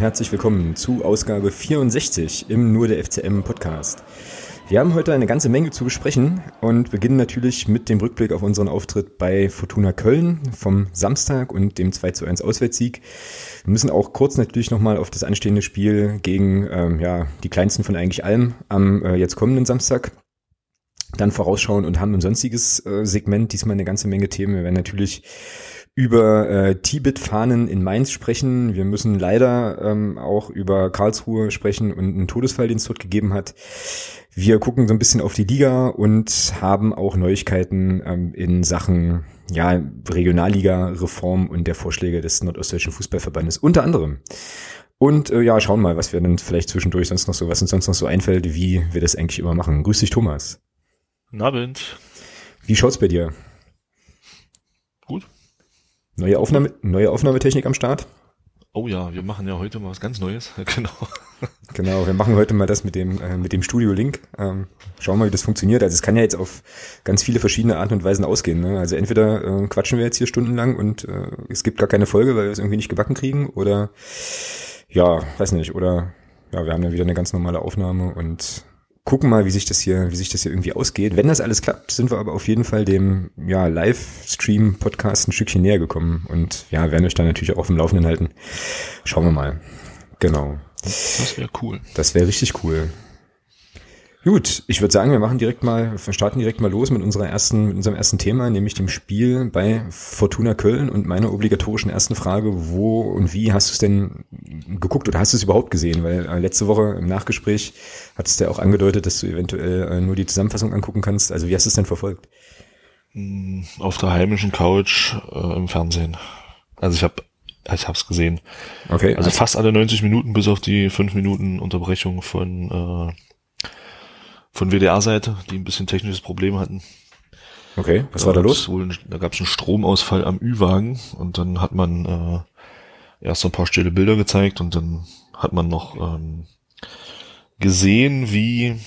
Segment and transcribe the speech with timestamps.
[0.00, 4.02] Herzlich willkommen zu Ausgabe 64 im Nur der FCM Podcast.
[4.70, 8.42] Wir haben heute eine ganze Menge zu besprechen und beginnen natürlich mit dem Rückblick auf
[8.42, 13.02] unseren Auftritt bei Fortuna Köln vom Samstag und dem 2 zu 1 Auswärtssieg.
[13.64, 17.84] Wir müssen auch kurz natürlich nochmal auf das anstehende Spiel gegen ähm, ja, die kleinsten
[17.84, 20.12] von eigentlich allem am äh, jetzt kommenden Samstag
[21.18, 24.54] dann vorausschauen und haben ein sonstiges äh, Segment, diesmal eine ganze Menge Themen.
[24.54, 25.24] Wir werden natürlich
[26.00, 28.74] über äh, Tibet-Fahnen in Mainz sprechen.
[28.74, 33.34] Wir müssen leider ähm, auch über Karlsruhe sprechen und einen Todesfall, den es dort gegeben
[33.34, 33.54] hat.
[34.32, 39.26] Wir gucken so ein bisschen auf die Liga und haben auch Neuigkeiten ähm, in Sachen
[39.50, 44.20] ja, Regionalliga-Reform und der Vorschläge des Nordostdeutschen Fußballverbandes unter anderem.
[44.96, 47.72] Und äh, ja, schauen mal, was wir dann vielleicht zwischendurch sonst noch so, was uns
[47.72, 49.82] sonst noch so einfällt, wie wir das eigentlich immer machen.
[49.82, 50.62] Grüß dich, Thomas.
[51.26, 51.98] Guten Abend.
[52.64, 53.34] Wie schaut's bei dir?
[56.20, 58.06] Neue Aufnahme, neue Aufnahmetechnik am Start?
[58.74, 60.52] Oh ja, wir machen ja heute mal was ganz Neues.
[60.76, 60.90] genau.
[61.72, 64.20] Genau, wir machen heute mal das mit dem, äh, mit dem Studio Link.
[64.36, 64.66] Ähm,
[64.98, 65.82] schauen wir mal, wie das funktioniert.
[65.82, 66.62] Also es kann ja jetzt auf
[67.04, 68.60] ganz viele verschiedene Arten und Weisen ausgehen.
[68.60, 68.78] Ne?
[68.78, 72.36] Also entweder äh, quatschen wir jetzt hier stundenlang und äh, es gibt gar keine Folge,
[72.36, 73.88] weil wir es irgendwie nicht gebacken kriegen oder
[74.90, 76.12] ja, weiß nicht, oder
[76.52, 78.66] ja, wir haben dann wieder eine ganz normale Aufnahme und
[79.04, 81.16] gucken mal, wie sich das hier, wie sich das hier irgendwie ausgeht.
[81.16, 85.62] Wenn das alles klappt, sind wir aber auf jeden Fall dem ja, Livestream-Podcast ein Stückchen
[85.62, 88.30] näher gekommen und ja, werden euch dann natürlich auch auf dem Laufenden halten.
[89.04, 89.60] Schauen wir mal.
[90.18, 90.58] Genau.
[90.82, 91.80] Das wäre cool.
[91.94, 92.90] Das wäre richtig cool.
[94.22, 97.26] Gut, ich würde sagen, wir machen direkt mal, wir starten direkt mal los mit unserer
[97.26, 102.14] ersten, mit unserem ersten Thema, nämlich dem Spiel bei Fortuna Köln und meiner obligatorischen ersten
[102.14, 104.24] Frage, wo und wie hast du es denn
[104.78, 106.04] geguckt oder hast du es überhaupt gesehen?
[106.04, 107.72] Weil äh, letzte Woche im Nachgespräch
[108.14, 111.32] hattest du ja auch angedeutet, dass du eventuell äh, nur die Zusammenfassung angucken kannst.
[111.32, 112.28] Also wie hast du es denn verfolgt?
[113.12, 116.18] Hm, auf der heimischen Couch äh, im Fernsehen.
[116.76, 117.14] Also ich habe
[117.72, 118.40] ich habe es gesehen.
[118.90, 119.16] Okay.
[119.16, 123.12] Also, also fast alle 90 Minuten bis auf die 5 Minuten Unterbrechung von äh,
[124.52, 126.82] von WDR-Seite, die ein bisschen technisches Problem hatten.
[127.76, 128.68] Okay, was da war da los?
[128.68, 132.44] Wohl, da gab es einen Stromausfall am Ü-Wagen und dann hat man
[133.20, 136.46] äh, erst ein paar stille Bilder gezeigt und dann hat man noch ähm,
[137.58, 138.80] gesehen, wie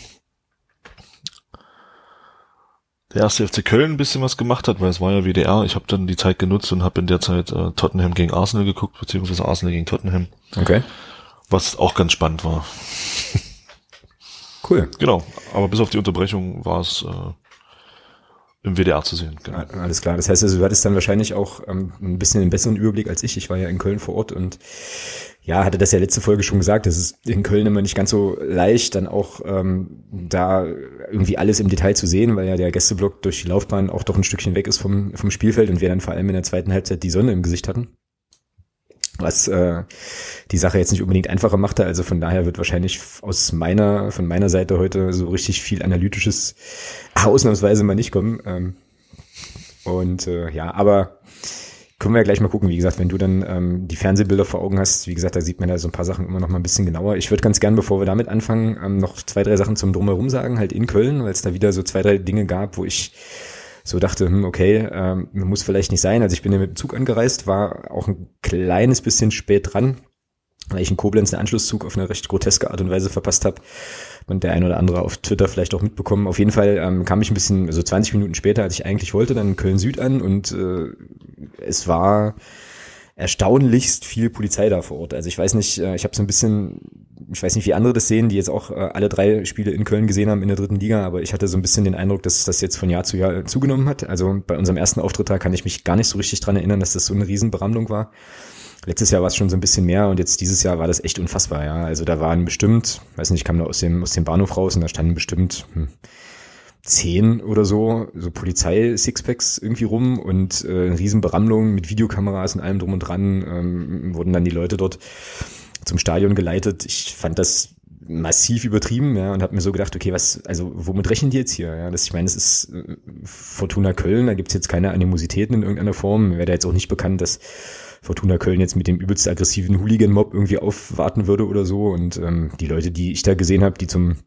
[3.14, 5.64] der erste FC Köln ein bisschen was gemacht hat, weil es war ja WDR.
[5.64, 8.66] Ich habe dann die Zeit genutzt und habe in der Zeit äh, Tottenham gegen Arsenal
[8.66, 10.28] geguckt, beziehungsweise Arsenal gegen Tottenham.
[10.56, 10.84] Okay.
[11.50, 12.66] Was auch ganz spannend war.
[14.68, 14.90] Cool.
[15.00, 17.34] Genau, aber bis auf die Unterbrechung war es äh,
[18.64, 19.36] im WDR zu sehen.
[19.44, 19.58] Genau.
[19.58, 20.16] Alles klar.
[20.16, 23.22] Das heißt also, du hattest dann wahrscheinlich auch ähm, ein bisschen einen besseren Überblick als
[23.24, 23.36] ich.
[23.36, 24.58] Ich war ja in Köln vor Ort und
[25.42, 28.10] ja, hatte das ja letzte Folge schon gesagt, das ist in Köln immer nicht ganz
[28.10, 32.72] so leicht, dann auch ähm, da irgendwie alles im Detail zu sehen, weil ja der
[32.72, 35.90] Gästeblock durch die Laufbahn auch doch ein Stückchen weg ist vom, vom Spielfeld und wir
[35.90, 37.90] dann vor allem in der zweiten Halbzeit die Sonne im Gesicht hatten
[39.20, 39.84] was äh,
[40.52, 41.86] die Sache jetzt nicht unbedingt einfacher machte.
[41.86, 46.56] Also von daher wird wahrscheinlich aus meiner, von meiner Seite heute so richtig viel Analytisches
[47.16, 48.40] ausnahmsweise mal nicht kommen.
[48.46, 48.76] Ähm,
[49.84, 51.20] und äh, ja, aber
[52.00, 52.70] können wir ja gleich mal gucken.
[52.70, 55.60] Wie gesagt, wenn du dann ähm, die Fernsehbilder vor Augen hast, wie gesagt, da sieht
[55.60, 57.16] man da so ein paar Sachen immer noch mal ein bisschen genauer.
[57.16, 60.30] Ich würde ganz gern, bevor wir damit anfangen, ähm, noch zwei, drei Sachen zum Drumherum
[60.30, 63.14] sagen, halt in Köln, weil es da wieder so zwei, drei Dinge gab, wo ich
[63.84, 66.22] so dachte, hm, okay, ähm, muss vielleicht nicht sein.
[66.22, 69.98] Also ich bin ja mit dem Zug angereist, war auch ein kleines bisschen spät dran,
[70.70, 73.62] weil ich in Koblenz einen Anschlusszug auf eine recht groteske Art und Weise verpasst habe.
[74.26, 76.28] Und der ein oder andere auf Twitter vielleicht auch mitbekommen.
[76.28, 78.86] Auf jeden Fall ähm, kam ich ein bisschen, so also 20 Minuten später, als ich
[78.86, 80.88] eigentlich wollte, dann in Köln Süd an und äh,
[81.62, 82.36] es war
[83.16, 85.14] erstaunlichst viel Polizei da vor Ort.
[85.14, 86.80] Also ich weiß nicht, äh, ich habe so ein bisschen,
[87.32, 89.84] ich weiß nicht, wie andere das sehen, die jetzt auch äh, alle drei Spiele in
[89.84, 92.24] Köln gesehen haben in der dritten Liga, aber ich hatte so ein bisschen den Eindruck,
[92.24, 94.08] dass das jetzt von Jahr zu Jahr zugenommen hat.
[94.08, 96.80] Also bei unserem ersten Auftritt da kann ich mich gar nicht so richtig dran erinnern,
[96.80, 98.12] dass das so eine Riesenberamlung war.
[98.86, 101.02] Letztes Jahr war es schon so ein bisschen mehr und jetzt dieses Jahr war das
[101.04, 101.86] echt unfassbar, ja.
[101.86, 104.76] Also da waren bestimmt, weiß nicht, ich kam da aus dem, aus dem Bahnhof raus
[104.76, 105.88] und da standen bestimmt hm,
[106.84, 112.62] zehn oder so, so Polizei-Sixpacks irgendwie rum und äh, eine riesen Berammelung mit Videokameras und
[112.62, 115.00] allem drum und dran, ähm, wurden dann die Leute dort
[115.86, 116.86] zum Stadion geleitet.
[116.86, 117.76] Ich fand das
[118.06, 121.54] massiv übertrieben, ja, und habe mir so gedacht, okay, was, also womit rechnen die jetzt
[121.54, 121.74] hier?
[121.74, 125.62] Ja, das, ich meine, es ist äh, Fortuna Köln, da gibt's jetzt keine Animositäten in
[125.62, 126.30] irgendeiner Form.
[126.30, 127.40] Mir wäre da jetzt auch nicht bekannt, dass
[128.02, 131.88] Fortuna Köln jetzt mit dem übelst aggressiven Hooligan-Mob irgendwie aufwarten würde oder so.
[131.88, 134.18] Und ähm, die Leute, die ich da gesehen habe, die zum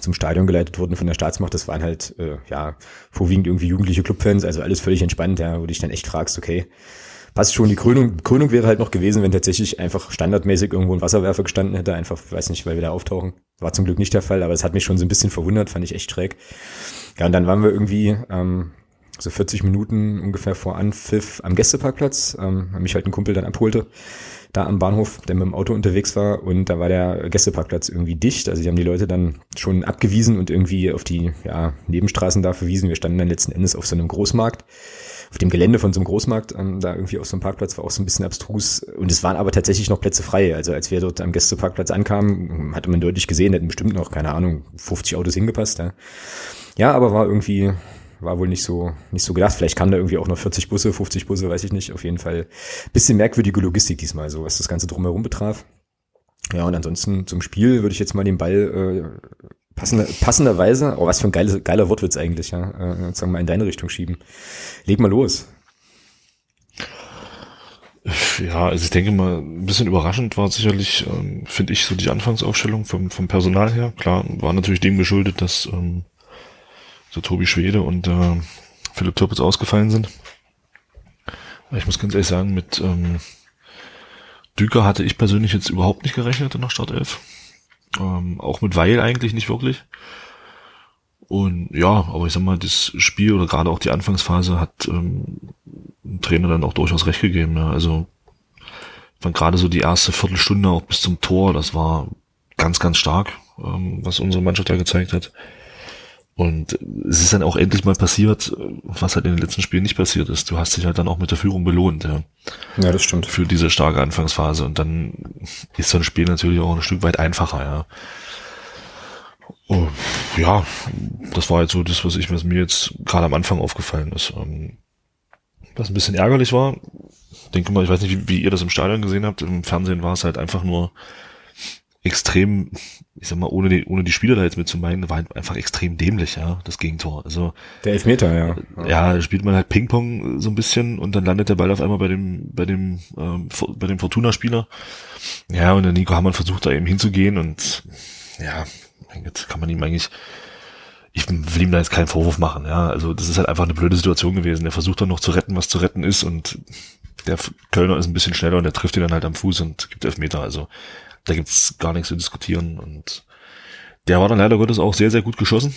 [0.00, 2.76] zum Stadion geleitet wurden von der Staatsmacht, das waren halt, äh, ja,
[3.10, 6.38] vorwiegend irgendwie jugendliche Clubfans, also alles völlig entspannt, ja, wo du dich dann echt fragst,
[6.38, 6.66] okay,
[7.34, 11.00] passt schon, die Krönung, Krönung wäre halt noch gewesen, wenn tatsächlich einfach standardmäßig irgendwo ein
[11.00, 13.34] Wasserwerfer gestanden hätte, einfach, weiß nicht, weil wir da auftauchen.
[13.58, 15.70] War zum Glück nicht der Fall, aber es hat mich schon so ein bisschen verwundert,
[15.70, 16.36] fand ich echt schräg.
[17.18, 18.72] Ja, und dann waren wir irgendwie, ähm,
[19.20, 23.86] so 40 Minuten ungefähr vor Anpfiff am Gästeparkplatz, ähm, mich halt ein Kumpel dann abholte,
[24.52, 28.16] da am Bahnhof, der mit dem Auto unterwegs war und da war der Gästeparkplatz irgendwie
[28.16, 28.48] dicht.
[28.48, 32.52] Also die haben die Leute dann schon abgewiesen und irgendwie auf die ja, Nebenstraßen da
[32.52, 32.88] verwiesen.
[32.88, 34.64] Wir standen dann letzten Endes auf so einem Großmarkt
[35.30, 37.84] auf dem Gelände von so einem Großmarkt, ähm, da irgendwie auf so einem Parkplatz war
[37.84, 38.80] auch so ein bisschen abstrus.
[38.80, 40.54] Und es waren aber tatsächlich noch Plätze frei.
[40.54, 44.32] Also als wir dort am Gästeparkplatz ankamen, hatte man deutlich gesehen, hätten bestimmt noch, keine
[44.32, 45.78] Ahnung, 50 Autos hingepasst.
[45.78, 45.92] Ja,
[46.76, 47.72] ja aber war irgendwie,
[48.20, 49.54] war wohl nicht so, nicht so gedacht.
[49.54, 51.92] Vielleicht kamen da irgendwie auch noch 40 Busse, 50 Busse, weiß ich nicht.
[51.92, 52.46] Auf jeden Fall
[52.92, 55.64] bisschen merkwürdige Logistik diesmal, so was das Ganze drumherum betraf.
[56.52, 59.40] Ja, und ansonsten zum Spiel würde ich jetzt mal den Ball äh,
[59.74, 63.40] passender, passenderweise, oh, was für ein geiler, geiler Wortwitz eigentlich, ja, äh, sagen wir mal
[63.40, 64.18] in deine Richtung schieben.
[64.84, 65.46] Leg mal los.
[68.42, 72.08] Ja, also ich denke mal, ein bisschen überraschend war sicherlich, ähm, finde ich, so die
[72.08, 73.92] Anfangsaufstellung vom, vom Personal her.
[73.98, 76.04] Klar, war natürlich dem geschuldet, dass ähm,
[77.10, 78.40] so Tobi Schwede und äh,
[78.94, 80.08] Philipp Türpitz ausgefallen sind.
[81.72, 83.20] Ich muss ganz ehrlich sagen, mit ähm,
[84.58, 87.20] Düker hatte ich persönlich jetzt überhaupt nicht gerechnet in der Startelf.
[87.98, 89.84] Ähm, auch mit Weil eigentlich nicht wirklich.
[91.28, 95.52] Und ja, aber ich sag mal, das Spiel oder gerade auch die Anfangsphase hat ähm,
[96.02, 97.56] dem Trainer dann auch durchaus recht gegeben.
[97.56, 97.70] Ja.
[97.70, 98.06] Also
[99.20, 102.08] fand gerade so die erste Viertelstunde auch bis zum Tor, das war
[102.56, 105.32] ganz, ganz stark, ähm, was unsere Mannschaft da gezeigt hat.
[106.40, 109.98] Und es ist dann auch endlich mal passiert, was halt in den letzten Spielen nicht
[109.98, 110.50] passiert ist.
[110.50, 112.22] Du hast dich halt dann auch mit der Führung belohnt, ja.
[112.82, 113.26] Ja, das stimmt.
[113.26, 114.64] Für diese starke Anfangsphase.
[114.64, 115.12] Und dann
[115.76, 117.86] ist so ein Spiel natürlich auch ein Stück weit einfacher, ja.
[119.68, 119.86] Oh,
[120.38, 120.64] ja,
[121.34, 124.32] das war jetzt so das, was ich, was mir jetzt gerade am Anfang aufgefallen ist.
[124.34, 124.78] Ähm,
[125.76, 126.74] was ein bisschen ärgerlich war,
[127.52, 129.42] denke mal, ich weiß nicht, wie, wie ihr das im Stadion gesehen habt.
[129.42, 130.90] Im Fernsehen war es halt einfach nur
[132.02, 132.70] extrem,
[133.14, 135.36] ich sag mal, ohne die, ohne die Spieler da jetzt mit zu meinen, war halt
[135.36, 137.24] einfach extrem dämlich, ja, das Gegentor.
[137.26, 137.52] Also
[137.84, 138.56] der Elfmeter, ja.
[138.86, 141.82] Ja, da spielt man halt Ping-Pong so ein bisschen und dann landet der Ball auf
[141.82, 144.66] einmal bei dem, bei dem, ähm, bei dem Fortuna-Spieler.
[145.50, 147.82] Ja, und der Nico Hamann versucht da eben hinzugehen und
[148.38, 148.64] ja,
[149.22, 150.08] jetzt kann man ihm eigentlich,
[151.12, 152.88] ich will ihm da jetzt keinen Vorwurf machen, ja.
[152.88, 154.64] Also das ist halt einfach eine blöde Situation gewesen.
[154.64, 156.58] Er versucht dann noch zu retten, was zu retten ist und
[157.26, 157.36] der
[157.70, 160.06] Kölner ist ein bisschen schneller und der trifft ihn dann halt am Fuß und gibt
[160.06, 160.40] Elfmeter.
[160.40, 160.68] Also
[161.24, 162.78] da gibt's gar nichts zu diskutieren.
[162.78, 163.24] Und
[164.08, 165.74] der war dann leider Gottes auch sehr, sehr gut geschossen.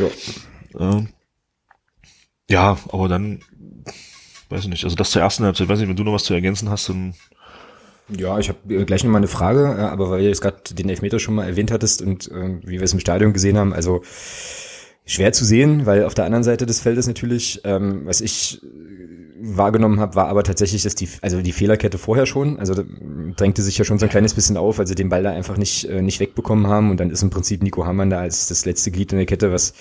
[0.00, 0.80] ja.
[0.80, 1.08] ähm,
[2.48, 3.40] ja, aber dann,
[4.48, 6.34] weiß ich nicht, also das zur ersten Halbzeit, weiß nicht, wenn du noch was zu
[6.34, 7.14] ergänzen hast, dann
[8.08, 10.58] ja, ich habe äh, gleich noch mal eine Frage, äh, aber weil du jetzt gerade
[10.70, 13.72] den Elfmeter schon mal erwähnt hattest und äh, wie wir es im Stadion gesehen haben,
[13.72, 14.02] also
[15.06, 18.60] schwer zu sehen, weil auf der anderen Seite des Feldes natürlich, ähm, was ich
[19.40, 22.74] wahrgenommen habe, war aber tatsächlich, dass die, also die Fehlerkette vorher schon, also
[23.36, 25.56] drängte sich ja schon so ein kleines bisschen auf, weil sie den Ball da einfach
[25.56, 28.64] nicht, äh, nicht wegbekommen haben und dann ist im Prinzip Nico Hamann da als das
[28.64, 29.74] letzte Glied in der Kette, was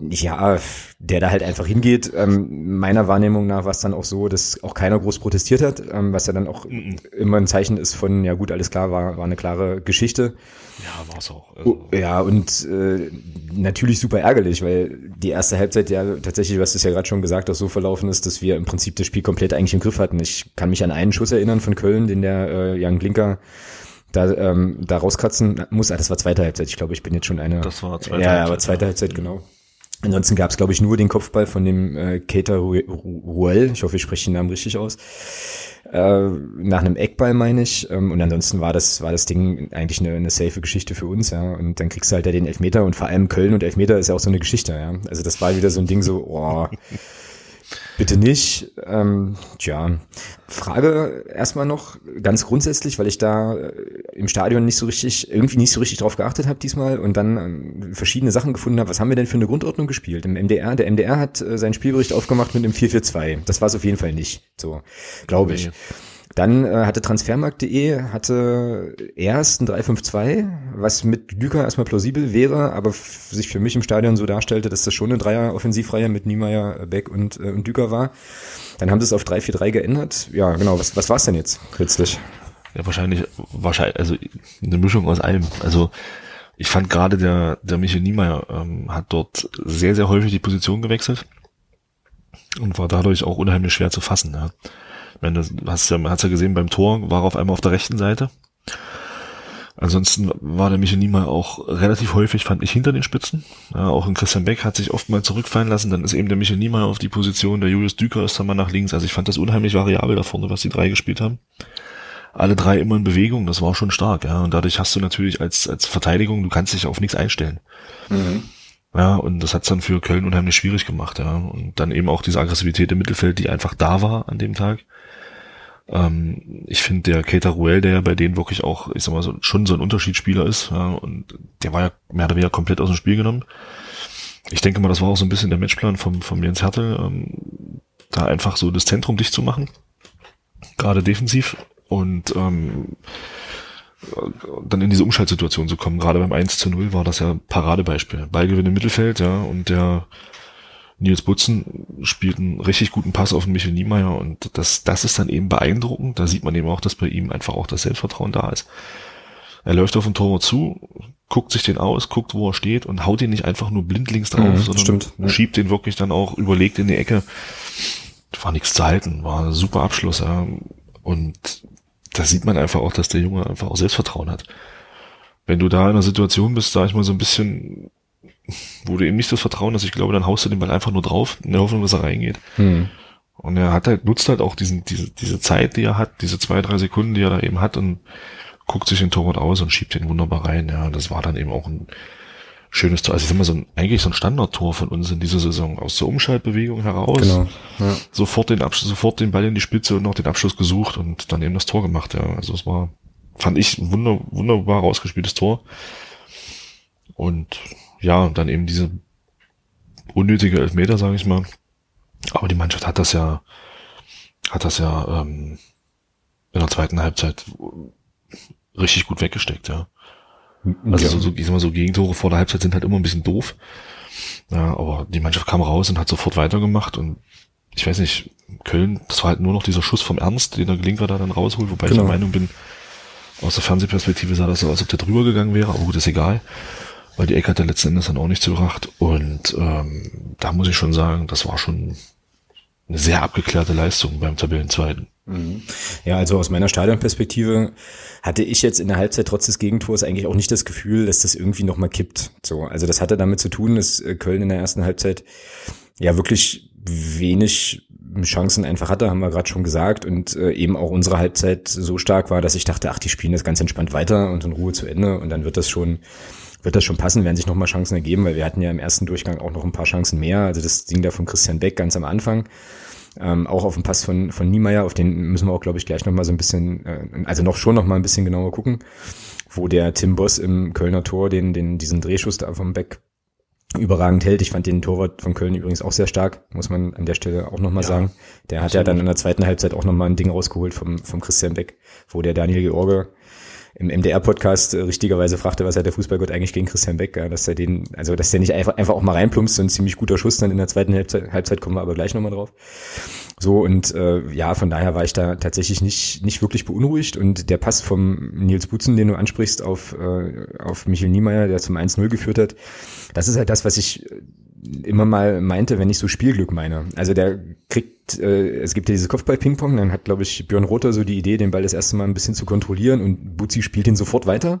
[0.00, 0.58] ja,
[0.98, 2.12] der da halt einfach hingeht.
[2.14, 5.82] Ähm, meiner Wahrnehmung nach war es dann auch so, dass auch keiner groß protestiert hat,
[5.92, 6.96] ähm, was ja dann auch mhm.
[7.16, 10.34] immer ein Zeichen ist von, ja gut, alles klar, war, war eine klare Geschichte.
[10.78, 11.56] Ja, war es auch.
[11.56, 11.70] Also.
[11.70, 13.10] Oh, ja, und äh,
[13.52, 17.50] natürlich super ärgerlich, weil die erste Halbzeit ja tatsächlich, was ist ja gerade schon gesagt,
[17.50, 20.18] auch so verlaufen ist, dass wir im Prinzip das Spiel komplett eigentlich im Griff hatten.
[20.20, 23.38] Ich kann mich an einen Schuss erinnern von Köln, den der äh, Jan Blinker
[24.12, 25.90] da, ähm, da rauskratzen muss.
[25.90, 26.68] Ah, das war zweite Halbzeit.
[26.68, 27.60] Ich glaube, ich bin jetzt schon eine.
[27.60, 28.38] Das war zweite ja, Halbzeit.
[28.38, 29.42] Ja, aber zweite Halbzeit, genau.
[30.02, 33.70] Ansonsten gab es, glaube ich, nur den Kopfball von dem äh, Keita Ruel.
[33.72, 34.96] Ich hoffe, ich spreche den Namen richtig aus.
[35.92, 37.88] Äh, nach einem Eckball, meine ich.
[37.90, 41.30] Ähm, und ansonsten war das, war das Ding eigentlich eine, eine safe Geschichte für uns,
[41.30, 41.52] ja.
[41.52, 44.08] Und dann kriegst du halt ja den Elfmeter und vor allem Köln und Elfmeter ist
[44.08, 44.94] ja auch so eine Geschichte, ja.
[45.08, 46.66] Also das war wieder so ein Ding so, oh,
[47.98, 48.72] Bitte nicht.
[48.84, 49.98] Ähm, tja,
[50.48, 53.72] Frage erstmal noch ganz grundsätzlich, weil ich da äh,
[54.14, 57.36] im Stadion nicht so richtig, irgendwie nicht so richtig drauf geachtet habe diesmal und dann
[57.36, 58.88] ähm, verschiedene Sachen gefunden habe.
[58.90, 60.24] Was haben wir denn für eine Grundordnung gespielt?
[60.24, 63.40] Im MDR, der MDR hat äh, seinen Spielbericht aufgemacht mit einem 4-4-2.
[63.44, 64.42] Das war es auf jeden Fall nicht.
[64.58, 64.82] So,
[65.26, 65.70] glaube ich.
[66.34, 72.92] Dann äh, hatte Transfermarkt.de hatte erst ein 352, was mit Lüker erstmal plausibel wäre, aber
[72.92, 77.10] sich für mich im Stadion so darstellte, dass das schon eine Dreier-Offensivreihe mit Niemeyer, Beck
[77.10, 78.12] und, äh, und Düker war.
[78.78, 80.28] Dann haben sie es auf 3-4-3 geändert.
[80.32, 80.78] Ja, genau.
[80.78, 82.18] Was, was war es denn jetzt letztlich?
[82.74, 84.16] Ja, wahrscheinlich, wahrscheinlich, also
[84.62, 85.46] eine Mischung aus allem.
[85.62, 85.90] Also
[86.56, 90.80] ich fand gerade der, der Michael Niemeyer ähm, hat dort sehr, sehr häufig die Position
[90.80, 91.26] gewechselt
[92.58, 94.32] und war dadurch auch unheimlich schwer zu fassen.
[94.32, 94.50] Ja
[95.22, 97.60] meine, das hast ja, man hat's ja gesehen beim Tor, war er auf einmal auf
[97.60, 98.30] der rechten Seite.
[99.76, 103.44] Ansonsten war der Michael Niemeyer auch relativ häufig, fand ich, hinter den Spitzen.
[103.74, 105.90] Ja, auch in Christian Beck hat sich oft mal zurückfallen lassen.
[105.90, 108.54] Dann ist eben der Michael Niemeyer auf die Position, der Julius Düker ist dann mal
[108.54, 108.94] nach links.
[108.94, 111.38] Also ich fand das unheimlich variabel da vorne, was die drei gespielt haben.
[112.34, 114.42] Alle drei immer in Bewegung, das war schon stark, ja.
[114.42, 117.60] Und dadurch hast du natürlich als, als Verteidigung, du kannst dich auf nichts einstellen.
[118.08, 118.44] Mhm.
[118.94, 121.36] Ja, und das hat's dann für Köln unheimlich schwierig gemacht, ja.
[121.36, 124.84] Und dann eben auch diese Aggressivität im Mittelfeld, die einfach da war an dem Tag.
[125.92, 129.22] Ähm, ich finde, der Keita Ruel, der ja bei denen wirklich auch, ich sag mal,
[129.22, 132.80] so, schon so ein Unterschiedsspieler ist, ja, und der war ja mehr oder weniger komplett
[132.80, 133.44] aus dem Spiel genommen.
[134.50, 136.98] Ich denke mal, das war auch so ein bisschen der Matchplan vom, vom Jens Hertel,
[136.98, 137.80] ähm,
[138.10, 139.70] da einfach so das Zentrum dicht zu machen.
[140.78, 141.56] Gerade defensiv.
[141.88, 142.96] Und ähm,
[144.64, 145.98] dann in diese Umschaltsituation zu kommen.
[145.98, 148.26] Gerade beim 1 zu 0 war das ja Paradebeispiel.
[148.30, 150.06] Ballgewinn im Mittelfeld, ja, und der
[151.02, 155.18] Nils Butzen spielt einen richtig guten Pass auf den Michel Niemeyer und das, das ist
[155.18, 156.18] dann eben beeindruckend.
[156.18, 158.68] Da sieht man eben auch, dass bei ihm einfach auch das Selbstvertrauen da ist.
[159.64, 160.80] Er läuft auf den Torwart zu,
[161.28, 164.30] guckt sich den aus, guckt, wo er steht und haut ihn nicht einfach nur blindlings
[164.30, 165.28] drauf, mhm, sondern stimmt, ja.
[165.28, 167.22] schiebt den wirklich dann auch überlegt in die Ecke.
[168.40, 170.20] War nichts zu halten, war ein super Abschluss.
[170.20, 170.46] Ja.
[171.02, 171.64] Und
[172.12, 174.44] da sieht man einfach auch, dass der Junge einfach auch Selbstvertrauen hat.
[175.46, 177.90] Wenn du da in einer Situation bist, sag ich mal so ein bisschen,
[178.84, 180.90] wo du eben nicht das Vertrauen hast, ich glaube, dann haust du den Ball einfach
[180.90, 182.38] nur drauf, in der Hoffnung, dass er reingeht.
[182.56, 182.88] Hm.
[183.36, 186.38] Und er hat halt, nutzt halt auch diesen, diese, diese Zeit, die er hat, diese
[186.38, 188.00] zwei, drei Sekunden, die er da eben hat und
[188.66, 190.68] guckt sich den Torwart aus und schiebt den wunderbar rein.
[190.68, 191.86] Ja, das war dann eben auch ein
[192.70, 193.14] schönes Tor.
[193.14, 195.78] Also ich sag mal, so ein, eigentlich so ein Standardtor von uns in dieser Saison.
[195.78, 197.20] Aus der Umschaltbewegung heraus.
[197.20, 197.48] Genau.
[197.78, 197.96] Ja.
[198.12, 201.32] Sofort den Abschluss, sofort den Ball in die Spitze und noch den Abschluss gesucht und
[201.32, 202.14] dann eben das Tor gemacht.
[202.14, 202.90] Ja, also es war,
[203.36, 205.62] fand ich ein wunder, wunderbar rausgespieltes Tor.
[207.14, 207.58] Und
[208.02, 208.90] ja, dann eben diese
[210.14, 211.44] unnötige Elfmeter, sage ich mal.
[212.32, 213.42] Aber die Mannschaft hat das ja,
[214.50, 215.58] hat das ja ähm,
[216.52, 217.44] in der zweiten Halbzeit
[218.76, 219.88] richtig gut weggesteckt, ja.
[220.84, 221.10] Also ja.
[221.10, 223.24] so, so, ich sag mal, so Gegentore vor der Halbzeit sind halt immer ein bisschen
[223.24, 223.56] doof.
[224.50, 227.18] Ja, aber die Mannschaft kam raus und hat sofort weitergemacht und
[227.74, 228.30] ich weiß nicht,
[228.64, 231.30] Köln, das war halt nur noch dieser Schuss vom Ernst, den der Glinker da dann
[231.30, 232.02] rausholt, wobei genau.
[232.02, 232.50] ich der Meinung bin,
[233.40, 235.96] aus der Fernsehperspektive sah das so aus, als ob der drüber gegangen wäre, aber gut,
[235.96, 236.42] ist egal,
[237.16, 240.68] weil die Ecke hat der letzten Endes dann auch nicht zugebracht und ähm, da muss
[240.68, 241.96] ich schon sagen, das war schon
[242.88, 245.06] eine sehr abgeklärte Leistung beim Tabellenzweiten.
[245.24, 245.62] Mhm.
[246.04, 247.72] Ja, also aus meiner Stadionperspektive
[248.22, 251.20] hatte ich jetzt in der Halbzeit trotz des Gegentors eigentlich auch nicht das Gefühl, dass
[251.20, 252.32] das irgendwie nochmal kippt.
[252.44, 255.24] So, also das hatte damit zu tun, dass äh, Köln in der ersten Halbzeit
[255.98, 257.86] ja wirklich wenig
[258.22, 261.96] Chancen einfach hatte, haben wir gerade schon gesagt, und äh, eben auch unsere Halbzeit so
[261.98, 264.72] stark war, dass ich dachte, ach, die spielen das ganz entspannt weiter und in Ruhe
[264.72, 266.00] zu Ende und dann wird das schon
[266.62, 269.06] wird das schon passen, werden sich nochmal Chancen ergeben, weil wir hatten ja im ersten
[269.06, 270.40] Durchgang auch noch ein paar Chancen mehr.
[270.40, 272.48] Also das Ding da von Christian Beck ganz am Anfang,
[273.20, 275.86] ähm, auch auf dem Pass von, von Niemeyer, auf den müssen wir auch, glaube ich,
[275.86, 278.78] gleich nochmal so ein bisschen, äh, also noch schon nochmal ein bisschen genauer gucken,
[279.50, 283.00] wo der Tim Boss im Kölner Tor den, den, diesen Drehschuss da vom Beck
[283.78, 284.42] überragend hält.
[284.42, 287.50] Ich fand den Torwart von Köln übrigens auch sehr stark, muss man an der Stelle
[287.50, 288.10] auch nochmal ja, sagen.
[288.50, 288.86] Der hat absolut.
[288.86, 291.78] ja dann in der zweiten Halbzeit auch nochmal ein Ding rausgeholt vom, vom Christian Beck,
[292.08, 293.08] wo der Daniel George
[293.82, 297.54] im MDR-Podcast äh, richtigerweise fragte, was hat der Fußballgott eigentlich gegen Christian Beck, dass er
[297.54, 300.38] den, also dass der nicht einfach, einfach auch mal reinplumpst, so ein ziemlich guter Schuss
[300.38, 302.52] dann in der zweiten Halbzeit, Halbzeit kommen wir aber gleich nochmal drauf.
[303.40, 307.16] So, und äh, ja, von daher war ich da tatsächlich nicht, nicht wirklich beunruhigt.
[307.16, 311.58] Und der Pass vom Nils Butzen, den du ansprichst, auf, äh, auf Michael Niemeyer, der
[311.58, 312.54] zum 1-0 geführt hat,
[313.14, 314.06] das ist halt das, was ich
[314.84, 316.86] immer mal meinte, wenn ich so Spielglück meine.
[316.94, 320.92] Also der kriegt, äh, es gibt ja dieses Kopfball-Ping-Pong, dann hat, glaube ich, Björn Rother
[320.92, 323.88] so die Idee, den Ball das erste Mal ein bisschen zu kontrollieren und Butzi spielt
[323.88, 324.60] ihn sofort weiter.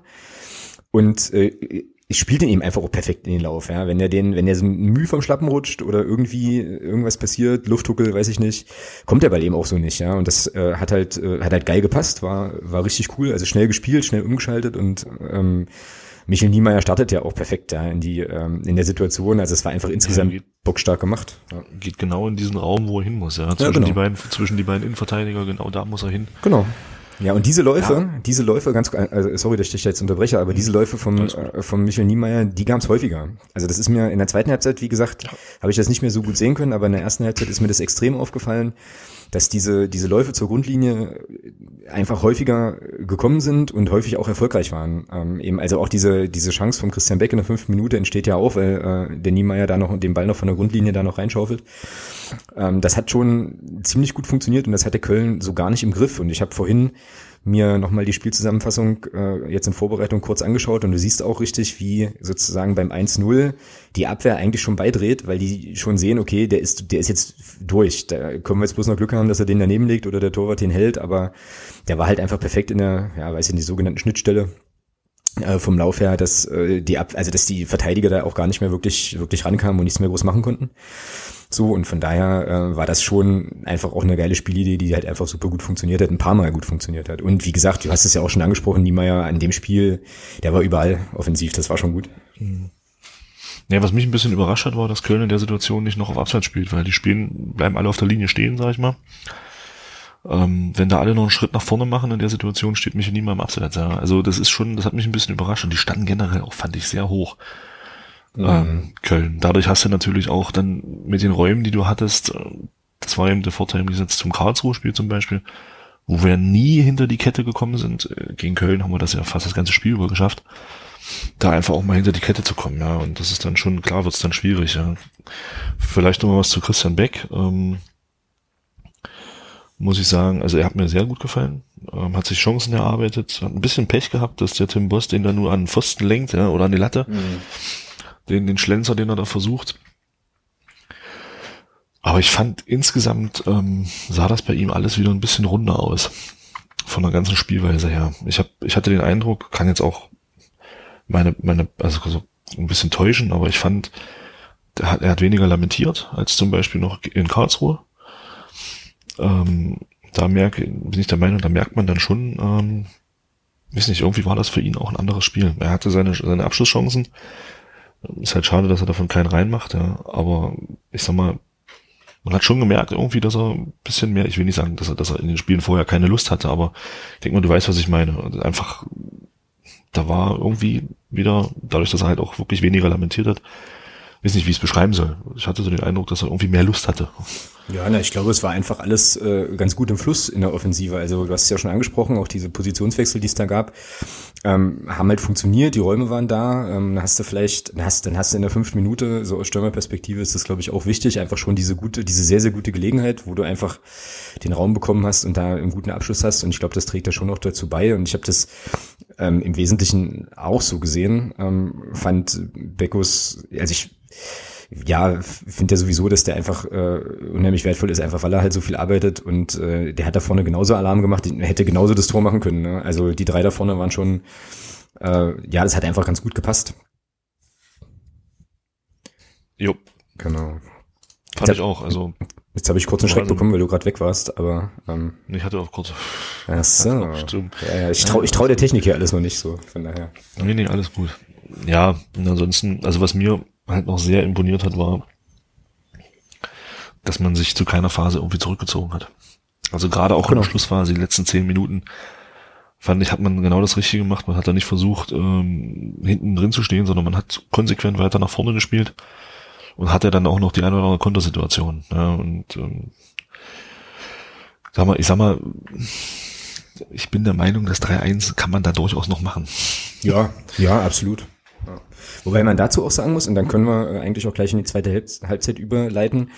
[0.90, 3.86] Und äh, ich spiele den eben einfach auch perfekt in den Lauf, ja.
[3.86, 8.12] Wenn er den, wenn er so Mühe vom Schlappen rutscht oder irgendwie irgendwas passiert, Lufthuckel,
[8.12, 8.68] weiß ich nicht,
[9.06, 10.14] kommt der Ball eben auch so nicht, ja.
[10.14, 13.46] Und das äh, hat halt, äh, hat halt geil gepasst, war, war richtig cool, also
[13.46, 15.66] schnell gespielt, schnell umgeschaltet und ähm,
[16.26, 19.40] Michel Niemeyer startet ja auch perfekt ja, in die ähm, in der Situation.
[19.40, 21.38] Also es war einfach insgesamt ja, bockstark gemacht.
[21.50, 21.62] Ja.
[21.80, 23.36] Geht genau in diesen Raum, wo er hin muss.
[23.36, 23.86] Ja, zwischen ja, genau.
[23.86, 26.28] die beiden zwischen die beiden Innenverteidiger genau da muss er hin.
[26.42, 26.66] Genau.
[27.20, 28.20] Ja, und diese Läufe, ja.
[28.24, 31.62] diese Läufe, ganz, also sorry, dass ich dich jetzt unterbreche, aber diese Läufe vom, äh,
[31.62, 33.28] vom Michel Niemeyer, die gab es häufiger.
[33.54, 35.30] Also das ist mir in der zweiten Halbzeit, wie gesagt, ja.
[35.60, 37.60] habe ich das nicht mehr so gut sehen können, aber in der ersten Halbzeit ist
[37.60, 38.72] mir das extrem aufgefallen,
[39.32, 41.20] dass diese, diese Läufe zur Grundlinie
[41.90, 45.06] einfach häufiger gekommen sind und häufig auch erfolgreich waren.
[45.10, 48.26] Ähm, eben, also auch diese, diese Chance von Christian Beck in der fünften Minute entsteht
[48.26, 51.02] ja auch, weil äh, der Niemeyer da noch den Ball noch von der Grundlinie da
[51.02, 51.64] noch reinschaufelt.
[52.54, 55.92] Ähm, das hat schon ziemlich gut funktioniert und das hatte Köln so gar nicht im
[55.92, 56.20] Griff.
[56.20, 56.90] Und ich habe vorhin
[57.44, 61.80] mir nochmal die Spielzusammenfassung äh, jetzt in Vorbereitung kurz angeschaut und du siehst auch richtig,
[61.80, 63.54] wie sozusagen beim 1-0
[63.96, 67.34] die Abwehr eigentlich schon beidreht, weil die schon sehen, okay, der ist, der ist jetzt
[67.60, 68.06] durch.
[68.06, 70.32] Da können wir jetzt bloß noch Glück haben, dass er den daneben legt oder der
[70.32, 71.32] Torwart den hält, aber
[71.88, 74.48] der war halt einfach perfekt in der, ja, weiß ich nicht, sogenannten Schnittstelle
[75.58, 78.60] vom Lauf her, dass äh, die Ab also dass die Verteidiger da auch gar nicht
[78.60, 80.70] mehr wirklich wirklich rankamen und nichts mehr groß machen konnten.
[81.54, 85.04] So, und von daher äh, war das schon einfach auch eine geile Spielidee, die halt
[85.04, 87.20] einfach super gut funktioniert hat, ein paar Mal gut funktioniert hat.
[87.20, 90.02] Und wie gesagt, du hast es ja auch schon angesprochen, Niemeyer an dem Spiel,
[90.42, 92.08] der war überall offensiv, das war schon gut.
[93.68, 96.08] Ja, was mich ein bisschen überrascht hat, war, dass Köln in der Situation nicht noch
[96.08, 98.96] auf Abseits spielt, weil die spielen, bleiben alle auf der Linie stehen, sag ich mal.
[100.28, 103.10] Ähm, wenn da alle noch einen Schritt nach vorne machen in der Situation, steht mich
[103.10, 103.76] niemand im Abseits.
[103.76, 103.96] Ja.
[103.98, 106.54] Also das ist schon, das hat mich ein bisschen überrascht und die standen generell auch,
[106.54, 107.36] fand ich, sehr hoch.
[108.34, 108.44] Mhm.
[108.46, 109.38] Ähm, Köln.
[109.40, 112.38] Dadurch hast du natürlich auch dann mit den Räumen, die du hattest, äh,
[113.00, 115.42] das war eben der Vorteil im Gegensatz zum Karlsruhe-Spiel zum Beispiel,
[116.06, 118.08] wo wir nie hinter die Kette gekommen sind.
[118.16, 120.44] Äh, gegen Köln haben wir das ja fast das ganze Spiel über geschafft.
[121.40, 122.94] Da einfach auch mal hinter die Kette zu kommen, ja.
[122.94, 124.94] Und das ist dann schon, klar wird's dann schwierig, ja.
[125.76, 127.26] Vielleicht noch mal was zu Christian Beck.
[127.32, 127.78] Ähm,
[129.82, 133.40] muss ich sagen, also er hat mir sehr gut gefallen, ähm, hat sich Chancen erarbeitet,
[133.42, 136.06] hat ein bisschen Pech gehabt, dass der Tim Boss den da nur an den Pfosten
[136.06, 137.04] lenkt, ja, oder an die Latte.
[137.08, 137.40] Mhm.
[138.28, 139.80] Den, den Schlenzer, den er da versucht.
[142.00, 146.12] Aber ich fand insgesamt ähm, sah das bei ihm alles wieder ein bisschen runder aus.
[146.86, 148.14] Von der ganzen Spielweise her.
[148.24, 150.08] Ich hab, ich hatte den Eindruck, kann jetzt auch
[151.08, 152.22] meine, meine, also so
[152.56, 153.90] ein bisschen täuschen, aber ich fand,
[154.78, 157.80] er hat, er hat weniger lamentiert als zum Beispiel noch in Karlsruhe
[159.18, 159.78] ähm,
[160.12, 162.86] da merke, bin ich der Meinung, da merkt man dann schon, ähm,
[163.72, 165.54] weiß nicht, irgendwie war das für ihn auch ein anderes Spiel.
[165.58, 167.08] Er hatte seine, seine Abschlusschancen.
[168.20, 170.00] Ist halt schade, dass er davon keinen reinmacht, ja.
[170.04, 170.54] Aber
[170.90, 171.38] ich sag mal,
[172.24, 174.88] man hat schon gemerkt irgendwie, dass er ein bisschen mehr, ich will nicht sagen, dass
[174.88, 176.72] er, dass er in den Spielen vorher keine Lust hatte, aber
[177.14, 178.42] ich denke mal, du weißt, was ich meine.
[178.42, 178.84] Einfach,
[179.92, 183.42] da war irgendwie wieder, dadurch, dass er halt auch wirklich weniger lamentiert hat,
[184.22, 185.16] weiß nicht, wie ich es beschreiben soll.
[185.36, 187.08] Ich hatte so den Eindruck, dass er irgendwie mehr Lust hatte.
[187.68, 190.52] Ja, na, ich glaube, es war einfach alles äh, ganz gut im Fluss in der
[190.52, 190.96] Offensive.
[190.96, 193.72] Also du hast es ja schon angesprochen, auch diese Positionswechsel, die es da gab,
[194.44, 196.68] ähm, haben halt funktioniert, die Räume waren da.
[196.68, 199.38] Ähm, dann hast du vielleicht, dann hast, dann hast du in der fünften Minute, so
[199.38, 202.50] aus Stürmerperspektive ist das, glaube ich, auch wichtig, einfach schon diese gute, diese sehr, sehr
[202.50, 203.78] gute Gelegenheit, wo du einfach
[204.42, 206.42] den Raum bekommen hast und da einen guten Abschluss hast.
[206.42, 207.94] Und ich glaube, das trägt da schon noch dazu bei.
[207.94, 208.48] Und ich habe das
[209.18, 211.32] ähm, im Wesentlichen auch so gesehen.
[211.38, 213.90] Ähm, fand Beckos, also ich
[214.86, 216.98] ja, finde ja sowieso, dass der einfach äh,
[217.32, 220.20] unheimlich wertvoll ist, einfach weil er halt so viel arbeitet und äh, der hat da
[220.20, 222.62] vorne genauso Alarm gemacht, hätte genauso das Tor machen können.
[222.62, 222.82] Ne?
[222.82, 224.22] Also die drei da vorne waren schon,
[225.00, 226.74] äh, ja, das hat einfach ganz gut gepasst.
[229.56, 229.76] Jo.
[230.18, 230.60] Genau.
[231.36, 232.12] Fand jetzt ich auch, also.
[232.54, 234.70] Jetzt habe ich kurz einen Schreck bekommen, weil du gerade weg warst, aber.
[234.86, 235.92] Ähm, ich hatte auch kurz.
[236.46, 236.88] Ach so.
[236.90, 240.12] Ja, ja, ich traue ich trau der Technik hier alles noch nicht so, von daher.
[240.36, 241.08] Nee, nee, alles gut.
[241.66, 245.06] Ja, und ansonsten, also was mir halt noch sehr imponiert hat, war,
[247.04, 249.08] dass man sich zu keiner Phase irgendwie zurückgezogen hat.
[249.72, 250.40] Also gerade auch genau.
[250.40, 251.82] in der Schlussphase, die letzten zehn Minuten,
[252.78, 254.28] fand ich, hat man genau das Richtige gemacht.
[254.28, 258.18] Man hat da nicht versucht, ähm, hinten drin zu stehen, sondern man hat konsequent weiter
[258.18, 258.94] nach vorne gespielt
[259.76, 261.84] und hatte dann auch noch die eine oder andere Kontersituation.
[261.90, 262.90] Ja, und ähm,
[264.72, 265.38] sag mal, ich sag mal,
[266.90, 269.46] ich bin der Meinung, das 3-1 kann man da durchaus noch machen.
[270.02, 271.24] Ja, ja, absolut.
[272.24, 274.58] Wobei man dazu auch sagen muss, und dann können wir äh, eigentlich auch gleich in
[274.58, 276.30] die zweite Halbzeit überleiten,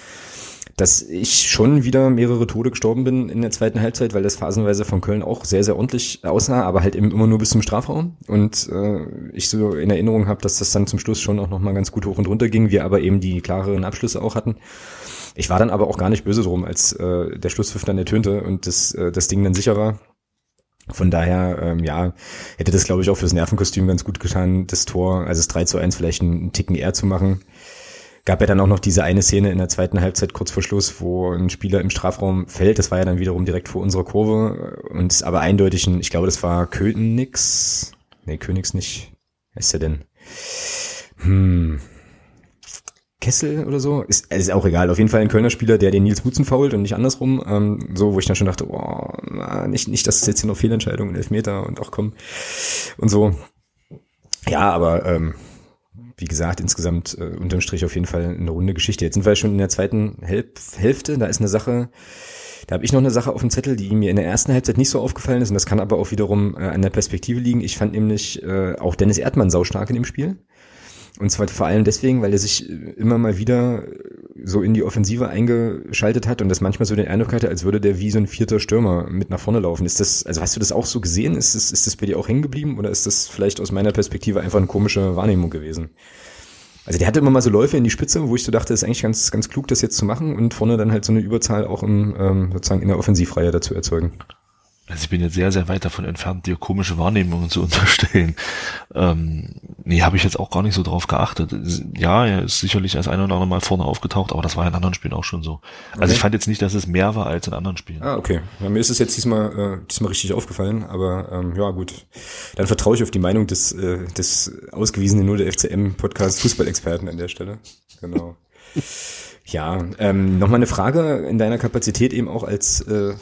[0.76, 4.84] dass ich schon wieder mehrere Tode gestorben bin in der zweiten Halbzeit, weil das phasenweise
[4.84, 8.16] von Köln auch sehr, sehr ordentlich aussah, aber halt eben immer nur bis zum Strafraum.
[8.26, 11.74] Und äh, ich so in Erinnerung habe, dass das dann zum Schluss schon auch nochmal
[11.74, 14.56] ganz gut hoch und runter ging, wir aber eben die klareren Abschlüsse auch hatten.
[15.36, 18.42] Ich war dann aber auch gar nicht böse drum, als äh, der Schlusspfiff dann ertönte
[18.42, 19.98] und das, äh, das Ding dann sicher war.
[20.90, 22.12] Von daher, ähm, ja,
[22.58, 25.64] hätte das, glaube ich, auch fürs Nervenkostüm ganz gut getan, das Tor, also das 3
[25.64, 27.40] zu 1 vielleicht einen Ticken eher zu machen.
[28.26, 31.00] Gab ja dann auch noch diese eine Szene in der zweiten Halbzeit kurz vor Schluss,
[31.00, 32.78] wo ein Spieler im Strafraum fällt.
[32.78, 36.10] Das war ja dann wiederum direkt vor unserer Kurve und ist aber eindeutig ein, ich
[36.10, 37.92] glaube, das war Königs.
[38.24, 39.12] Nee, Königs nicht.
[39.52, 40.04] Wer ist der denn?
[41.18, 41.80] Hm,
[43.24, 44.90] Kessel oder so, ist, ist auch egal.
[44.90, 47.42] Auf jeden Fall ein Kölner Spieler, der den Nils Butzen fault und nicht andersrum.
[47.46, 50.48] Ähm, so, wo ich dann schon dachte, oh, na, nicht, nicht, dass es jetzt hier
[50.48, 52.12] noch Fehlentscheidungen, Elfmeter und auch komm
[52.98, 53.34] und so.
[54.46, 55.34] Ja, aber ähm,
[56.18, 59.06] wie gesagt, insgesamt äh, unterm Strich auf jeden Fall eine runde Geschichte.
[59.06, 61.16] Jetzt sind wir schon in der zweiten Helf Hälfte.
[61.16, 61.88] Da ist eine Sache,
[62.66, 64.76] da habe ich noch eine Sache auf dem Zettel, die mir in der ersten Halbzeit
[64.76, 65.48] nicht so aufgefallen ist.
[65.48, 67.62] Und das kann aber auch wiederum äh, an der Perspektive liegen.
[67.62, 70.36] Ich fand nämlich äh, auch Dennis Erdmann saustark in dem Spiel.
[71.20, 73.84] Und zwar vor allem deswegen, weil er sich immer mal wieder
[74.42, 77.80] so in die Offensive eingeschaltet hat und das manchmal so den Eindruck hatte, als würde
[77.80, 79.86] der wie so ein vierter Stürmer mit nach vorne laufen.
[79.86, 81.36] Ist das, also hast du das auch so gesehen?
[81.36, 83.92] Ist das, ist das bei dir auch hängen geblieben oder ist das vielleicht aus meiner
[83.92, 85.90] Perspektive einfach eine komische Wahrnehmung gewesen?
[86.84, 88.84] Also der hatte immer mal so Läufe in die Spitze, wo ich so dachte, ist
[88.84, 91.66] eigentlich ganz, ganz klug, das jetzt zu machen und vorne dann halt so eine Überzahl
[91.66, 94.12] auch im, ähm, sozusagen in der Offensivreihe dazu erzeugen.
[94.86, 98.36] Also ich bin jetzt sehr, sehr weit davon entfernt, dir komische Wahrnehmungen zu unterstellen.
[98.94, 101.54] Ähm, nee, habe ich jetzt auch gar nicht so drauf geachtet.
[101.96, 104.74] Ja, er ist sicherlich als ein oder andere Mal vorne aufgetaucht, aber das war in
[104.74, 105.60] anderen Spielen auch schon so.
[105.92, 106.12] Also okay.
[106.12, 108.02] ich fand jetzt nicht, dass es mehr war als in anderen Spielen.
[108.02, 108.40] Ah, okay.
[108.60, 112.06] Ja, mir ist es jetzt diesmal, äh, diesmal richtig aufgefallen, aber ähm, ja gut.
[112.56, 117.16] Dann vertraue ich auf die Meinung des, äh, des ausgewiesenen nur der FCM-Podcast Fußballexperten an
[117.16, 117.58] der Stelle.
[118.02, 118.36] Genau.
[119.46, 123.14] ja, ähm, nochmal eine Frage in deiner Kapazität eben auch als äh,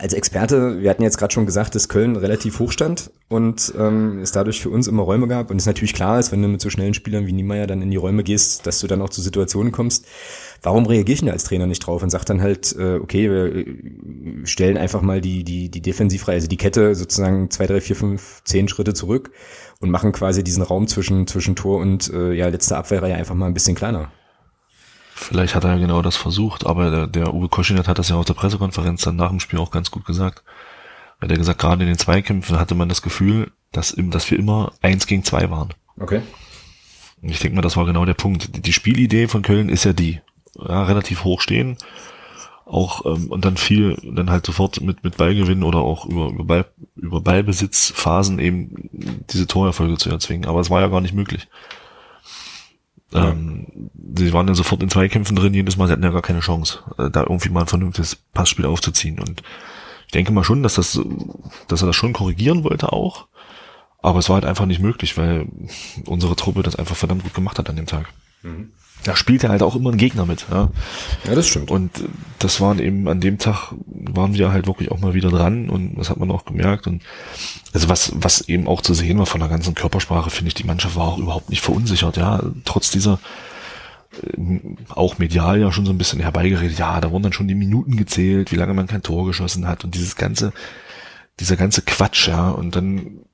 [0.00, 4.20] als Experte, wir hatten jetzt gerade schon gesagt, dass Köln relativ hoch stand und ähm,
[4.20, 5.50] es dadurch für uns immer Räume gab.
[5.50, 7.90] Und es natürlich klar ist, wenn du mit so schnellen Spielern wie Niemeyer dann in
[7.90, 10.06] die Räume gehst, dass du dann auch zu Situationen kommst.
[10.62, 13.54] Warum reagiere ich denn als Trainer nicht drauf und sag dann halt, äh, okay, wir
[13.54, 13.66] äh,
[14.44, 18.42] stellen einfach mal die, die, die Defensivreihe, also die Kette sozusagen zwei, drei, vier, fünf,
[18.44, 19.30] zehn Schritte zurück
[19.80, 23.46] und machen quasi diesen Raum zwischen, zwischen Tor und äh, ja, letzte Abwehrreihe einfach mal
[23.46, 24.10] ein bisschen kleiner.
[25.16, 28.16] Vielleicht hat er ja genau das versucht, aber der, der Uwe Koschinat hat das ja
[28.16, 30.42] auf der Pressekonferenz dann nach dem Spiel auch ganz gut gesagt.
[31.20, 34.38] Er hat ja gesagt, gerade in den Zweikämpfen hatte man das Gefühl, dass, dass wir
[34.38, 35.70] immer eins gegen zwei waren.
[36.00, 36.20] Okay.
[37.22, 38.66] Und ich denke mal, das war genau der Punkt.
[38.66, 40.20] Die Spielidee von Köln ist ja die,
[40.58, 41.78] ja, relativ hoch stehen,
[42.66, 46.44] auch ähm, und dann viel, dann halt sofort mit mit Ballgewinn oder auch über über,
[46.44, 46.64] Ball,
[46.96, 48.90] über Ballbesitzphasen eben
[49.30, 50.48] diese Torerfolge zu erzwingen.
[50.48, 51.46] Aber es war ja gar nicht möglich.
[53.14, 53.30] Ja.
[53.30, 56.40] Ähm, sie waren dann sofort in Zweikämpfen drin, jedes Mal, sie hatten ja gar keine
[56.40, 59.20] Chance, äh, da irgendwie mal ein vernünftiges Passspiel aufzuziehen.
[59.20, 59.42] Und
[60.06, 61.00] ich denke mal schon, dass das,
[61.68, 63.26] dass er das schon korrigieren wollte auch.
[64.02, 65.46] Aber es war halt einfach nicht möglich, weil
[66.04, 68.08] unsere Truppe das einfach verdammt gut gemacht hat an dem Tag.
[68.42, 70.46] Mhm da spielt er halt auch immer ein Gegner mit.
[70.50, 70.70] Ja,
[71.26, 71.70] ja das stimmt.
[71.70, 71.90] Und
[72.38, 75.96] das waren eben an dem Tag waren wir halt wirklich auch mal wieder dran und
[75.96, 77.02] das hat man auch gemerkt und
[77.72, 80.64] also was was eben auch zu sehen war von der ganzen Körpersprache finde ich die
[80.64, 82.16] Mannschaft war auch überhaupt nicht verunsichert.
[82.16, 83.18] Ja, trotz dieser
[84.22, 86.78] äh, auch medial ja schon so ein bisschen herbeigeredet.
[86.78, 89.84] Ja, da wurden dann schon die Minuten gezählt, wie lange man kein Tor geschossen hat
[89.84, 90.52] und dieses ganze
[91.40, 92.28] dieser ganze Quatsch.
[92.28, 93.24] Ja, und dann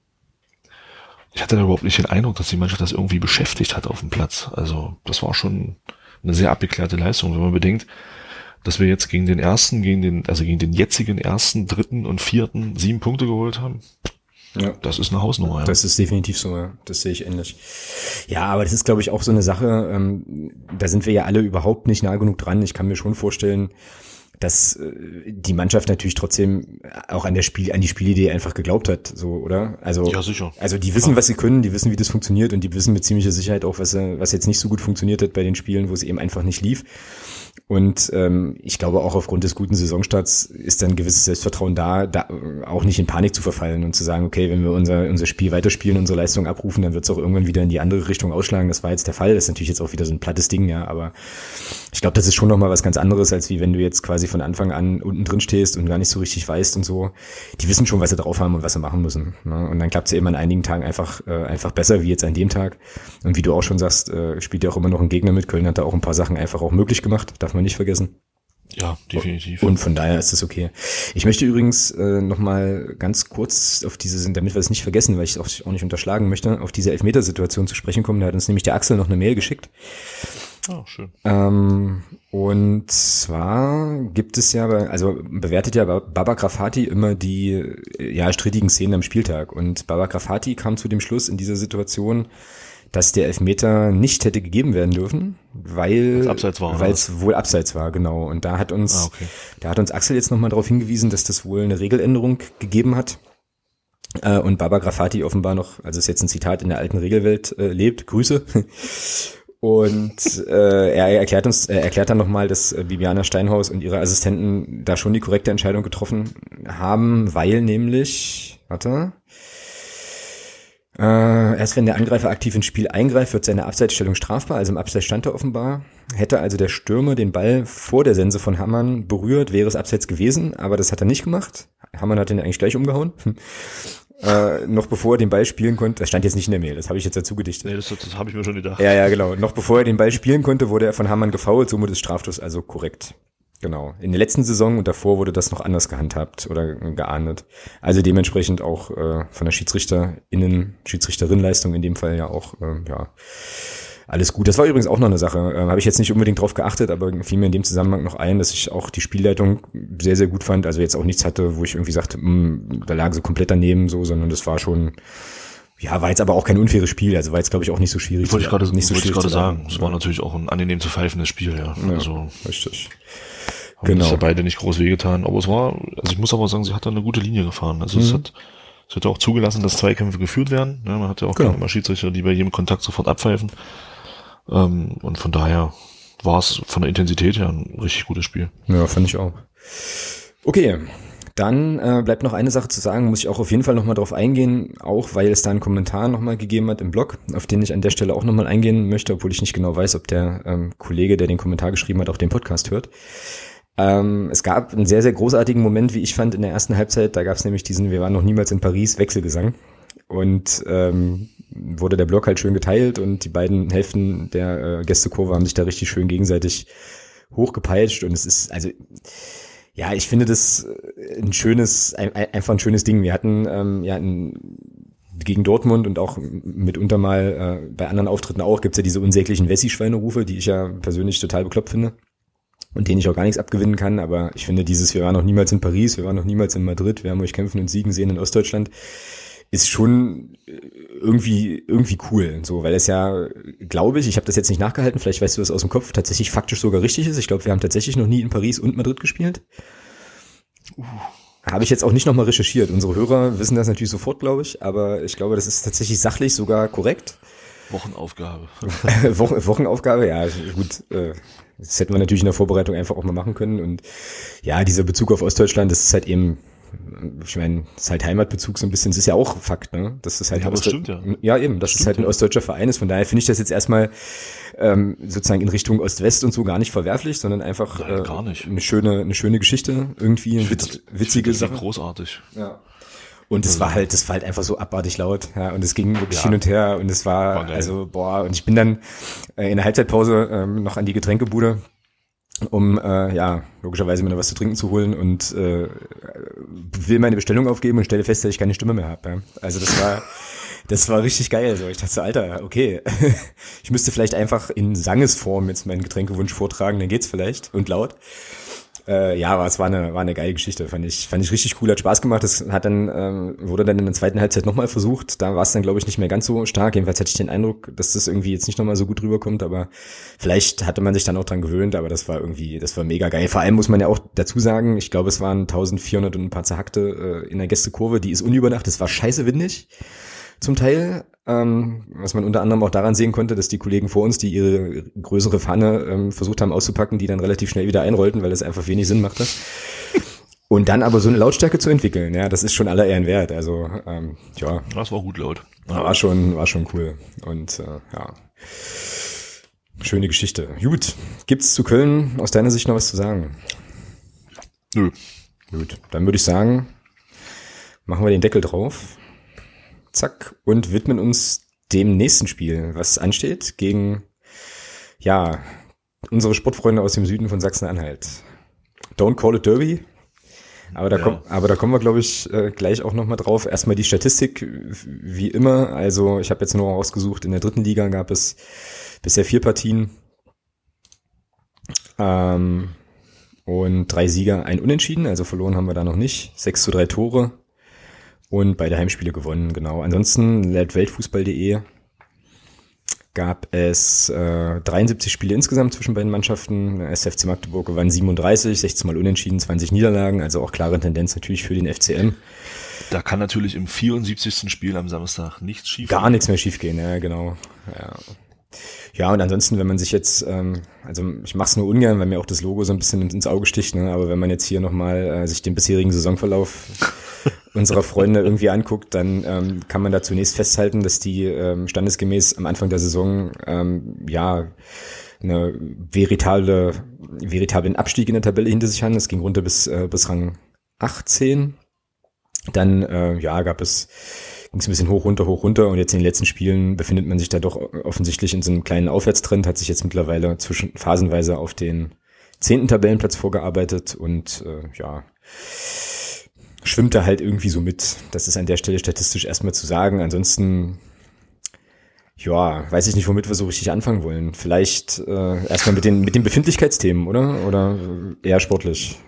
[1.32, 4.00] ich hatte da überhaupt nicht den Eindruck, dass die Mannschaft das irgendwie beschäftigt hat auf
[4.00, 4.50] dem Platz.
[4.52, 5.76] Also das war schon
[6.22, 7.86] eine sehr abgeklärte Leistung, wenn man bedenkt,
[8.64, 12.20] dass wir jetzt gegen den ersten, gegen den, also gegen den jetzigen ersten, dritten und
[12.20, 13.80] vierten sieben Punkte geholt haben.
[14.54, 14.72] Ja.
[14.82, 15.64] Das ist eine Hausnummer, ja.
[15.64, 16.72] Das ist definitiv so, ja.
[16.84, 17.56] Das sehe ich ähnlich.
[18.26, 21.24] Ja, aber das ist, glaube ich, auch so eine Sache, ähm, da sind wir ja
[21.24, 22.60] alle überhaupt nicht nah genug dran.
[22.62, 23.70] Ich kann mir schon vorstellen,
[24.40, 24.90] dass äh,
[25.26, 29.34] die Mannschaft natürlich trotzdem auch an der Spiel, an die Spielidee einfach geglaubt hat, so,
[29.34, 29.78] oder?
[29.82, 30.52] Also, ja, sicher.
[30.58, 33.04] Also die wissen, was sie können, die wissen, wie das funktioniert und die wissen mit
[33.04, 35.94] ziemlicher Sicherheit auch, was, was jetzt nicht so gut funktioniert hat bei den Spielen, wo
[35.94, 36.84] es eben einfach nicht lief.
[37.68, 42.26] Und ähm, ich glaube auch aufgrund des guten Saisonstarts ist dann gewisses Selbstvertrauen da, da
[42.66, 45.52] auch nicht in Panik zu verfallen und zu sagen, okay, wenn wir unser, unser Spiel
[45.52, 48.68] weiterspielen, unsere Leistung abrufen, dann wird es auch irgendwann wieder in die andere Richtung ausschlagen.
[48.68, 49.34] Das war jetzt der Fall.
[49.34, 51.12] Das ist natürlich jetzt auch wieder so ein plattes Ding, ja, aber
[51.92, 54.26] ich glaube, das ist schon nochmal was ganz anderes, als wie wenn du jetzt quasi
[54.26, 57.10] von Anfang an unten drin stehst und gar nicht so richtig weißt und so.
[57.60, 59.34] Die wissen schon, was sie drauf haben und was sie machen müssen.
[59.44, 59.68] Ne?
[59.68, 62.24] Und dann klappt es ja immer an einigen Tagen einfach, äh, einfach besser, wie jetzt
[62.24, 62.78] an dem Tag.
[63.24, 65.48] Und wie du auch schon sagst, äh, spielt ja auch immer noch ein Gegner mit.
[65.48, 68.20] Köln hat da auch ein paar Sachen einfach auch möglich gemacht, darf man nicht vergessen.
[68.74, 69.62] Ja, definitiv.
[69.62, 70.70] Und von daher ist es okay.
[71.14, 75.16] Ich möchte übrigens äh, noch mal ganz kurz auf diese, damit wir es nicht vergessen,
[75.16, 78.20] weil ich es auch nicht unterschlagen möchte, auf diese Elfmetersituation zu sprechen kommen.
[78.20, 79.68] Da hat uns nämlich der Axel noch eine Mail geschickt.
[80.68, 81.10] Oh, schön.
[81.24, 87.64] Ähm, und zwar gibt es ja, also bewertet ja Baba Grafati immer die
[87.98, 89.52] ja strittigen Szenen am Spieltag.
[89.52, 92.28] Und Baba Grafati kam zu dem Schluss in dieser Situation,
[92.92, 98.28] dass der Elfmeter nicht hätte gegeben werden dürfen, weil weil es wohl abseits war, genau.
[98.28, 99.26] Und da hat uns, ah, okay.
[99.60, 103.18] da hat uns Axel jetzt nochmal darauf hingewiesen, dass das wohl eine Regeländerung gegeben hat.
[104.22, 107.56] Äh, und Baba Grafati offenbar noch, also ist jetzt ein Zitat in der alten Regelwelt
[107.58, 108.44] äh, lebt, Grüße.
[109.60, 113.98] Und äh, er erklärt uns, er erklärt dann nochmal, dass äh, Bibiana Steinhaus und ihre
[113.98, 116.30] Assistenten da schon die korrekte Entscheidung getroffen
[116.66, 119.12] haben, weil nämlich, warte,
[121.00, 124.76] äh, erst wenn der Angreifer aktiv ins Spiel eingreift, wird seine Abseitsstellung strafbar, also im
[124.76, 125.80] Abseits stand er offenbar.
[126.14, 130.08] Hätte also der Stürmer den Ball vor der Sense von Hammann berührt, wäre es Abseits
[130.08, 131.68] gewesen, aber das hat er nicht gemacht.
[131.98, 133.14] Hammann hat ihn eigentlich gleich umgehauen.
[134.22, 136.76] äh, noch bevor er den Ball spielen konnte, das stand jetzt nicht in der Mail,
[136.76, 137.70] das habe ich jetzt dazu gedichtet.
[137.70, 138.78] Nee, das, das habe ich mir schon gedacht.
[138.78, 139.34] Ja, ja, genau.
[139.36, 142.40] Noch bevor er den Ball spielen konnte, wurde er von Hammann gefoult, somit ist Strafstoß
[142.40, 143.14] also korrekt.
[143.62, 143.94] Genau.
[144.00, 147.44] In der letzten Saison und davor wurde das noch anders gehandhabt oder geahndet.
[147.82, 153.10] Also dementsprechend auch äh, von der Schiedsrichterinnen, Schiedsrichterinleistung in dem Fall ja auch, äh, ja,
[154.10, 154.48] alles gut.
[154.48, 155.38] Das war übrigens auch noch eine Sache.
[155.54, 158.16] Äh, Habe ich jetzt nicht unbedingt drauf geachtet, aber fiel mir in dem Zusammenhang noch
[158.16, 159.60] ein, dass ich auch die Spielleitung
[160.00, 160.66] sehr, sehr gut fand.
[160.66, 163.50] Also jetzt auch nichts hatte, wo ich irgendwie sagte, mh, hm, da lagen sie komplett
[163.50, 164.92] daneben so, sondern das war schon,
[165.78, 167.90] ja, war jetzt aber auch kein unfaires Spiel, also war jetzt glaube ich auch nicht
[167.90, 168.32] so schwierig.
[168.32, 169.66] Wollte ich gerade nicht so wollte ich gerade sagen.
[169.68, 171.76] Es war natürlich auch ein angenehm zu pfeifendes Spiel, ja.
[171.76, 172.90] ja also richtig.
[173.80, 174.10] Haben Genau.
[174.10, 175.24] ja beide nicht groß wehgetan.
[175.24, 177.80] Aber es war, also ich muss aber sagen, sie hat da eine gute Linie gefahren.
[177.82, 178.16] Also es Mhm.
[178.18, 178.32] hat,
[178.88, 180.82] es hat auch zugelassen, dass Zweikämpfe geführt werden.
[180.86, 181.52] Ja, man hat ja auch Genau.
[181.52, 183.50] keine Schiedsrichter, die bei jedem Kontakt sofort abpfeifen.
[184.50, 185.72] Ähm, und von daher
[186.22, 188.50] war es von der Intensität her ein richtig gutes Spiel.
[188.66, 189.32] Ja, fand ich auch.
[190.44, 190.78] Okay,
[191.36, 193.94] dann äh, bleibt noch eine Sache zu sagen, muss ich auch auf jeden Fall nochmal
[193.94, 197.62] drauf eingehen, auch weil es da einen Kommentar nochmal gegeben hat im Blog, auf den
[197.62, 200.42] ich an der Stelle auch nochmal eingehen möchte, obwohl ich nicht genau weiß, ob der
[200.44, 202.90] ähm, Kollege, der den Kommentar geschrieben hat, auch den Podcast hört.
[203.78, 207.16] Ähm, es gab einen sehr, sehr großartigen Moment, wie ich fand, in der ersten Halbzeit.
[207.16, 209.54] Da gab es nämlich diesen, wir waren noch niemals in Paris, Wechselgesang.
[210.08, 215.34] Und ähm, wurde der Block halt schön geteilt und die beiden Hälften der äh, Gästekurve
[215.34, 216.66] haben sich da richtig schön gegenseitig
[217.34, 218.04] hochgepeitscht.
[218.04, 218.70] Und es ist, also,
[219.74, 220.64] ja, ich finde das
[220.96, 223.02] äh, ein schönes, ein, ein- einfach ein schönes Ding.
[223.02, 224.34] Wir hatten ähm, ja ein,
[225.24, 229.48] gegen Dortmund und auch mitunter mal äh, bei anderen Auftritten auch, gibt's ja diese unsäglichen
[229.48, 231.92] Wessi-Schweinerufe, die ich ja persönlich total bekloppt finde
[232.74, 233.98] und denen ich auch gar nichts abgewinnen kann.
[233.98, 236.64] Aber ich finde dieses, wir waren noch niemals in Paris, wir waren noch niemals in
[236.64, 238.70] Madrid, wir haben euch kämpfen und siegen sehen in Ostdeutschland,
[239.50, 240.52] ist schon äh,
[241.00, 243.28] irgendwie irgendwie cool, so, weil es ja,
[243.68, 245.92] glaube ich, ich habe das jetzt nicht nachgehalten, vielleicht weißt du das aus dem Kopf,
[245.92, 247.18] tatsächlich faktisch sogar richtig ist.
[247.18, 249.42] Ich glaube, wir haben tatsächlich noch nie in Paris und Madrid gespielt.
[251.42, 252.70] Habe ich jetzt auch nicht nochmal recherchiert.
[252.70, 256.34] Unsere Hörer wissen das natürlich sofort, glaube ich, aber ich glaube, das ist tatsächlich sachlich
[256.34, 257.18] sogar korrekt.
[257.70, 258.48] Wochenaufgabe.
[259.18, 260.84] Wochen, Wochenaufgabe, ja, gut.
[260.90, 261.12] Äh,
[261.58, 263.60] das hätten wir natürlich in der Vorbereitung einfach auch mal machen können.
[263.60, 263.82] Und
[264.42, 266.38] ja, dieser Bezug auf Ostdeutschland, das ist halt eben,
[267.26, 269.98] ich meine, das ist halt Heimatbezug so ein bisschen, das ist ja auch Fakt, ne?
[270.02, 271.02] Das ist halt Ja, das Ostdeu- stimmt ja.
[271.20, 272.08] Ja, eben, dass es Stimmt, halt ein ja.
[272.08, 272.78] ostdeutscher Verein ist.
[272.78, 273.90] Von daher finde ich das jetzt erstmal
[274.56, 278.22] ähm, sozusagen in Richtung Ost-West und so gar nicht verwerflich, sondern einfach Nein, äh, gar
[278.22, 278.46] nicht.
[278.46, 281.54] eine schöne, eine schöne Geschichte irgendwie, eine Ich witz, das- ich witzige das Sache.
[281.54, 282.20] großartig.
[282.36, 282.60] Ja.
[283.32, 285.94] Und es war halt, das war halt einfach so abartig laut, ja, und es ging
[286.00, 286.24] wirklich Ja.
[286.24, 287.54] hin und her und es war, geil.
[287.54, 288.80] also, boah, und ich bin dann
[289.36, 291.62] äh, in der Halbzeitpause ähm, noch an die Getränkebude,
[292.50, 295.68] um, äh, ja, logischerweise mir noch was zu trinken zu holen und äh,
[296.48, 299.16] will meine Bestellung aufgeben und stelle fest, dass ich keine Stimme mehr habe, ja.
[299.42, 300.02] Also das war,
[300.66, 301.68] das war richtig geil, so.
[301.68, 302.80] Ich dachte so, Alter, okay,
[303.62, 307.94] ich müsste vielleicht einfach in Sangesform jetzt meinen Getränkewunsch vortragen, dann geht's vielleicht und laut.
[308.90, 311.62] Äh, ja, aber es war eine, war eine geile Geschichte, fand ich, fand ich richtig
[311.62, 312.24] cool, hat Spaß gemacht.
[312.24, 315.22] Das hat dann, ähm, wurde dann in der zweiten Halbzeit nochmal versucht.
[315.22, 316.74] Da war es dann, glaube ich, nicht mehr ganz so stark.
[316.74, 319.68] Jedenfalls hatte ich den Eindruck, dass das irgendwie jetzt nicht nochmal so gut rüberkommt, aber
[320.18, 323.10] vielleicht hatte man sich dann auch dran gewöhnt, aber das war irgendwie, das war mega
[323.10, 323.28] geil.
[323.28, 326.30] Vor allem muss man ja auch dazu sagen, ich glaube, es waren 1400 und ein
[326.30, 329.68] paar zerhackte äh, in der Gästekurve, die ist unüberdacht, es war scheiße windig
[330.40, 334.02] zum Teil, ähm, was man unter anderem auch daran sehen konnte, dass die Kollegen vor
[334.02, 338.22] uns, die ihre größere Pfanne ähm, versucht haben auszupacken, die dann relativ schnell wieder einrollten,
[338.22, 339.26] weil das einfach wenig Sinn machte.
[340.48, 343.30] Und dann aber so eine Lautstärke zu entwickeln, ja, das ist schon aller Ehren wert.
[343.30, 345.44] Also ähm, ja, Das war gut laut.
[345.66, 346.98] war schon, war schon cool.
[347.24, 348.14] Und äh, ja,
[349.80, 350.48] schöne Geschichte.
[350.60, 353.36] Gut, gibt's zu Köln aus deiner Sicht noch was zu sagen?
[354.74, 354.90] Nö.
[355.52, 356.66] Gut, dann würde ich sagen,
[357.86, 358.96] machen wir den Deckel drauf.
[359.92, 360.36] Zack.
[360.44, 364.02] Und widmen uns dem nächsten Spiel, was ansteht, gegen,
[364.98, 365.38] ja,
[366.10, 368.08] unsere Sportfreunde aus dem Süden von Sachsen-Anhalt.
[368.96, 369.84] Don't call it Derby.
[370.74, 371.02] Aber da, Ja.
[371.02, 373.46] komm, aber da kommen wir, glaube ich, äh, gleich auch nochmal drauf.
[373.46, 374.46] Erstmal die Statistik,
[374.86, 375.70] wie immer.
[375.70, 378.36] Also ich habe jetzt nur rausgesucht, in der dritten Liga gab es
[379.02, 379.90] bisher vier Partien.
[381.98, 382.70] Ähm,
[383.44, 386.32] und drei Sieger, ein Unentschieden, also verloren haben wir da noch nicht.
[386.38, 387.32] Sechs zu drei Tore
[388.30, 389.82] und beide Heimspiele gewonnen, genau.
[389.82, 391.60] Ansonsten, laut Weltfußball.de
[393.12, 396.80] gab es äh, 73 Spiele insgesamt zwischen beiden Mannschaften.
[396.80, 401.54] SFC Magdeburg gewann 37, 16 Mal Unentschieden, 20 Niederlagen, also auch klare Tendenz natürlich für
[401.54, 402.14] den FCM.
[402.90, 404.50] Da kann natürlich im 74.
[404.50, 407.36] Spiel am Samstag nichts schief Gar nichts mehr schiefgehen, ja, genau.
[407.76, 407.96] Ja.
[408.94, 412.06] Ja, und ansonsten, wenn man sich jetzt, ähm, also ich mache es nur ungern, weil
[412.06, 413.92] mir auch das Logo so ein bisschen ins Auge sticht, ne?
[413.92, 416.66] aber wenn man jetzt hier nochmal äh, sich den bisherigen Saisonverlauf
[417.54, 422.38] unserer Freunde irgendwie anguckt, dann ähm, kann man da zunächst festhalten, dass die ähm, standesgemäß
[422.38, 424.52] am Anfang der Saison ähm, ja
[425.22, 426.72] eine veritable,
[427.22, 428.94] veritablen Abstieg in der Tabelle hinter sich haben.
[428.94, 430.38] Es ging runter bis, äh, bis Rang
[430.78, 431.54] 18.
[432.52, 433.88] Dann äh, ja, gab es
[434.50, 437.06] ging es ein bisschen hoch, runter, hoch, runter und jetzt in den letzten Spielen befindet
[437.06, 440.72] man sich da doch offensichtlich in so einem kleinen Aufwärtstrend, hat sich jetzt mittlerweile zwischen
[440.74, 441.94] phasenweise auf den
[442.40, 445.04] zehnten Tabellenplatz vorgearbeitet und äh, ja,
[446.62, 447.96] schwimmt da halt irgendwie so mit.
[448.10, 450.00] Das ist an der Stelle statistisch erstmal zu sagen.
[450.00, 450.78] Ansonsten,
[452.16, 454.34] ja, weiß ich nicht, womit wir so richtig anfangen wollen.
[454.34, 457.46] Vielleicht äh, erstmal mit den, mit den Befindlichkeitsthemen, oder?
[457.46, 457.78] Oder
[458.22, 458.98] eher sportlich?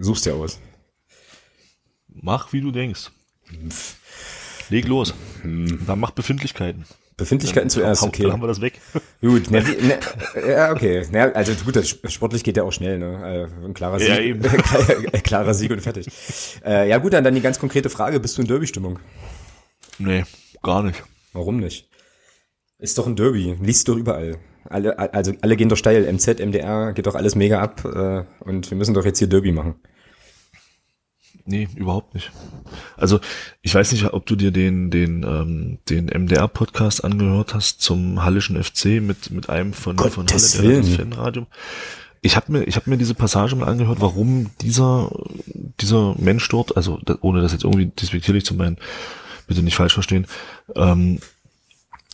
[0.00, 0.58] Suchst dir aus.
[2.08, 3.10] Mach, wie du denkst.
[4.70, 5.14] Leg los.
[5.42, 6.84] Dann mach Befindlichkeiten.
[7.16, 8.24] Befindlichkeiten zuerst, okay.
[8.24, 8.78] Dann haben wir das weg.
[9.22, 9.54] Gut, wie,
[9.86, 9.98] ne,
[10.46, 11.06] ja, okay.
[11.10, 13.48] Ne, also gut, das sportlich geht ja auch schnell, ne?
[13.62, 14.08] Äh, Ein klarer Sieg.
[14.08, 14.42] Ja, eben.
[15.22, 16.06] klarer Sieg und fertig.
[16.64, 18.98] Äh, ja gut, dann, dann die ganz konkrete Frage, bist du in Derby-Stimmung?
[19.98, 20.24] Nee,
[20.62, 21.02] gar nicht.
[21.32, 21.88] Warum nicht?
[22.78, 24.36] Ist doch ein Derby, liest doch überall.
[24.68, 28.70] Alle, also alle gehen doch steil, MZ, MDR, geht doch alles mega ab äh, und
[28.70, 29.76] wir müssen doch jetzt hier Derby machen.
[31.46, 32.32] Nee, überhaupt nicht.
[32.96, 33.20] Also
[33.62, 38.62] ich weiß nicht, ob du dir den den ähm, den MDR-Podcast angehört hast zum Hallischen
[38.62, 41.46] FC mit mit einem von von Halle der das Fanradio.
[42.20, 45.12] Ich habe mir ich habe mir diese Passage mal angehört, warum dieser
[45.80, 48.78] dieser Mensch dort, also ohne das jetzt irgendwie despektierlich zu meinen,
[49.46, 50.26] bitte nicht falsch verstehen,
[50.74, 51.20] ähm,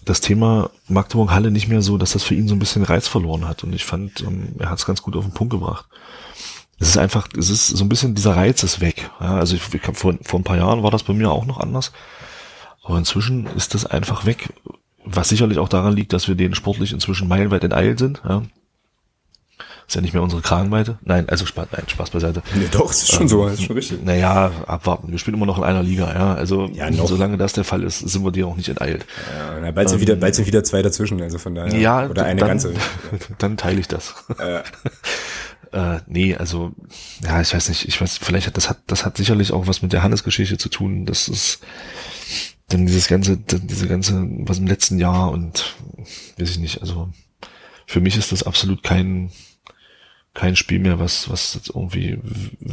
[0.04, 3.06] das Thema Magdeburg Halle nicht mehr so, dass das für ihn so ein bisschen Reiz
[3.06, 3.62] verloren hat.
[3.64, 5.86] Und ich fand, ähm, er hat es ganz gut auf den Punkt gebracht.
[6.82, 9.08] Es ist einfach, es ist so ein bisschen, dieser Reiz ist weg.
[9.20, 11.46] Ja, also ich, ich hab vor, vor ein paar Jahren war das bei mir auch
[11.46, 11.92] noch anders.
[12.82, 14.48] Aber inzwischen ist das einfach weg.
[15.04, 18.20] Was sicherlich auch daran liegt, dass wir denen sportlich inzwischen meilenweit enteilt sind.
[18.28, 18.42] Ja.
[19.86, 20.98] Ist ja nicht mehr unsere Kragenweite.
[21.04, 22.42] Nein, also Spaß, nein, Spaß beiseite.
[22.54, 24.04] Nee, doch, es ist schon so, das ist schon richtig.
[24.04, 25.12] Naja, abwarten.
[25.12, 26.34] Wir spielen immer noch in einer Liga, ja.
[26.34, 27.06] Also Ja, noch.
[27.06, 29.06] solange das der Fall ist, sind wir dir auch nicht enteilt.
[29.36, 31.76] Ja, na, bald, sind wieder, bald sind wieder zwei dazwischen, also von daher.
[31.78, 32.74] Ja, oder eine dann, ganze.
[33.38, 34.14] Dann teile ich das.
[34.38, 34.60] äh,
[36.06, 36.72] nee, also
[37.24, 39.82] ja, ich weiß nicht, ich weiß, vielleicht hat das hat das hat sicherlich auch was
[39.82, 41.06] mit der Hannes-Geschichte zu tun.
[41.06, 41.60] Das ist
[42.68, 45.74] dann dieses ganze, diese ganze, was im letzten Jahr und
[46.38, 47.10] weiß ich nicht, also
[47.86, 49.30] für mich ist das absolut kein
[50.34, 52.18] kein Spiel mehr, was was jetzt irgendwie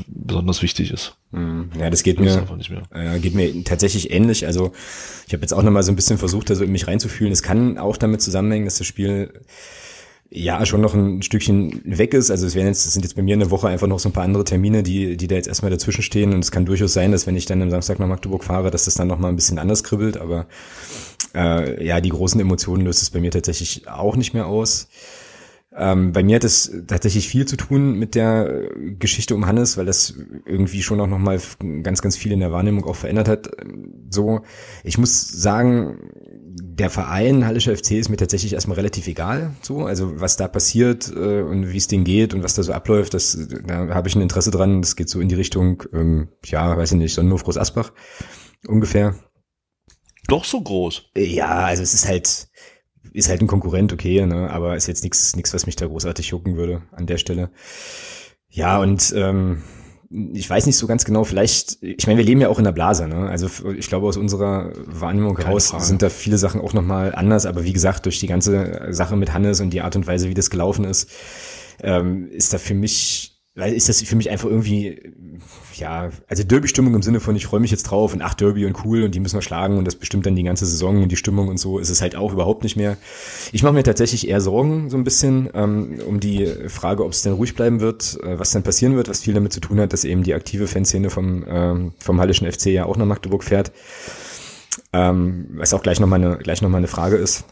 [0.08, 1.18] besonders wichtig ist.
[1.32, 2.84] Hm, Ja, das geht Das mir, nicht mehr.
[2.92, 4.46] äh, geht mir tatsächlich ähnlich.
[4.46, 4.72] Also
[5.28, 7.34] ich habe jetzt auch nochmal so ein bisschen versucht, da so in mich reinzufühlen.
[7.34, 9.42] Es kann auch damit zusammenhängen, dass das Spiel
[10.32, 12.30] ja schon noch ein Stückchen weg ist.
[12.30, 14.10] Also es werden jetzt, es sind jetzt bei mir in der Woche einfach noch so
[14.10, 16.34] ein paar andere Termine, die, die da jetzt erstmal dazwischen stehen.
[16.34, 18.86] Und es kann durchaus sein, dass wenn ich dann am Samstag nach Magdeburg fahre, dass
[18.86, 20.18] das dann nochmal ein bisschen anders kribbelt.
[20.18, 20.46] Aber
[21.34, 24.88] äh, ja, die großen Emotionen löst es bei mir tatsächlich auch nicht mehr aus.
[25.76, 29.86] Ähm, bei mir hat es tatsächlich viel zu tun mit der Geschichte um Hannes, weil
[29.86, 30.16] das
[30.46, 31.40] irgendwie schon auch nochmal
[31.84, 33.50] ganz, ganz viel in der Wahrnehmung auch verändert hat.
[34.10, 34.42] So,
[34.84, 36.00] ich muss sagen,
[36.62, 39.56] der Verein Hallischer FC ist mir tatsächlich erstmal relativ egal.
[39.62, 42.74] So, also was da passiert äh, und wie es denen geht und was da so
[42.74, 44.82] abläuft, das, da habe ich ein Interesse dran.
[44.82, 47.92] Das geht so in die Richtung, ähm, ja, weiß ich nicht, Sonnenhof Groß Asbach
[48.68, 49.16] ungefähr.
[50.28, 51.12] Doch so groß.
[51.18, 52.50] Ja, also es ist halt,
[53.14, 54.50] ist halt ein Konkurrent, okay, ne?
[54.50, 57.52] aber ist jetzt nichts, nichts, was mich da großartig jucken würde an der Stelle.
[58.48, 59.64] Ja, und ähm,
[60.12, 62.72] ich weiß nicht so ganz genau, vielleicht, ich meine, wir leben ja auch in der
[62.72, 63.30] Blase, ne?
[63.30, 65.84] Also ich glaube, aus unserer Wahrnehmung Keine heraus Frage.
[65.84, 69.34] sind da viele Sachen auch nochmal anders, aber wie gesagt, durch die ganze Sache mit
[69.34, 71.12] Hannes und die Art und Weise, wie das gelaufen ist,
[71.84, 75.14] ähm, ist da für mich, weil ist das für mich einfach irgendwie,
[75.76, 78.86] ja, also Derby-Stimmung im Sinne von, ich freue mich jetzt drauf und ach, Derby und
[78.86, 81.16] cool und die müssen wir schlagen und das bestimmt dann die ganze Saison und die
[81.16, 82.98] Stimmung und so ist es halt auch überhaupt nicht mehr.
[83.52, 87.22] Ich mache mir tatsächlich eher Sorgen so ein bisschen ähm, um die Frage, ob es
[87.22, 89.94] denn ruhig bleiben wird, äh, was dann passieren wird, was viel damit zu tun hat,
[89.94, 93.72] dass eben die aktive Fanszene vom, ähm, vom Hallischen FC ja auch nach Magdeburg fährt.
[94.94, 97.46] Ähm, was auch gleich nochmal eine, gleich noch eine Frage ist.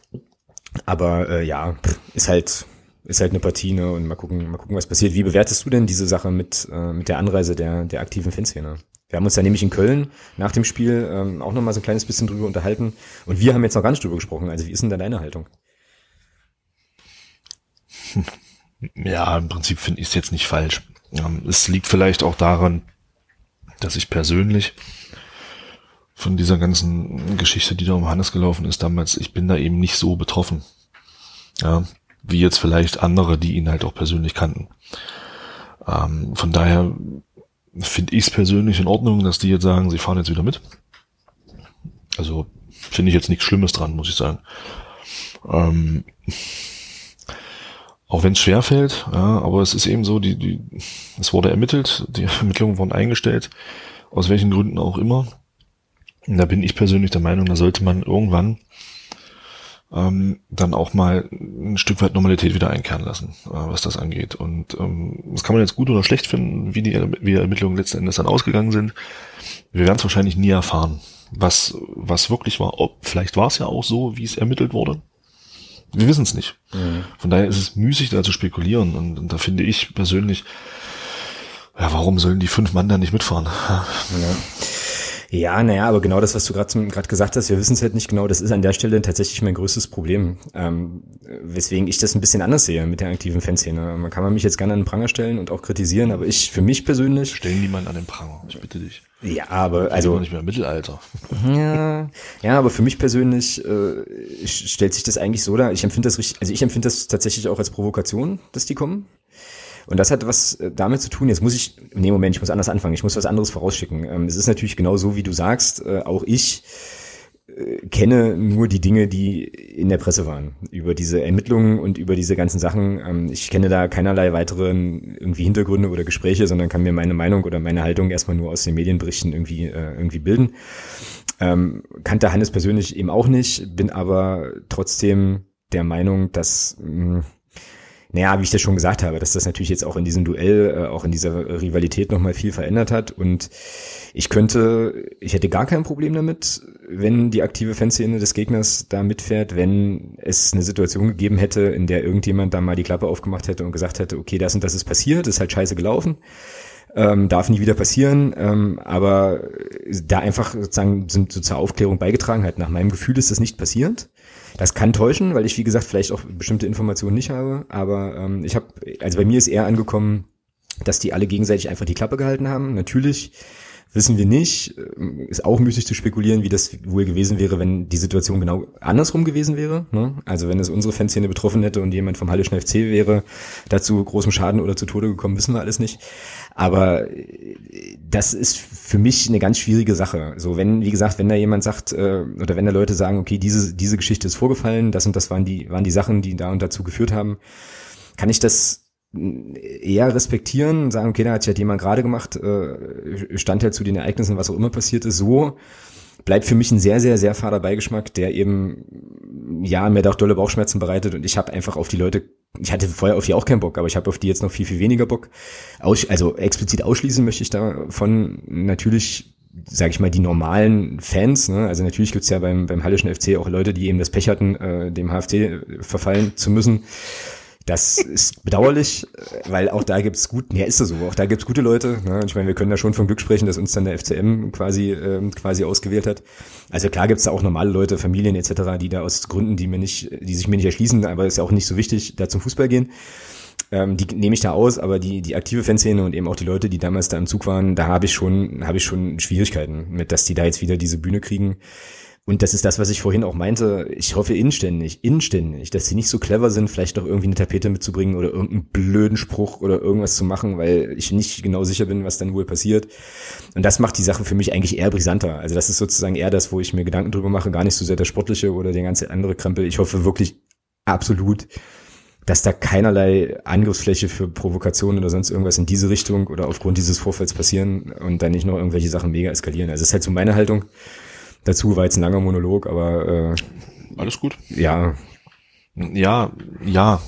[0.85, 1.75] Aber äh, ja,
[2.13, 2.65] ist halt
[3.07, 3.89] ist halt eine Partie, ne?
[3.89, 5.13] Und mal gucken, mal gucken, was passiert.
[5.13, 8.75] Wie bewertest du denn diese Sache mit, äh, mit der Anreise der, der aktiven Fanszene?
[9.07, 11.83] Wir haben uns da nämlich in Köln nach dem Spiel ähm, auch nochmal so ein
[11.83, 12.91] kleines bisschen drüber unterhalten.
[13.25, 14.49] Und wir haben jetzt noch gar nicht drüber gesprochen.
[14.49, 15.47] Also wie ist denn da deine Haltung?
[18.93, 20.83] Ja, im Prinzip finde ich es jetzt nicht falsch.
[21.11, 22.83] Ähm, Es liegt vielleicht auch daran,
[23.79, 24.73] dass ich persönlich
[26.13, 29.79] von dieser ganzen Geschichte, die da um Hannes gelaufen ist damals, ich bin da eben
[29.79, 30.63] nicht so betroffen.
[31.59, 31.87] Ja,
[32.23, 34.67] wie jetzt vielleicht andere, die ihn halt auch persönlich kannten.
[35.87, 36.91] Ähm, von daher
[37.79, 40.61] finde ich es persönlich in Ordnung, dass die jetzt sagen, sie fahren jetzt wieder mit.
[42.17, 44.39] Also finde ich jetzt nichts Schlimmes dran, muss ich sagen.
[45.47, 46.03] Ähm,
[48.07, 50.61] auch wenn es schwer fällt, ja, aber es ist eben so, die, die,
[51.19, 53.49] es wurde ermittelt, die Ermittlungen wurden eingestellt,
[54.11, 55.27] aus welchen Gründen auch immer.
[56.25, 58.59] Und da bin ich persönlich der Meinung, da sollte man irgendwann
[59.91, 64.35] ähm, dann auch mal ein Stück weit Normalität wieder einkehren lassen, äh, was das angeht.
[64.35, 67.77] Und ähm, das kann man jetzt gut oder schlecht finden, wie die, wie die Ermittlungen
[67.77, 68.93] letzten Endes dann ausgegangen sind.
[69.71, 70.99] Wir werden es wahrscheinlich nie erfahren,
[71.31, 72.79] was, was wirklich war.
[72.79, 75.01] Ob, vielleicht war es ja auch so, wie es ermittelt wurde.
[75.93, 76.57] Wir wissen es nicht.
[77.17, 78.95] Von daher ist es müßig, da zu spekulieren.
[78.95, 80.43] Und, und da finde ich persönlich,
[81.79, 83.45] ja, warum sollen die fünf Mann da nicht mitfahren?
[83.45, 83.85] Ja.
[85.29, 88.07] Ja, naja, aber genau das, was du gerade gesagt hast, wir wissen es halt nicht
[88.07, 90.37] genau, das ist an der Stelle tatsächlich mein größtes Problem.
[90.53, 91.03] Ähm,
[91.43, 93.97] weswegen ich das ein bisschen anders sehe mit der aktiven Fanszene.
[93.97, 96.51] Man kann man mich jetzt gerne an den Pranger stellen und auch kritisieren, aber ich,
[96.51, 97.35] für mich persönlich.
[97.35, 99.01] Stellen niemand an den Pranger, ich bitte dich.
[99.21, 100.19] Ja, aber also.
[100.19, 100.99] nicht mehr Mittelalter.
[101.47, 102.09] Ja,
[102.41, 105.71] ja, aber für mich persönlich äh, stellt sich das eigentlich so dar.
[105.71, 109.05] Ich empfinde das richtig, also ich empfinde das tatsächlich auch als Provokation, dass die kommen.
[109.87, 112.49] Und das hat was äh, damit zu tun, jetzt muss ich, nee, Moment, ich muss
[112.49, 114.03] anders anfangen, ich muss was anderes vorausschicken.
[114.03, 116.63] Ähm, es ist natürlich genau so, wie du sagst, äh, auch ich
[117.47, 122.17] äh, kenne nur die Dinge, die in der Presse waren, über diese Ermittlungen und über
[122.17, 122.99] diese ganzen Sachen.
[122.99, 127.45] Ähm, ich kenne da keinerlei weiteren irgendwie Hintergründe oder Gespräche, sondern kann mir meine Meinung
[127.45, 130.53] oder meine Haltung erstmal nur aus den Medienberichten irgendwie, irgendwie bilden.
[131.39, 137.23] Ähm, kannte Hannes persönlich eben auch nicht, bin aber trotzdem der Meinung, dass mh,
[138.17, 140.73] naja, wie ich das schon gesagt habe, dass das natürlich jetzt auch in diesem Duell,
[140.75, 143.11] äh, auch in dieser Rivalität nochmal viel verändert hat.
[143.11, 143.51] Und
[144.15, 149.03] ich könnte, ich hätte gar kein Problem damit, wenn die aktive Fanszene des Gegners da
[149.03, 153.47] mitfährt, wenn es eine Situation gegeben hätte, in der irgendjemand da mal die Klappe aufgemacht
[153.47, 156.17] hätte und gesagt hätte, okay, das und das ist passiert, ist halt scheiße gelaufen.
[156.95, 159.41] Ähm, darf nie wieder passieren, ähm, aber
[160.05, 162.57] da einfach sozusagen sind so zur Aufklärung beigetragen hat.
[162.57, 164.09] Nach meinem Gefühl ist das nicht passiert.
[164.57, 167.65] Das kann täuschen, weil ich, wie gesagt, vielleicht auch bestimmte Informationen nicht habe.
[167.69, 168.67] Aber ähm, ich habe,
[169.01, 170.25] also bei mir ist eher angekommen,
[170.83, 172.73] dass die alle gegenseitig einfach die Klappe gehalten haben.
[172.73, 173.31] Natürlich
[173.93, 174.75] wissen wir nicht.
[174.97, 178.67] Ähm, ist auch müßig zu spekulieren, wie das wohl gewesen wäre, wenn die Situation genau
[178.81, 179.85] andersrum gewesen wäre.
[179.91, 180.15] Ne?
[180.25, 183.23] Also wenn es unsere Fanszene betroffen hätte und jemand vom Hallischen FC wäre
[183.69, 185.99] dazu großem Schaden oder zu Tode gekommen, wissen wir alles nicht.
[186.57, 187.55] Aber äh,
[188.09, 190.33] das ist für mich eine ganz schwierige Sache.
[190.37, 193.37] So, wenn, wie gesagt, wenn da jemand sagt, äh, oder wenn da Leute sagen, okay,
[193.37, 196.51] diese, diese Geschichte ist vorgefallen, das und das waren die, waren die Sachen, die da
[196.51, 197.37] und dazu geführt haben,
[198.17, 203.37] kann ich das eher respektieren, sagen, okay, da hat sich halt jemand gerade gemacht, äh,
[203.37, 205.57] stand halt zu den Ereignissen, was auch immer passiert ist, so
[206.25, 210.35] bleibt für mich ein sehr, sehr, sehr fader Beigeschmack, der eben, ja, mir doch dolle
[210.35, 212.29] Bauchschmerzen bereitet und ich habe einfach auf die Leute
[212.59, 214.51] ich hatte vorher auf die auch keinen Bock, aber ich habe auf die jetzt noch
[214.51, 215.29] viel, viel weniger Bock.
[215.79, 219.33] Aus, also explizit ausschließen möchte ich davon natürlich,
[219.65, 221.49] sage ich mal, die normalen Fans.
[221.49, 221.67] Ne?
[221.67, 224.55] Also natürlich gibt's ja beim, beim Hallischen FC auch Leute, die eben das Pech hatten,
[224.55, 226.83] äh, dem HFC verfallen zu müssen.
[227.67, 229.05] Das ist bedauerlich,
[229.49, 231.97] weil auch da gibt's gut, ja ist das so, auch da gibt's gute Leute.
[232.05, 232.21] Ne?
[232.25, 234.93] Ich meine, wir können da schon von Glück sprechen, dass uns dann der FCM quasi
[234.93, 236.23] ähm, quasi ausgewählt hat.
[236.69, 239.79] Also klar gibt's da auch normale Leute, Familien etc., die da aus Gründen, die mir
[239.79, 242.39] nicht, die sich mir nicht erschließen, aber ist ja auch nicht so wichtig, da zum
[242.39, 242.89] Fußball gehen.
[243.69, 246.45] Ähm, die nehme ich da aus, aber die die aktive Fanszene und eben auch die
[246.45, 249.87] Leute, die damals da im Zug waren, da habe ich schon habe ich schon Schwierigkeiten
[249.89, 251.57] mit, dass die da jetzt wieder diese Bühne kriegen.
[252.27, 253.87] Und das ist das, was ich vorhin auch meinte.
[253.95, 257.69] Ich hoffe inständig, inständig, dass sie nicht so clever sind, vielleicht noch irgendwie eine Tapete
[257.69, 262.03] mitzubringen oder irgendeinen blöden Spruch oder irgendwas zu machen, weil ich nicht genau sicher bin,
[262.03, 262.89] was dann wohl passiert.
[263.55, 265.39] Und das macht die Sache für mich eigentlich eher brisanter.
[265.39, 267.85] Also das ist sozusagen eher das, wo ich mir Gedanken drüber mache, gar nicht so
[267.85, 269.65] sehr der sportliche oder der ganze andere Krempel.
[269.65, 270.35] Ich hoffe wirklich
[270.83, 271.47] absolut,
[272.25, 276.99] dass da keinerlei Angriffsfläche für Provokationen oder sonst irgendwas in diese Richtung oder aufgrund dieses
[276.99, 279.69] Vorfalls passieren und dann nicht noch irgendwelche Sachen mega eskalieren.
[279.69, 280.65] Also es ist halt so meine Haltung.
[281.47, 283.35] Dazu war jetzt ein langer Monolog, aber äh,
[283.95, 284.37] alles gut.
[284.49, 284.95] Ja.
[285.75, 286.31] Ja,
[286.65, 286.99] ja,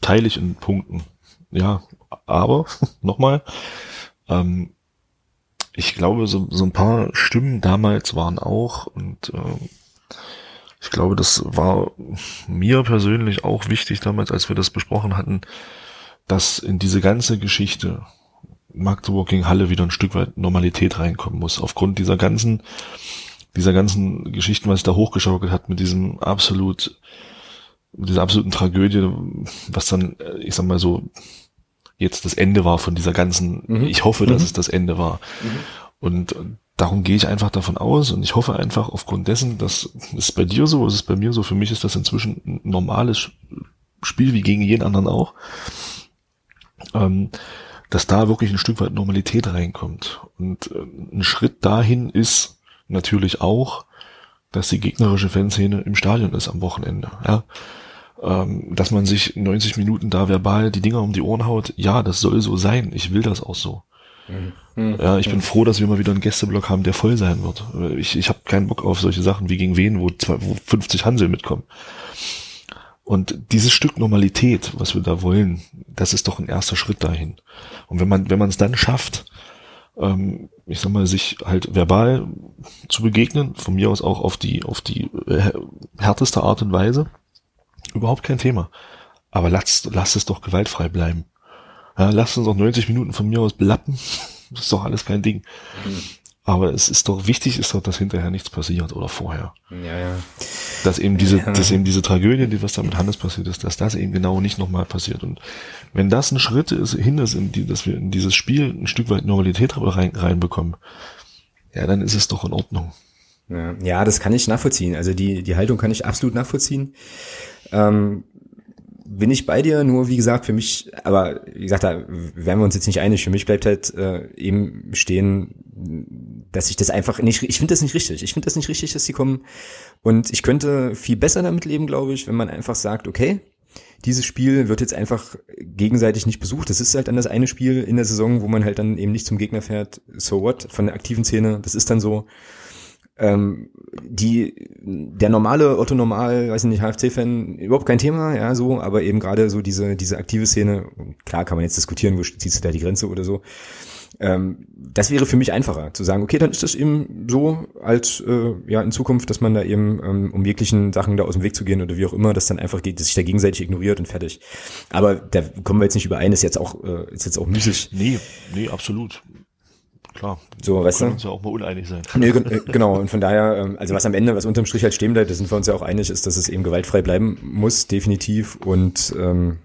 [0.00, 1.02] teile ich in Punkten.
[1.50, 1.82] Ja,
[2.24, 2.66] aber
[3.00, 3.42] nochmal,
[4.28, 4.74] ähm,
[5.74, 9.68] ich glaube, so, so ein paar Stimmen damals waren auch und äh,
[10.80, 11.90] ich glaube, das war
[12.46, 15.40] mir persönlich auch wichtig damals, als wir das besprochen hatten,
[16.28, 18.06] dass in diese ganze Geschichte
[18.72, 21.60] Magdeburg gegen Halle wieder ein Stück weit Normalität reinkommen muss.
[21.60, 22.62] Aufgrund dieser ganzen
[23.56, 26.98] dieser ganzen Geschichten, was da hochgeschaukelt hat mit diesem absolut,
[27.92, 29.08] mit dieser absoluten Tragödie,
[29.68, 31.02] was dann, äh, ich sag mal so,
[31.98, 33.84] jetzt das Ende war von dieser ganzen, mhm.
[33.84, 34.46] ich hoffe, dass mhm.
[34.46, 35.20] es das Ende war.
[35.42, 35.58] Mhm.
[36.00, 36.34] Und
[36.76, 40.44] darum gehe ich einfach davon aus und ich hoffe einfach aufgrund dessen, dass es bei
[40.44, 43.30] dir so, ist es bei mir so, für mich ist das inzwischen ein normales
[44.02, 45.34] Spiel wie gegen jeden anderen auch,
[46.94, 47.30] ähm,
[47.88, 50.22] dass da wirklich ein Stück weit Normalität reinkommt.
[50.38, 52.58] Und äh, ein Schritt dahin ist,
[52.92, 53.84] natürlich auch,
[54.52, 57.10] dass die gegnerische Fanszene im Stadion ist am Wochenende.
[57.26, 57.44] Ja?
[58.22, 62.02] Ähm, dass man sich 90 Minuten da verbal die Dinger um die Ohren haut, ja,
[62.02, 62.92] das soll so sein.
[62.94, 63.82] Ich will das auch so.
[64.28, 64.96] Mhm.
[64.98, 67.64] Ja, ich bin froh, dass wir mal wieder einen Gästeblock haben, der voll sein wird.
[67.98, 71.04] Ich, ich habe keinen Bock auf solche Sachen wie gegen wen, wo, zwei, wo 50
[71.04, 71.64] Hansel mitkommen.
[73.04, 77.36] Und dieses Stück Normalität, was wir da wollen, das ist doch ein erster Schritt dahin.
[77.88, 79.26] Und wenn man, wenn man es dann schafft,
[79.96, 82.26] ähm, ich sag mal, sich halt verbal
[82.88, 85.52] zu begegnen, von mir aus auch auf die, auf die äh,
[85.98, 87.06] härteste Art und Weise,
[87.94, 88.70] überhaupt kein Thema.
[89.30, 91.24] Aber lasst, lasst es doch gewaltfrei bleiben.
[91.98, 93.98] Ja, lasst uns auch 90 Minuten von mir aus belappen.
[94.50, 95.46] Das ist doch alles kein Ding.
[95.86, 96.02] Mhm.
[96.44, 99.54] Aber es ist doch wichtig, ist doch, dass hinterher nichts passiert oder vorher.
[99.70, 100.16] Ja, ja.
[100.82, 101.52] Dass eben diese, ja.
[101.52, 104.40] dass eben diese Tragödie, die was da mit Hannes passiert ist, dass das eben genau
[104.40, 105.22] nicht nochmal passiert.
[105.22, 105.40] Und
[105.92, 108.88] wenn das ein Schritt ist, hin ist, in die, dass wir in dieses Spiel ein
[108.88, 110.74] Stück weit Normalität rein, reinbekommen,
[111.74, 112.92] ja, dann ist es doch in Ordnung.
[113.48, 114.96] Ja, ja, das kann ich nachvollziehen.
[114.96, 116.94] Also die, die Haltung kann ich absolut nachvollziehen.
[117.70, 118.24] Ähm,
[119.04, 122.64] bin ich bei dir, nur wie gesagt, für mich, aber wie gesagt, da wären wir
[122.64, 123.22] uns jetzt nicht einig.
[123.22, 125.54] Für mich bleibt halt äh, eben stehen,
[126.52, 128.22] dass ich das einfach nicht, ich finde das nicht richtig.
[128.22, 129.44] Ich finde das nicht richtig, dass die kommen.
[130.02, 133.40] Und ich könnte viel besser damit leben, glaube ich, wenn man einfach sagt, okay,
[134.04, 136.70] dieses Spiel wird jetzt einfach gegenseitig nicht besucht.
[136.70, 139.12] Das ist halt dann das eine Spiel in der Saison, wo man halt dann eben
[139.12, 140.00] nicht zum Gegner fährt.
[140.14, 140.66] So what?
[140.70, 141.60] Von der aktiven Szene.
[141.62, 142.26] Das ist dann so
[143.18, 143.70] ähm,
[144.02, 149.02] die der normale Otto Normal, weiß ich nicht, HFC-Fan überhaupt kein Thema, ja so, aber
[149.02, 150.86] eben gerade so diese diese aktive Szene.
[151.24, 153.42] Klar kann man jetzt diskutieren, wo ziehst du da die Grenze oder so.
[154.20, 158.20] Ähm, das wäre für mich einfacher zu sagen, okay, dann ist das eben so als
[158.20, 161.42] äh, ja in Zukunft, dass man da eben ähm, um jeglichen Sachen da aus dem
[161.42, 163.62] Weg zu gehen oder wie auch immer, das dann einfach geht, dass sich da gegenseitig
[163.62, 164.40] ignoriert und fertig.
[164.90, 167.90] Aber da kommen wir jetzt nicht überein, ist jetzt auch äh, ist jetzt auch müßig.
[167.92, 168.18] Nee,
[168.54, 169.22] nee, absolut
[170.14, 170.40] klar.
[170.62, 171.12] So, weißt wir du?
[171.14, 172.02] uns ja auch mal uneinig sein.
[172.14, 172.98] Nee, äh, genau.
[172.98, 175.34] Und von daher, ähm, also was am Ende, was unterm Strich halt stehen bleibt, da
[175.34, 178.56] sind wir uns ja auch einig, ist, dass es eben gewaltfrei bleiben muss, definitiv.
[178.56, 179.58] Und ähm,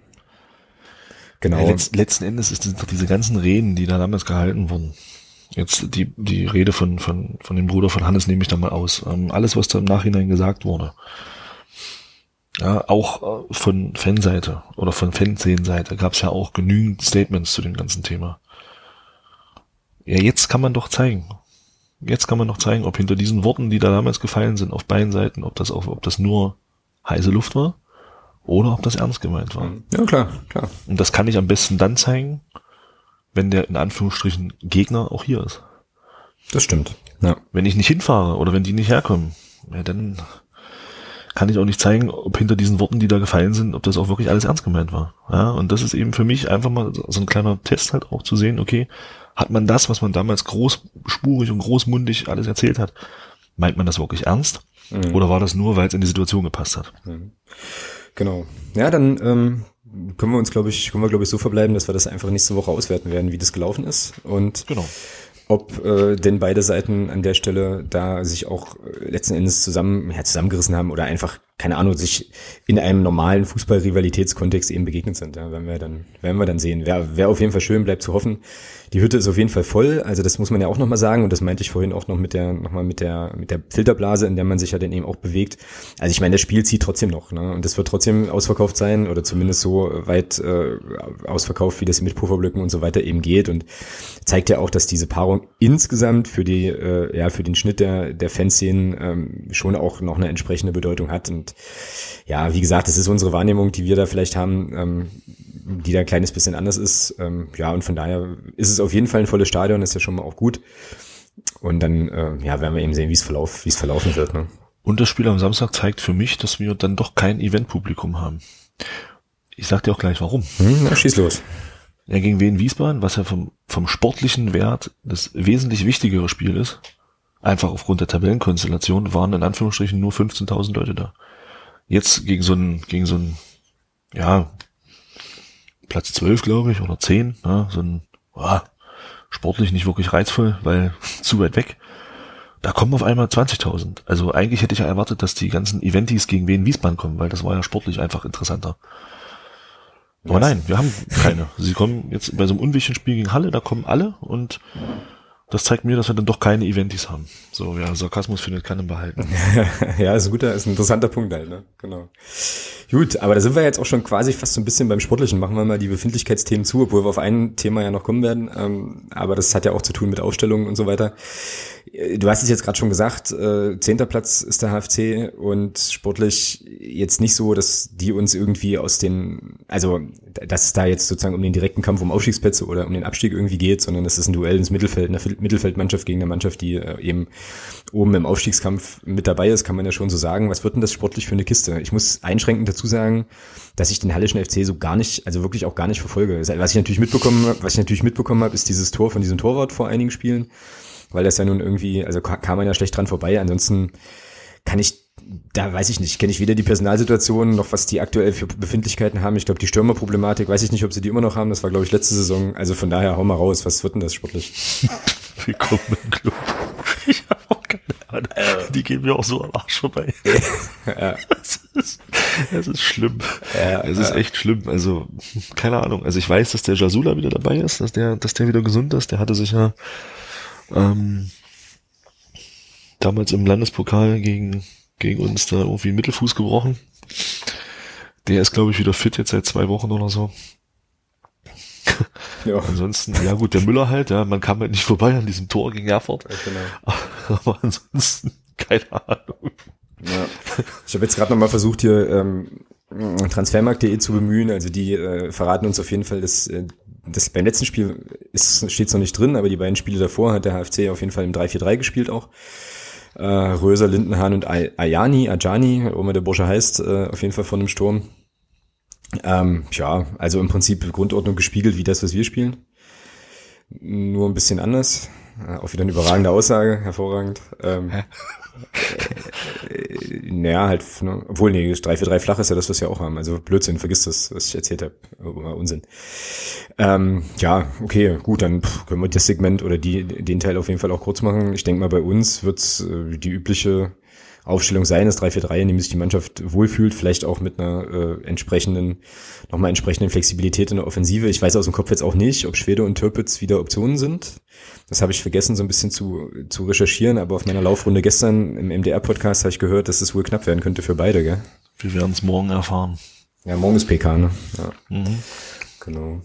[1.39, 1.59] genau.
[1.59, 4.93] Ja, letzt, letzten Endes ist doch diese ganzen Reden, die da damals gehalten wurden.
[5.51, 8.69] Jetzt die, die Rede von, von, von dem Bruder von Hannes nehme ich da mal
[8.69, 9.05] aus.
[9.07, 10.93] Ähm, alles, was da im Nachhinein gesagt wurde.
[12.59, 17.61] Ja, auch äh, von Fanseite oder von Fansehenseite gab es ja auch genügend Statements zu
[17.61, 18.39] dem ganzen Thema.
[20.05, 21.29] Ja, jetzt kann man doch zeigen.
[21.99, 24.85] Jetzt kann man noch zeigen, ob hinter diesen Worten, die da damals gefallen sind, auf
[24.85, 26.57] beiden Seiten, ob das, auch, ob das nur
[27.07, 27.75] heiße Luft war
[28.47, 29.71] oder ob das ernst gemeint war.
[29.93, 30.69] Ja, klar, klar.
[30.87, 32.41] Und das kann ich am besten dann zeigen,
[33.33, 35.61] wenn der in Anführungsstrichen Gegner auch hier ist.
[36.51, 36.95] Das stimmt.
[37.21, 37.37] Ja.
[37.51, 39.35] Wenn ich nicht hinfahre oder wenn die nicht herkommen,
[39.71, 40.17] ja, dann
[41.35, 43.97] kann ich auch nicht zeigen, ob hinter diesen Worten, die da gefallen sind, ob das
[43.97, 45.13] auch wirklich alles ernst gemeint war.
[45.31, 48.23] Ja, und das ist eben für mich einfach mal so ein kleiner Test halt auch
[48.23, 48.87] zu sehen, okay,
[49.35, 52.93] hat man das, was man damals großspurig und großmundig alles erzählt hat,
[53.55, 54.61] meint man das wirklich ernst?
[54.89, 55.13] Mhm.
[55.13, 56.91] Oder war das nur, weil es in die Situation gepasst hat?
[57.05, 57.33] Mhm.
[58.17, 58.45] Genau.
[58.75, 59.63] Ja, dann ähm,
[60.17, 62.29] können wir uns, glaube ich, können wir, glaube ich, so verbleiben, dass wir das einfach
[62.29, 64.13] nächste Woche auswerten werden, wie das gelaufen ist.
[64.25, 64.85] Und genau
[65.47, 70.11] ob äh, denn beide Seiten an der Stelle da sich auch äh, letzten Endes zusammen
[70.11, 72.29] ja, zusammengerissen haben oder einfach keine Ahnung sich
[72.67, 75.35] in einem normalen Fußball-Rivalitätskontext eben begegnet sind.
[75.35, 76.85] Ja, werden wir dann werden wir dann sehen.
[76.85, 78.39] Wäre wär auf jeden Fall schön, bleibt zu hoffen.
[78.93, 80.01] Die Hütte ist auf jeden Fall voll.
[80.01, 82.07] Also das muss man ja auch noch mal sagen und das meinte ich vorhin auch
[82.07, 84.79] noch mit der noch mal mit der mit der Filterblase, in der man sich ja
[84.79, 85.57] dann eben auch bewegt.
[85.99, 87.53] Also ich meine, das Spiel zieht trotzdem noch ne?
[87.53, 90.77] und das wird trotzdem ausverkauft sein oder zumindest so weit äh,
[91.25, 93.65] ausverkauft, wie das mit Pufferblöcken und so weiter eben geht und
[94.25, 98.13] zeigt ja auch, dass diese Paarung insgesamt für die, äh, ja, für den Schnitt der,
[98.13, 101.29] der Fanszenen ähm, schon auch noch eine entsprechende Bedeutung hat.
[101.29, 101.46] Und
[102.25, 105.07] ja, wie gesagt, das ist unsere Wahrnehmung, die wir da vielleicht haben, ähm,
[105.85, 107.15] die da ein kleines bisschen anders ist.
[107.19, 109.99] Ähm, ja, und von daher ist es auf jeden Fall ein volles Stadion, ist ja
[109.99, 110.61] schon mal auch gut.
[111.61, 114.33] Und dann, äh, ja, werden wir eben sehen, wie es verlauf, wie es verlaufen wird.
[114.33, 114.47] Ne?
[114.83, 118.39] Und das Spiel am Samstag zeigt für mich, dass wir dann doch kein Eventpublikum haben.
[119.55, 120.43] Ich sag dir auch gleich warum.
[120.57, 121.41] Hm, na, schieß los.
[122.05, 126.79] Ja, gegen Wien Wiesbaden, was ja vom, vom sportlichen Wert das wesentlich wichtigere Spiel ist,
[127.41, 131.13] einfach aufgrund der Tabellenkonstellation, waren in Anführungsstrichen nur 15.000 Leute da.
[131.87, 133.37] Jetzt gegen so ein, gegen so ein,
[134.13, 134.51] ja,
[135.87, 138.01] Platz 12, glaube ich, oder 10, ja, so ein,
[138.33, 138.59] oh,
[139.29, 141.77] sportlich nicht wirklich reizvoll, weil zu weit weg.
[142.61, 143.99] Da kommen auf einmal 20.000.
[144.05, 147.29] Also eigentlich hätte ich ja erwartet, dass die ganzen Eventis gegen Wien Wiesbaden kommen, weil
[147.29, 148.77] das war ja sportlich einfach interessanter.
[150.25, 151.47] Aber nein, wir haben keine.
[151.57, 154.59] Sie kommen jetzt bei so einem unwichtigen Spiel gegen Halle, da kommen alle und
[155.49, 157.25] das zeigt mir, dass wir dann doch keine Eventis haben.
[157.53, 159.27] So, ja, Sarkasmus findet keinen behalten.
[159.97, 161.63] ja, ist ein guter, ist ein interessanter Punkt halt, ne?
[161.77, 162.09] Genau.
[162.91, 165.39] Gut, aber da sind wir jetzt auch schon quasi fast so ein bisschen beim Sportlichen.
[165.39, 168.49] Machen wir mal die Befindlichkeitsthemen zu, obwohl wir auf ein Thema ja noch kommen werden.
[168.53, 171.13] Ähm, aber das hat ja auch zu tun mit Ausstellungen und so weiter.
[172.17, 176.63] Du hast es jetzt gerade schon gesagt, äh, zehnter Platz ist der HFC und sportlich
[176.79, 180.01] jetzt nicht so, dass die uns irgendwie aus den, also
[180.33, 183.31] dass es da jetzt sozusagen um den direkten Kampf um Aufstiegsplätze oder um den Abstieg
[183.31, 186.75] irgendwie geht, sondern es ist ein Duell ins Mittelfeld, eine Mittelfeldmannschaft gegen eine Mannschaft, die
[186.75, 187.27] äh, eben
[187.93, 190.49] oben im Aufstiegskampf mit dabei ist, kann man ja schon so sagen.
[190.49, 191.79] Was wird denn das sportlich für eine Kiste?
[191.79, 193.25] Ich muss einschränkend dazu sagen,
[193.75, 196.39] dass ich den Hallischen FC so gar nicht, also wirklich auch gar nicht verfolge.
[196.39, 199.71] Was ich natürlich mitbekommen, was ich natürlich mitbekommen habe, ist dieses Tor von diesem Torwart
[199.71, 200.49] vor einigen Spielen
[201.11, 203.39] weil das ja nun irgendwie, also kam man ja schlecht dran vorbei.
[203.39, 203.91] Ansonsten
[204.65, 205.07] kann ich
[205.53, 209.21] da weiß ich nicht, kenne ich weder die Personalsituation noch was die aktuell für Befindlichkeiten
[209.21, 209.35] haben.
[209.35, 211.49] Ich glaube, die Stürmerproblematik, weiß ich nicht, ob sie die immer noch haben.
[211.49, 212.55] Das war, glaube ich, letzte Saison.
[212.55, 213.65] Also von daher, hau mal raus.
[213.65, 214.87] Was wird denn das sportlich?
[215.45, 216.33] Willkommen im Club.
[217.09, 218.31] Ich habe auch keine Ahnung.
[218.35, 218.71] Äh.
[218.73, 220.13] Die gehen mir auch so am Arsch vorbei.
[220.85, 222.01] Es ist,
[222.51, 223.19] ist schlimm.
[223.55, 224.63] Ja, es ist echt schlimm.
[224.65, 225.07] Also,
[225.55, 226.03] keine Ahnung.
[226.03, 228.93] Also ich weiß, dass der Jasula wieder dabei ist, dass der, dass der wieder gesund
[228.93, 229.11] ist.
[229.11, 229.73] Der hatte sich ja
[230.73, 231.31] ähm,
[232.99, 234.63] damals im Landespokal gegen,
[234.99, 236.77] gegen uns da irgendwie Mittelfuß gebrochen.
[238.27, 240.31] Der ist, glaube ich, wieder fit jetzt seit zwei Wochen oder so.
[242.45, 242.59] Ja.
[242.67, 245.71] Ansonsten, ja gut, der Müller halt, ja, man kam halt nicht vorbei an diesem Tor
[245.71, 246.25] gegen Erfurt.
[246.29, 246.93] Ja, genau.
[247.41, 249.51] Aber ansonsten, keine Ahnung.
[250.01, 250.25] Ja.
[250.85, 252.65] Ich habe jetzt gerade nochmal versucht, hier ähm,
[253.29, 254.51] transfermarkt.de zu bemühen.
[254.51, 256.67] Also die äh, verraten uns auf jeden Fall, dass, äh,
[257.11, 260.45] das beim letzten Spiel steht es noch nicht drin, aber die beiden Spiele davor hat
[260.45, 262.29] der HFC auf jeden Fall im 3-4-3 gespielt auch.
[263.15, 267.43] Äh, Röser, Lindenhahn und Ayani, Ajani, wo immer der Bursche heißt, äh, auf jeden Fall
[267.43, 268.09] von dem Sturm.
[269.23, 272.57] Ähm, ja, also im Prinzip Grundordnung gespiegelt wie das, was wir spielen.
[273.69, 275.09] Nur ein bisschen anders.
[275.45, 277.41] Äh, auch wieder eine überragende Aussage, hervorragend.
[277.63, 278.03] Ähm, äh,
[280.23, 282.99] naja, halt, ne, obwohl, nee, 3 für 3 flach ist ja das, was wir auch
[282.99, 283.17] haben.
[283.17, 284.93] Also Blödsinn, vergiss das, was ich erzählt habe.
[285.19, 285.81] Unsinn.
[286.77, 290.79] Ähm, ja, okay, gut, dann können wir das Segment oder die, den Teil auf jeden
[290.79, 291.53] Fall auch kurz machen.
[291.53, 293.91] Ich denke mal, bei uns wird äh, die übliche
[294.47, 298.23] Aufstellung sein, das 3-4-3, in dem sich die Mannschaft wohlfühlt, vielleicht auch mit einer äh,
[298.25, 299.01] entsprechenden,
[299.51, 301.27] nochmal entsprechenden Flexibilität in der Offensive.
[301.27, 304.41] Ich weiß aus dem Kopf jetzt auch nicht, ob Schwede und Türpitz wieder Optionen sind.
[304.89, 308.55] Das habe ich vergessen, so ein bisschen zu, zu recherchieren, aber auf meiner Laufrunde gestern
[308.55, 311.39] im MDR-Podcast habe ich gehört, dass es wohl knapp werden könnte für beide, gell?
[311.79, 312.97] Wir werden es morgen erfahren.
[313.43, 314.31] Ja, morgen ist PK, ne?
[314.57, 314.71] Ja.
[314.89, 315.19] Mhm.
[315.81, 316.21] Genau.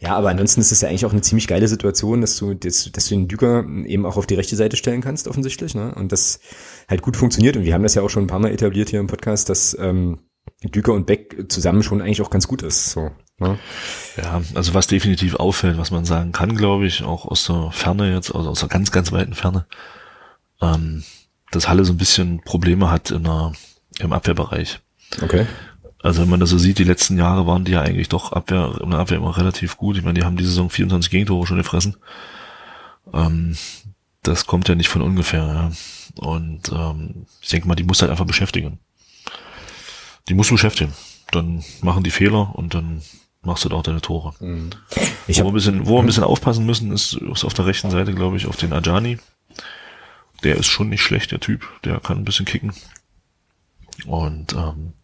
[0.00, 2.90] Ja, aber ansonsten ist es ja eigentlich auch eine ziemlich geile Situation, dass du, dass,
[2.90, 5.94] dass du den Düker eben auch auf die rechte Seite stellen kannst, offensichtlich, ne?
[5.94, 6.40] Und das
[6.88, 7.56] halt gut funktioniert.
[7.56, 9.76] Und wir haben das ja auch schon ein paar Mal etabliert hier im Podcast, dass
[9.78, 10.18] ähm,
[10.64, 12.90] Düker und Beck zusammen schon eigentlich auch ganz gut ist.
[12.90, 13.10] So,
[13.40, 13.58] ne?
[14.16, 18.12] Ja, also was definitiv auffällt, was man sagen kann, glaube ich, auch aus der Ferne
[18.12, 19.66] jetzt, also aus der ganz, ganz weiten Ferne,
[20.60, 21.04] ähm,
[21.50, 23.52] dass Halle so ein bisschen Probleme hat in der,
[23.98, 24.80] im Abwehrbereich.
[25.22, 25.46] Okay.
[26.02, 28.78] Also wenn man das so sieht, die letzten Jahre waren die ja eigentlich doch Abwehr,
[28.82, 29.96] in der Abwehr immer relativ gut.
[29.96, 31.96] Ich meine, die haben diese Saison 24 Gegentore schon gefressen.
[33.12, 33.56] Ähm,
[34.22, 35.44] das kommt ja nicht von ungefähr.
[35.44, 35.70] Ja.
[36.16, 38.78] Und ähm, ich denke mal, die muss halt einfach beschäftigen.
[40.28, 40.92] Die muss beschäftigen.
[41.32, 43.02] Dann machen die Fehler und dann
[43.42, 44.34] machst du da auch deine Tore.
[44.40, 44.70] Mhm.
[45.26, 47.66] Ich wo, wir ein bisschen, wo wir ein bisschen aufpassen müssen, ist, ist auf der
[47.66, 49.18] rechten Seite, glaube ich, auf den Ajani.
[50.42, 51.68] Der ist schon nicht schlecht, der Typ.
[51.84, 52.72] Der kann ein bisschen kicken.
[54.06, 54.94] Und ähm,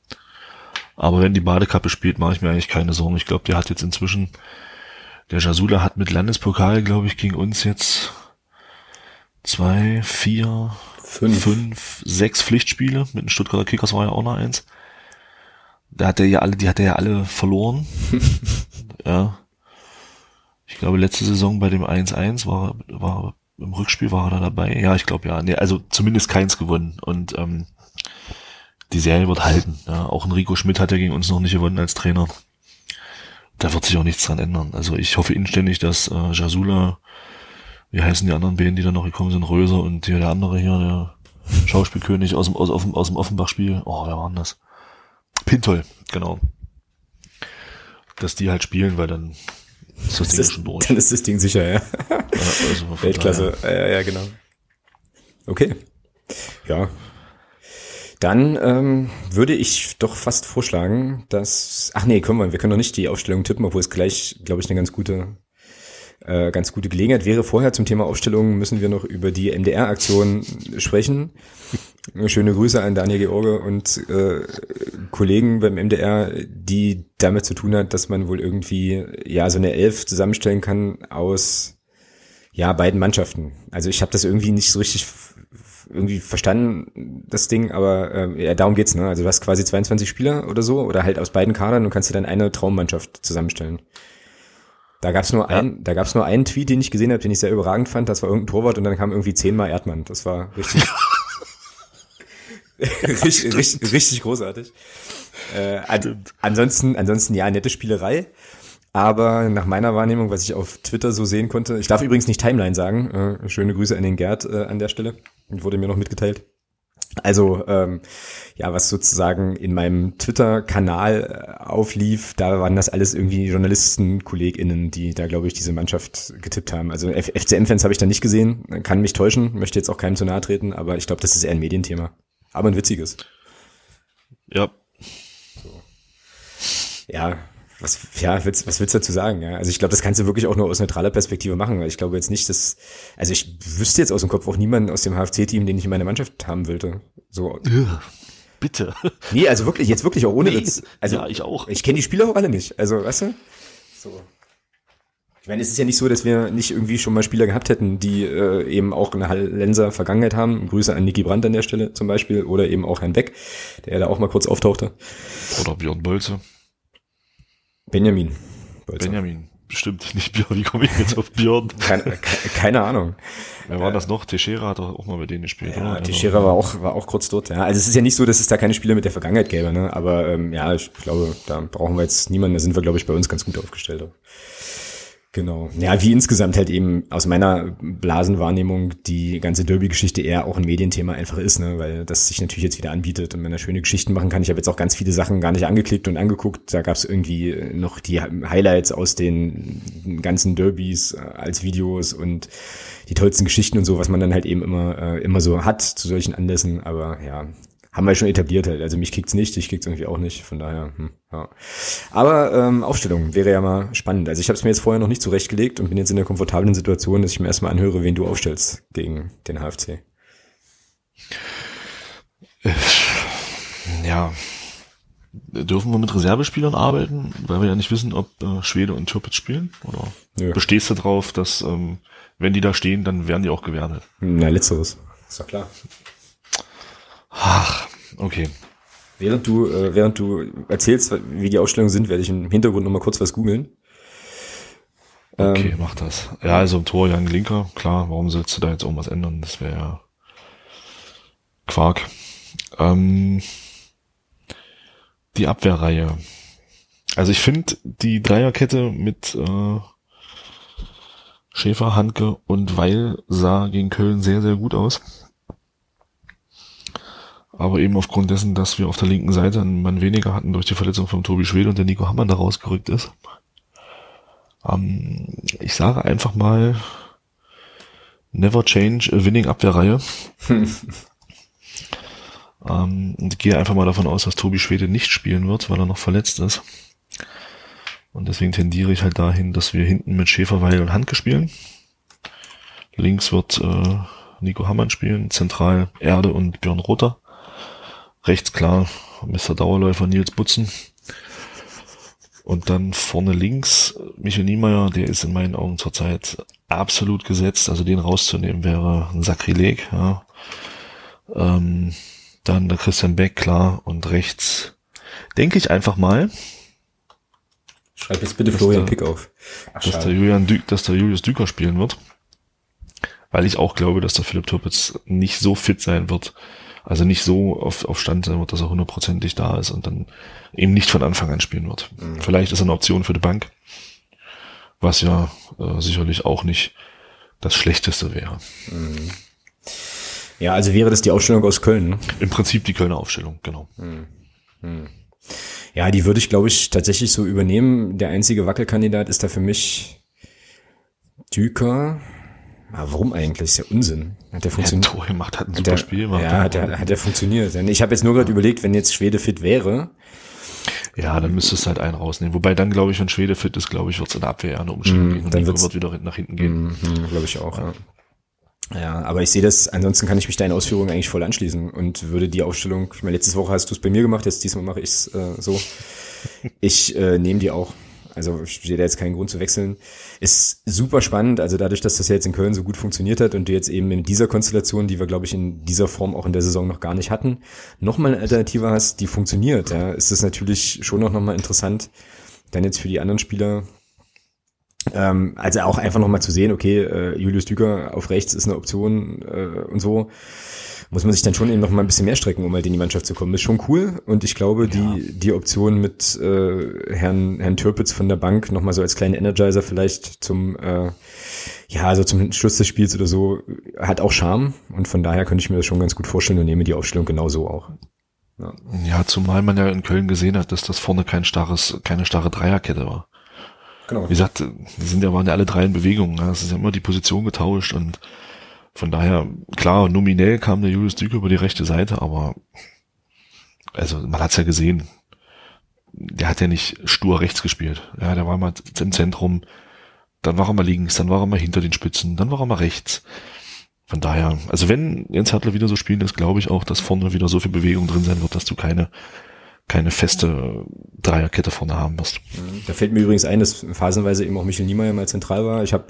[0.97, 3.17] aber wenn die Badekappe spielt, mache ich mir eigentlich keine Sorgen.
[3.17, 4.31] Ich glaube, der hat jetzt inzwischen,
[5.31, 8.13] der Jasula hat mit Landespokal, glaube ich, gegen uns jetzt
[9.43, 11.43] zwei, vier, fünf.
[11.43, 13.07] fünf, sechs Pflichtspiele.
[13.13, 14.65] Mit den Stuttgarter Kickers war ja auch noch eins.
[15.97, 17.87] Da hat er ja alle, die hat er ja alle verloren.
[19.05, 19.39] ja.
[20.67, 24.79] Ich glaube, letzte Saison bei dem 1-1 war, war im Rückspiel war er da dabei.
[24.79, 25.43] Ja, ich glaube ja.
[25.43, 26.99] Nee, also zumindest keins gewonnen.
[27.01, 27.67] Und ähm,
[28.93, 29.79] die Serie wird halten.
[29.87, 32.29] Ja, auch Enrico Schmidt hat ja gegen uns noch nicht gewonnen als Trainer.
[33.59, 34.71] Da wird sich auch nichts dran ändern.
[34.73, 36.99] Also ich hoffe inständig, dass äh, Jasula,
[37.91, 40.59] wie heißen die anderen Bänen, die da noch gekommen sind, Röser und hier der andere
[40.59, 41.15] hier, der
[41.67, 43.81] Schauspielkönig aus dem, aus, aus, aus dem Offenbach-Spiel.
[43.87, 44.59] Oh, wer war denn das?
[45.47, 45.83] Pintol,
[46.13, 46.39] genau.
[48.17, 49.31] Dass die halt spielen, weil dann
[50.07, 50.87] ist das, das Ding ist, schon durch.
[50.87, 51.83] Dann ist das Ding sicher, ja.
[52.11, 52.27] ja
[52.69, 54.27] also Weltklasse, ja, ja, genau.
[55.47, 55.75] Okay.
[56.69, 56.91] Ja,
[58.21, 61.91] dann ähm, würde ich doch fast vorschlagen, dass.
[61.95, 64.63] Ach nee, können wir, wir können doch nicht die Aufstellung tippen, obwohl es gleich, glaube
[64.63, 65.37] ich, eine ganz gute,
[66.27, 67.45] äh, ganz gute Gelegenheit wäre.
[67.45, 70.45] Vorher zum Thema Aufstellung müssen wir noch über die MDR-Aktion
[70.79, 71.31] sprechen.
[72.27, 74.41] Schöne Grüße an Daniel George und äh,
[75.11, 79.73] Kollegen beim MDR, die damit zu tun hat, dass man wohl irgendwie ja so eine
[79.73, 81.79] Elf zusammenstellen kann aus
[82.53, 83.53] ja beiden Mannschaften.
[83.71, 85.07] Also ich habe das irgendwie nicht so richtig
[85.89, 89.07] irgendwie verstanden, das Ding, aber äh, ja, darum geht's, ne?
[89.07, 92.09] Also du hast quasi 22 Spieler oder so, oder halt aus beiden Kadern und kannst
[92.09, 93.81] dir dann eine Traummannschaft zusammenstellen.
[95.07, 95.61] Da gab's nur ja.
[95.61, 98.09] ein, da gab's nur einen Tweet, den ich gesehen habe, den ich sehr überragend fand.
[98.09, 100.05] Das war irgendein Torwart und dann kam irgendwie zehnmal Erdmann.
[100.05, 100.83] Das war richtig,
[102.81, 104.73] richtig, richtig, richtig großartig.
[105.57, 108.27] Äh, an, ansonsten, ansonsten ja, nette Spielerei.
[108.93, 112.41] Aber nach meiner Wahrnehmung, was ich auf Twitter so sehen konnte, ich darf übrigens nicht
[112.41, 113.39] Timeline sagen.
[113.45, 115.15] Äh, schöne Grüße an den Gerd äh, an der Stelle.
[115.49, 116.43] Wurde mir noch mitgeteilt.
[117.23, 118.01] Also ähm,
[118.57, 124.91] ja, was sozusagen in meinem Twitter-Kanal äh, auflief, da waren das alles irgendwie Journalisten, KollegInnen,
[124.91, 126.91] die da, glaube ich, diese Mannschaft getippt haben.
[126.91, 130.25] Also FCM-Fans habe ich da nicht gesehen, kann mich täuschen, möchte jetzt auch keinem zu
[130.25, 132.17] nahe treten, aber ich glaube, das ist eher ein Medienthema.
[132.53, 133.17] aber ein witziges.
[134.49, 134.71] Ja.
[137.09, 137.39] Ja,
[137.81, 139.43] was, ja, willst, was willst du dazu sagen?
[139.43, 139.57] Ja?
[139.57, 141.99] Also ich glaube, das kannst du wirklich auch nur aus neutraler Perspektive machen, weil ich
[141.99, 142.77] glaube jetzt nicht, dass,
[143.17, 145.91] also ich wüsste jetzt aus dem Kopf auch niemanden aus dem HFC-Team, den ich in
[145.91, 147.01] meiner Mannschaft haben wollte.
[147.31, 147.61] So.
[148.61, 148.95] Bitte.
[149.33, 150.57] Nee, also wirklich, jetzt wirklich auch ohne nee.
[150.57, 150.83] Witz.
[151.01, 151.69] Also ja, ich auch.
[151.69, 152.79] Ich kenne die Spieler auch alle nicht.
[152.79, 153.35] Also, weißt du?
[153.99, 154.23] So.
[155.43, 157.69] Ich meine, es ist ja nicht so, dass wir nicht irgendwie schon mal Spieler gehabt
[157.69, 160.69] hätten, die äh, eben auch eine Hallenser Vergangenheit haben.
[160.69, 163.35] Grüße an Niki Brandt an der Stelle zum Beispiel oder eben auch Herrn Beck,
[163.85, 164.93] der da auch mal kurz auftauchte.
[165.61, 166.41] Oder Björn Bolze.
[167.97, 168.31] Benjamin.
[168.85, 169.09] Bolzer.
[169.09, 169.49] Benjamin.
[169.69, 170.51] Bestimmt nicht Björn.
[170.51, 171.69] Wie komme ich jetzt auf Björn?
[171.81, 172.19] keine,
[172.55, 173.15] keine Ahnung.
[173.69, 174.27] Wer war das noch?
[174.27, 176.03] Teixeira hat auch mal bei denen gespielt, ja, oder?
[176.03, 177.65] Teixeira war auch, war auch kurz dort, ja.
[177.65, 179.73] Also es ist ja nicht so, dass es da keine Spieler mit der Vergangenheit gäbe,
[179.73, 179.97] ne?
[179.97, 183.07] Aber ähm, ja, ich glaube, da brauchen wir jetzt niemanden, da sind wir, glaube ich,
[183.07, 184.03] bei uns ganz gut aufgestellt.
[184.03, 184.13] Auch.
[185.37, 185.69] Genau.
[185.79, 191.13] Ja, wie insgesamt halt eben aus meiner Blasenwahrnehmung die ganze Derby-Geschichte eher auch ein Medienthema
[191.13, 194.15] einfach ist, ne, weil das sich natürlich jetzt wieder anbietet und man da schöne Geschichten
[194.15, 194.41] machen kann.
[194.41, 196.73] Ich habe jetzt auch ganz viele Sachen gar nicht angeklickt und angeguckt.
[196.73, 199.83] Da gab es irgendwie noch die Highlights aus den
[200.23, 202.49] ganzen Derbys äh, als Videos und
[203.11, 205.83] die tollsten Geschichten und so, was man dann halt eben immer, äh, immer so hat
[205.83, 206.83] zu solchen Anlässen.
[206.83, 207.47] Aber ja,
[207.97, 208.83] haben wir schon etabliert halt.
[208.83, 210.43] Also mich kickt's nicht, ich kick's irgendwie auch nicht.
[210.43, 211.49] Von daher, hm, ja.
[212.11, 214.29] Aber ähm, Aufstellung wäre ja mal spannend.
[214.29, 216.27] Also ich habe es mir jetzt vorher noch nicht zurechtgelegt und bin jetzt in der
[216.27, 220.03] komfortablen Situation, dass ich mir erstmal anhöre, wen du aufstellst gegen den HFC.
[224.05, 224.33] Ja,
[225.33, 229.37] dürfen wir mit Reservespielern arbeiten, weil wir ja nicht wissen, ob äh, Schwede und Türpitz
[229.37, 229.73] spielen?
[229.85, 230.53] Oder ja.
[230.53, 231.99] bestehst du drauf, dass ähm,
[232.39, 234.03] wenn die da stehen, dann werden die auch gewertet?
[234.21, 234.99] Na, letzteres.
[235.29, 235.71] Ist doch klar.
[237.39, 238.49] Ach, okay.
[239.19, 243.01] Während du, äh, während du erzählst, wie die Ausstellungen sind, werde ich im Hintergrund nochmal
[243.01, 243.69] kurz was googeln.
[245.39, 246.31] Okay, ähm, mach das.
[246.43, 249.41] Ja, also im Tor Jan Linker, klar, warum sollst du da jetzt irgendwas ändern?
[249.41, 250.01] Das wäre ja
[251.67, 252.03] Quark.
[252.79, 253.43] Ähm,
[255.37, 256.17] die Abwehrreihe.
[257.17, 259.81] Also ich finde die Dreierkette mit äh,
[261.53, 265.26] Schäfer, Handke und Weil sah gegen Köln sehr, sehr gut aus.
[267.59, 270.67] Aber eben aufgrund dessen, dass wir auf der linken Seite einen Mann weniger hatten durch
[270.67, 273.13] die Verletzung von Tobi Schwede und der Nico Hammann da rausgerückt ist.
[274.69, 275.29] Ähm,
[275.61, 276.77] ich sage einfach mal,
[278.33, 280.01] never change a winning Abwehrreihe.
[282.69, 285.87] ähm, und gehe einfach mal davon aus, dass Tobi Schwede nicht spielen wird, weil er
[285.87, 286.63] noch verletzt ist.
[288.13, 291.51] Und deswegen tendiere ich halt dahin, dass wir hinten mit Schäferweil und Handke spielen.
[292.97, 293.99] Links wird äh,
[294.41, 297.19] Nico Hammann spielen, zentral Erde und Björn Rother.
[298.27, 298.89] Rechts klar
[299.25, 299.55] Mr.
[299.55, 300.69] Dauerläufer Nils Butzen.
[302.45, 307.69] Und dann vorne links Michael Niemeyer, der ist in meinen Augen zurzeit absolut gesetzt.
[307.69, 309.89] Also den rauszunehmen wäre ein Sakrileg.
[309.91, 310.25] Ja.
[311.35, 311.93] Ähm,
[312.45, 313.83] dann der Christian Beck, klar.
[313.85, 314.75] Und rechts
[315.37, 316.31] denke ich einfach mal.
[317.97, 319.31] Schreib jetzt bitte Florian Pick auf.
[319.75, 321.99] Ach, dass, der Julian Dü dass der Julius Düker spielen wird.
[323.33, 326.33] Weil ich auch glaube, dass der Philipp Turpitz nicht so fit sein wird,
[326.87, 330.07] also nicht so auf, auf Stand sein wird, dass er hundertprozentig da ist und dann
[330.55, 331.91] eben nicht von Anfang an spielen wird.
[331.99, 332.21] Mhm.
[332.21, 333.51] Vielleicht ist er eine Option für die Bank,
[334.81, 336.75] was ja äh, sicherlich auch nicht
[337.41, 338.39] das Schlechteste wäre.
[338.71, 339.11] Mhm.
[340.39, 341.89] Ja, also wäre das die Aufstellung aus Köln.
[341.89, 341.99] Ne?
[342.21, 343.69] Im Prinzip die Kölner Aufstellung, genau.
[343.77, 344.07] Mhm.
[344.63, 344.89] mhm.
[345.75, 347.99] Ja, die würde ich, glaube ich, tatsächlich so übernehmen.
[347.99, 350.01] Der einzige Wackelkandidat ist da für mich
[351.35, 352.01] Düker,
[352.77, 353.51] aber warum eigentlich?
[353.51, 354.13] Ist ja Unsinn.
[354.33, 354.87] Hat der funktioniert?
[354.87, 356.23] Ja, Tor gemacht, hat ein super der, Spiel gemacht.
[356.23, 357.55] Ja, hat der, hat der funktioniert.
[357.55, 358.33] Ich habe jetzt nur gerade ja.
[358.33, 359.91] überlegt, wenn jetzt Schwede fit wäre.
[360.97, 362.35] Ja, dann müsstest du halt einen rausnehmen.
[362.35, 364.61] Wobei dann, glaube ich, wenn Schwede fit ist, glaube ich, wird es in der Abwehr
[364.61, 365.25] eine Umstellung mm, gehen.
[365.27, 366.69] Und dann wird wieder nach hinten gehen.
[366.69, 367.73] Mm, glaube ich auch, ja.
[368.75, 372.09] Ja, aber ich sehe das, ansonsten kann ich mich deinen Ausführungen eigentlich voll anschließen und
[372.09, 374.65] würde die Aufstellung, ich meine, letzte Woche hast du es bei mir gemacht, jetzt diesmal
[374.65, 375.61] mache ich es äh, so.
[376.61, 377.73] Ich äh, nehme die auch.
[378.17, 379.77] Also sehe da jetzt keinen Grund zu wechseln.
[380.21, 383.49] Ist super spannend, also dadurch, dass das jetzt in Köln so gut funktioniert hat und
[383.49, 386.33] du jetzt eben in dieser Konstellation, die wir, glaube ich, in dieser Form auch in
[386.33, 387.39] der Saison noch gar nicht hatten,
[387.79, 391.91] nochmal eine Alternative hast, die funktioniert, ja, ist das natürlich schon noch nochmal interessant,
[392.51, 393.65] dann jetzt für die anderen Spieler,
[394.95, 398.57] ähm, also auch einfach nochmal zu sehen, okay, äh, Julius Düker auf rechts ist eine
[398.57, 400.11] Option äh, und so
[400.91, 402.73] muss man sich dann schon eben noch mal ein bisschen mehr strecken, um halt in
[402.73, 403.35] die Mannschaft zu kommen.
[403.35, 404.69] Ist schon cool und ich glaube, ja.
[404.69, 408.95] die, die Option mit äh, Herrn, Herrn Türpitz von der Bank noch mal so als
[408.95, 410.91] kleinen Energizer vielleicht zum, äh,
[411.69, 413.41] ja, also zum Schluss des Spiels oder so,
[413.79, 416.47] hat auch Charme und von daher könnte ich mir das schon ganz gut vorstellen und
[416.47, 417.71] nehme die Aufstellung genauso auch.
[418.39, 418.53] Ja.
[418.85, 422.31] ja, zumal man ja in Köln gesehen hat, dass das vorne kein starres, keine starre
[422.31, 423.09] Dreierkette war.
[423.89, 424.05] Genau.
[424.05, 424.43] Wie gesagt,
[424.79, 426.21] sind ja, waren ja alle drei in Bewegung.
[426.21, 428.01] Es ist ja immer die Position getauscht und
[428.77, 429.27] Von daher,
[429.57, 432.35] klar, nominell kam der Julius Düker über die rechte Seite, aber
[433.73, 434.87] also man hat's ja gesehen.
[435.93, 437.91] Der hat ja nicht stur rechts gespielt.
[437.99, 439.43] Ja, der war mal im Zentrum,
[440.21, 442.47] dann war er mal links, dann war er mal hinter den Spitzen, dann war er
[442.47, 443.03] mal rechts.
[443.87, 447.15] Von daher, also wenn Jens Hartler wieder so spielen ist, glaube ich auch, dass vorne
[447.15, 448.91] wieder so viel Bewegung drin sein wird, dass du keine
[449.69, 450.65] keine feste
[451.03, 452.21] Dreierkette vorne haben wirst.
[452.67, 455.65] Da fällt mir übrigens ein, dass phasenweise eben auch Michel Niemeyer mal zentral war.
[455.65, 455.85] Ich habe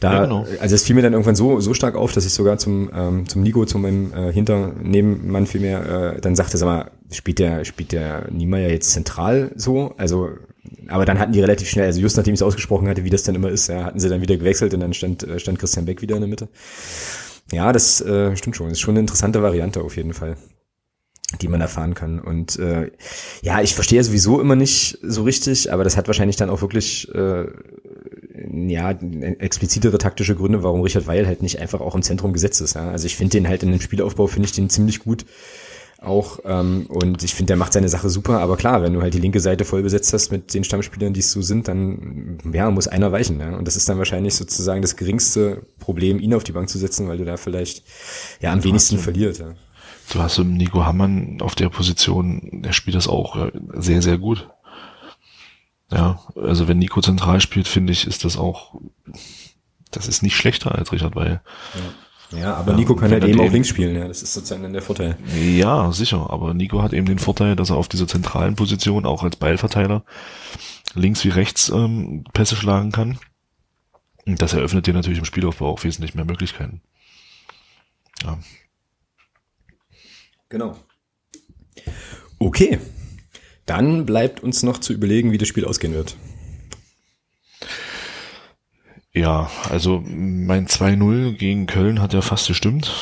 [0.00, 0.46] da, ja, genau.
[0.58, 3.28] also es fiel mir dann irgendwann so so stark auf, dass ich sogar zum ähm,
[3.28, 7.92] zum Nico, zu meinem äh, Hinternebenmann vielmehr, äh, dann sagte, sag mal, spielt der spielt
[7.92, 9.94] der Niemeyer jetzt zentral so?
[9.98, 10.30] Also
[10.88, 13.22] aber dann hatten die relativ schnell, also just nachdem ich es ausgesprochen hatte, wie das
[13.22, 15.84] dann immer ist, ja, hatten sie dann wieder gewechselt und dann stand, äh, stand Christian
[15.84, 16.48] Beck wieder in der Mitte.
[17.52, 18.68] Ja, das äh, stimmt schon.
[18.68, 20.36] Das ist schon eine interessante Variante auf jeden Fall
[21.40, 22.18] die man erfahren kann.
[22.18, 22.90] Und äh,
[23.42, 27.12] ja, ich verstehe sowieso immer nicht so richtig, aber das hat wahrscheinlich dann auch wirklich
[27.14, 27.46] äh,
[28.66, 32.74] ja explizitere taktische Gründe, warum Richard Weil halt nicht einfach auch im Zentrum gesetzt ist.
[32.74, 32.90] Ja?
[32.90, 35.24] Also ich finde den halt in dem Spielaufbau finde ich den ziemlich gut
[36.02, 39.12] auch ähm, und ich finde, der macht seine Sache super, aber klar, wenn du halt
[39.12, 42.70] die linke Seite voll besetzt hast mit den Stammspielern, die es so sind, dann ja,
[42.70, 43.38] muss einer weichen.
[43.38, 43.54] Ja?
[43.54, 47.06] Und das ist dann wahrscheinlich sozusagen das geringste Problem, ihn auf die Bank zu setzen,
[47.06, 47.84] weil du da vielleicht
[48.40, 49.38] ja am wenigsten verliert.
[49.40, 49.52] Ja.
[50.10, 54.48] Du hast im Nico Hammann auf der Position, der spielt das auch sehr, sehr gut.
[55.92, 58.80] Ja, also wenn Nico zentral spielt, finde ich, ist das auch,
[59.90, 61.40] das ist nicht schlechter als Richard Weil.
[62.32, 62.38] Ja.
[62.38, 64.72] ja aber ja, Nico kann halt eben auch links spielen, ja, das ist sozusagen dann
[64.72, 65.16] der Vorteil.
[65.36, 69.24] Ja, sicher, aber Nico hat eben den Vorteil, dass er auf dieser zentralen Position, auch
[69.24, 70.04] als Beilverteiler,
[70.94, 73.18] links wie rechts ähm, Pässe schlagen kann.
[74.26, 76.82] Und das eröffnet dir natürlich im Spielaufbau auch wesentlich mehr Möglichkeiten.
[78.22, 78.38] Ja,
[80.50, 80.76] Genau.
[82.38, 82.78] Okay.
[83.64, 86.16] Dann bleibt uns noch zu überlegen, wie das Spiel ausgehen wird.
[89.12, 92.92] Ja, also mein 2-0 gegen Köln hat ja fast gestimmt.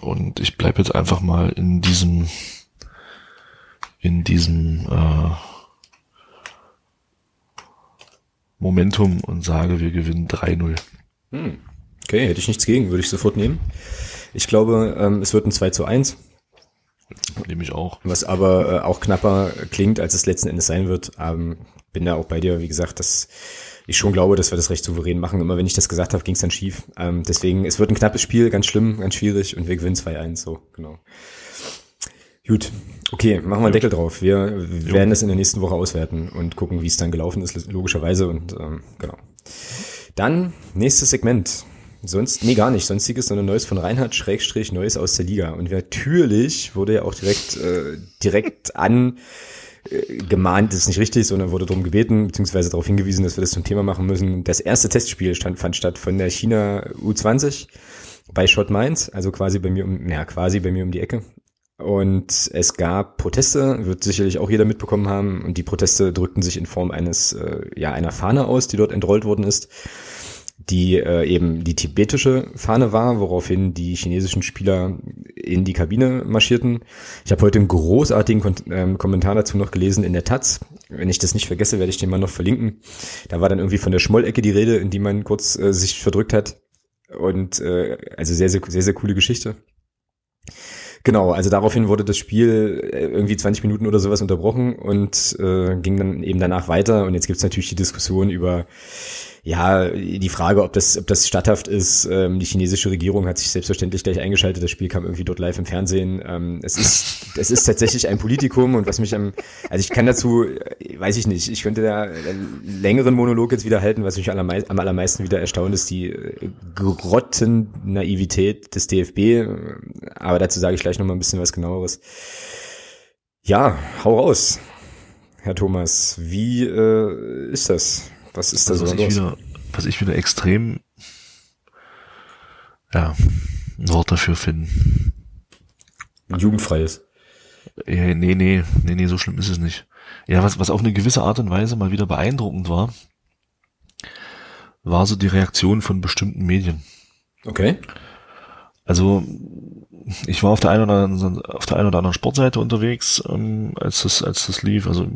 [0.00, 2.28] Und ich bleibe jetzt einfach mal in diesem,
[4.00, 5.30] in diesem äh,
[8.58, 10.76] Momentum und sage, wir gewinnen 3-0.
[11.32, 11.58] Hm.
[12.04, 13.58] Okay, hätte ich nichts gegen, würde ich sofort nehmen.
[14.34, 16.16] Ich glaube, ähm, es wird ein 2 zu 1.
[17.46, 18.00] Nehme ich auch.
[18.02, 21.12] Was aber äh, auch knapper klingt, als es letzten Endes sein wird.
[21.18, 21.58] Ähm,
[21.92, 23.28] bin da auch bei dir, wie gesagt, dass
[23.86, 25.40] ich schon glaube, dass wir das recht souverän machen.
[25.40, 26.82] Immer wenn ich das gesagt habe, ging es dann schief.
[26.98, 30.36] Ähm, deswegen, es wird ein knappes Spiel, ganz schlimm, ganz schwierig und wir gewinnen 2-1,
[30.36, 30.98] so, genau.
[32.46, 32.70] Gut,
[33.12, 34.22] okay, machen wir einen Deckel drauf.
[34.22, 34.92] Wir jo.
[34.92, 38.28] werden es in der nächsten Woche auswerten und gucken, wie es dann gelaufen ist, logischerweise
[38.28, 39.16] und ähm, genau.
[40.14, 41.64] Dann nächstes Segment.
[42.02, 42.86] Sonst, nee, gar nicht.
[42.86, 45.50] Sonstiges, sondern Neues von Reinhard, Schrägstrich, Neues aus der Liga.
[45.50, 49.18] Und natürlich wurde ja auch direkt, äh, direkt an
[49.90, 53.50] äh, gemahnt, ist nicht richtig, sondern wurde darum gebeten, beziehungsweise darauf hingewiesen, dass wir das
[53.50, 54.44] zum Thema machen müssen.
[54.44, 57.68] Das erste Testspiel stand, fand statt von der China U20
[58.32, 61.22] bei Schott Mainz, also quasi bei mir um, ja, quasi bei mir um die Ecke.
[61.78, 65.44] Und es gab Proteste, wird sicherlich auch jeder mitbekommen haben.
[65.44, 68.92] Und die Proteste drückten sich in Form eines, äh, ja, einer Fahne aus, die dort
[68.92, 69.68] entrollt worden ist
[70.68, 74.98] die äh, eben die tibetische Fahne war, woraufhin die chinesischen Spieler
[75.34, 76.80] in die Kabine marschierten.
[77.24, 80.60] Ich habe heute einen großartigen Kon ähm, Kommentar dazu noch gelesen in der Taz.
[80.88, 82.80] Wenn ich das nicht vergesse, werde ich den mal noch verlinken.
[83.28, 86.02] Da war dann irgendwie von der Schmollecke die Rede, in die man kurz äh, sich
[86.02, 86.60] verdrückt hat.
[87.16, 89.54] Und äh, also sehr, sehr, sehr, sehr coole Geschichte.
[91.04, 95.76] Genau, also daraufhin wurde das Spiel äh, irgendwie 20 Minuten oder sowas unterbrochen und äh,
[95.76, 97.04] ging dann eben danach weiter.
[97.04, 98.66] Und jetzt gibt's natürlich die Diskussion über
[99.46, 103.50] ja, die Frage, ob das, ob das statthaft ist, ähm, die chinesische Regierung hat sich
[103.50, 104.60] selbstverständlich gleich eingeschaltet.
[104.60, 106.20] Das Spiel kam irgendwie dort live im Fernsehen.
[106.26, 109.32] Ähm, es ist, es ist tatsächlich ein Politikum und was mich am,
[109.70, 113.64] also ich kann dazu, äh, weiß ich nicht, ich könnte da einen längeren Monolog jetzt
[113.64, 119.48] wieder halten, was mich am allermeisten wieder erstaunt ist, die äh, Grottennaivität des DFB.
[120.16, 122.00] Aber dazu sage ich gleich noch mal ein bisschen was genaueres.
[123.44, 124.58] Ja, hau raus,
[125.42, 126.16] Herr Thomas.
[126.18, 128.10] Wie äh, ist das?
[128.36, 129.08] Was ist da also, so was los?
[129.08, 129.36] Ich wieder,
[129.72, 130.80] was ich wieder extrem,
[132.92, 133.14] ja,
[133.78, 135.12] ein Wort dafür finden.
[136.36, 137.02] Jugendfreies.
[137.86, 139.86] Nee, nee, nee, nee, so schlimm ist es nicht.
[140.26, 142.92] Ja, was, was auf eine gewisse Art und Weise mal wieder beeindruckend war,
[144.82, 146.82] war so die Reaktion von bestimmten Medien.
[147.44, 147.78] Okay.
[148.84, 149.24] Also
[150.26, 153.72] ich war auf der einen oder anderen, auf der einen oder anderen Sportseite unterwegs, ähm,
[153.80, 154.86] als das, als das lief.
[154.86, 155.08] Also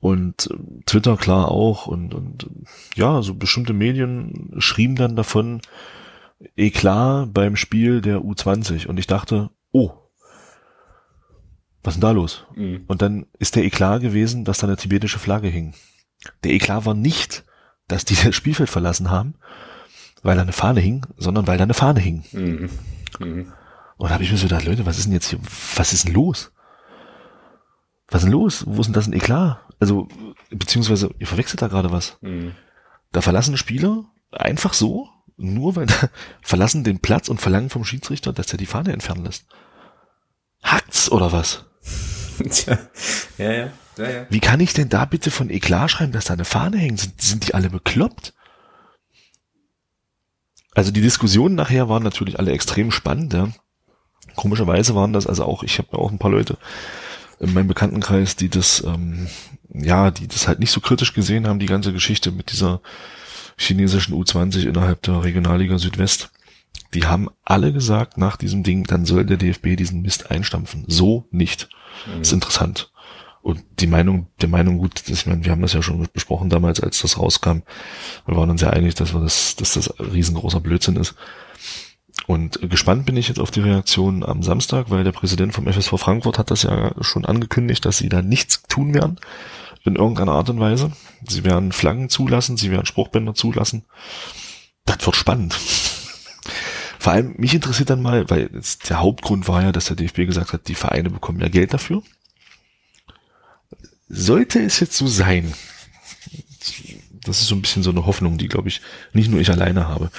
[0.00, 2.48] und äh, Twitter klar auch und, und
[2.94, 5.60] ja, so bestimmte Medien schrieben dann davon
[6.56, 9.92] Eklat beim Spiel der U20 und ich dachte, oh,
[11.82, 12.46] was ist denn da los?
[12.54, 12.84] Mhm.
[12.86, 15.74] Und dann ist der Eklat gewesen, dass da eine tibetische Flagge hing.
[16.44, 17.44] Der Eklat war nicht,
[17.88, 19.34] dass die das Spielfeld verlassen haben,
[20.22, 22.24] weil da eine Fahne hing, sondern weil da eine Fahne hing.
[22.32, 22.70] Mhm.
[23.18, 23.52] Mhm.
[23.96, 25.40] Und da habe ich mir so gedacht, Leute, was ist denn jetzt hier,
[25.76, 26.52] was ist denn los?
[28.10, 28.64] Was ist denn los?
[28.66, 29.60] Wo ist denn das ein Eklat?
[29.78, 30.08] Also,
[30.50, 32.18] beziehungsweise, ihr verwechselt da gerade was.
[32.20, 32.54] Mhm.
[33.12, 36.10] Da verlassen Spieler einfach so, nur weil da
[36.42, 39.46] verlassen den Platz und verlangen vom Schiedsrichter, dass er die Fahne entfernen lässt.
[40.62, 41.64] Hackt's oder was?
[42.50, 42.78] Tja,
[43.38, 44.26] ja, ja, ja, ja.
[44.28, 47.00] Wie kann ich denn da bitte von Eklat schreiben, dass da eine Fahne hängt?
[47.00, 48.34] Sind, sind die alle bekloppt?
[50.72, 53.48] Also die Diskussionen nachher waren natürlich alle extrem spannend, ja.
[54.36, 56.56] Komischerweise waren das also auch, ich habe auch ein paar Leute
[57.40, 59.28] in meinem Bekanntenkreis, die das, ähm,
[59.72, 62.80] ja, die das halt nicht so kritisch gesehen haben, die ganze Geschichte mit dieser
[63.56, 66.30] chinesischen U20 innerhalb der Regionalliga Südwest.
[66.94, 70.84] Die haben alle gesagt nach diesem Ding, dann soll der DFB diesen Mist einstampfen.
[70.86, 71.68] So nicht.
[72.06, 72.22] Mhm.
[72.22, 72.92] ist interessant.
[73.42, 76.80] Und die Meinung, der Meinung, gut, ich meine, wir haben das ja schon besprochen damals,
[76.80, 77.60] als das rauskam.
[78.26, 81.14] Wir waren uns ja einig, dass wir das, dass das riesengroßer Blödsinn ist.
[82.26, 85.94] Und gespannt bin ich jetzt auf die Reaktion am Samstag, weil der Präsident vom FSV
[85.96, 89.18] Frankfurt hat das ja schon angekündigt, dass sie da nichts tun werden
[89.84, 90.92] in irgendeiner Art und Weise.
[91.26, 93.84] Sie werden Flaggen zulassen, sie werden Spruchbänder zulassen.
[94.84, 95.54] Das wird spannend.
[96.98, 98.50] Vor allem, mich interessiert dann mal, weil
[98.88, 102.02] der Hauptgrund war ja, dass der DFB gesagt hat, die Vereine bekommen ja Geld dafür.
[104.08, 105.54] Sollte es jetzt so sein,
[107.24, 108.82] das ist so ein bisschen so eine Hoffnung, die, glaube ich,
[109.14, 110.10] nicht nur ich alleine habe,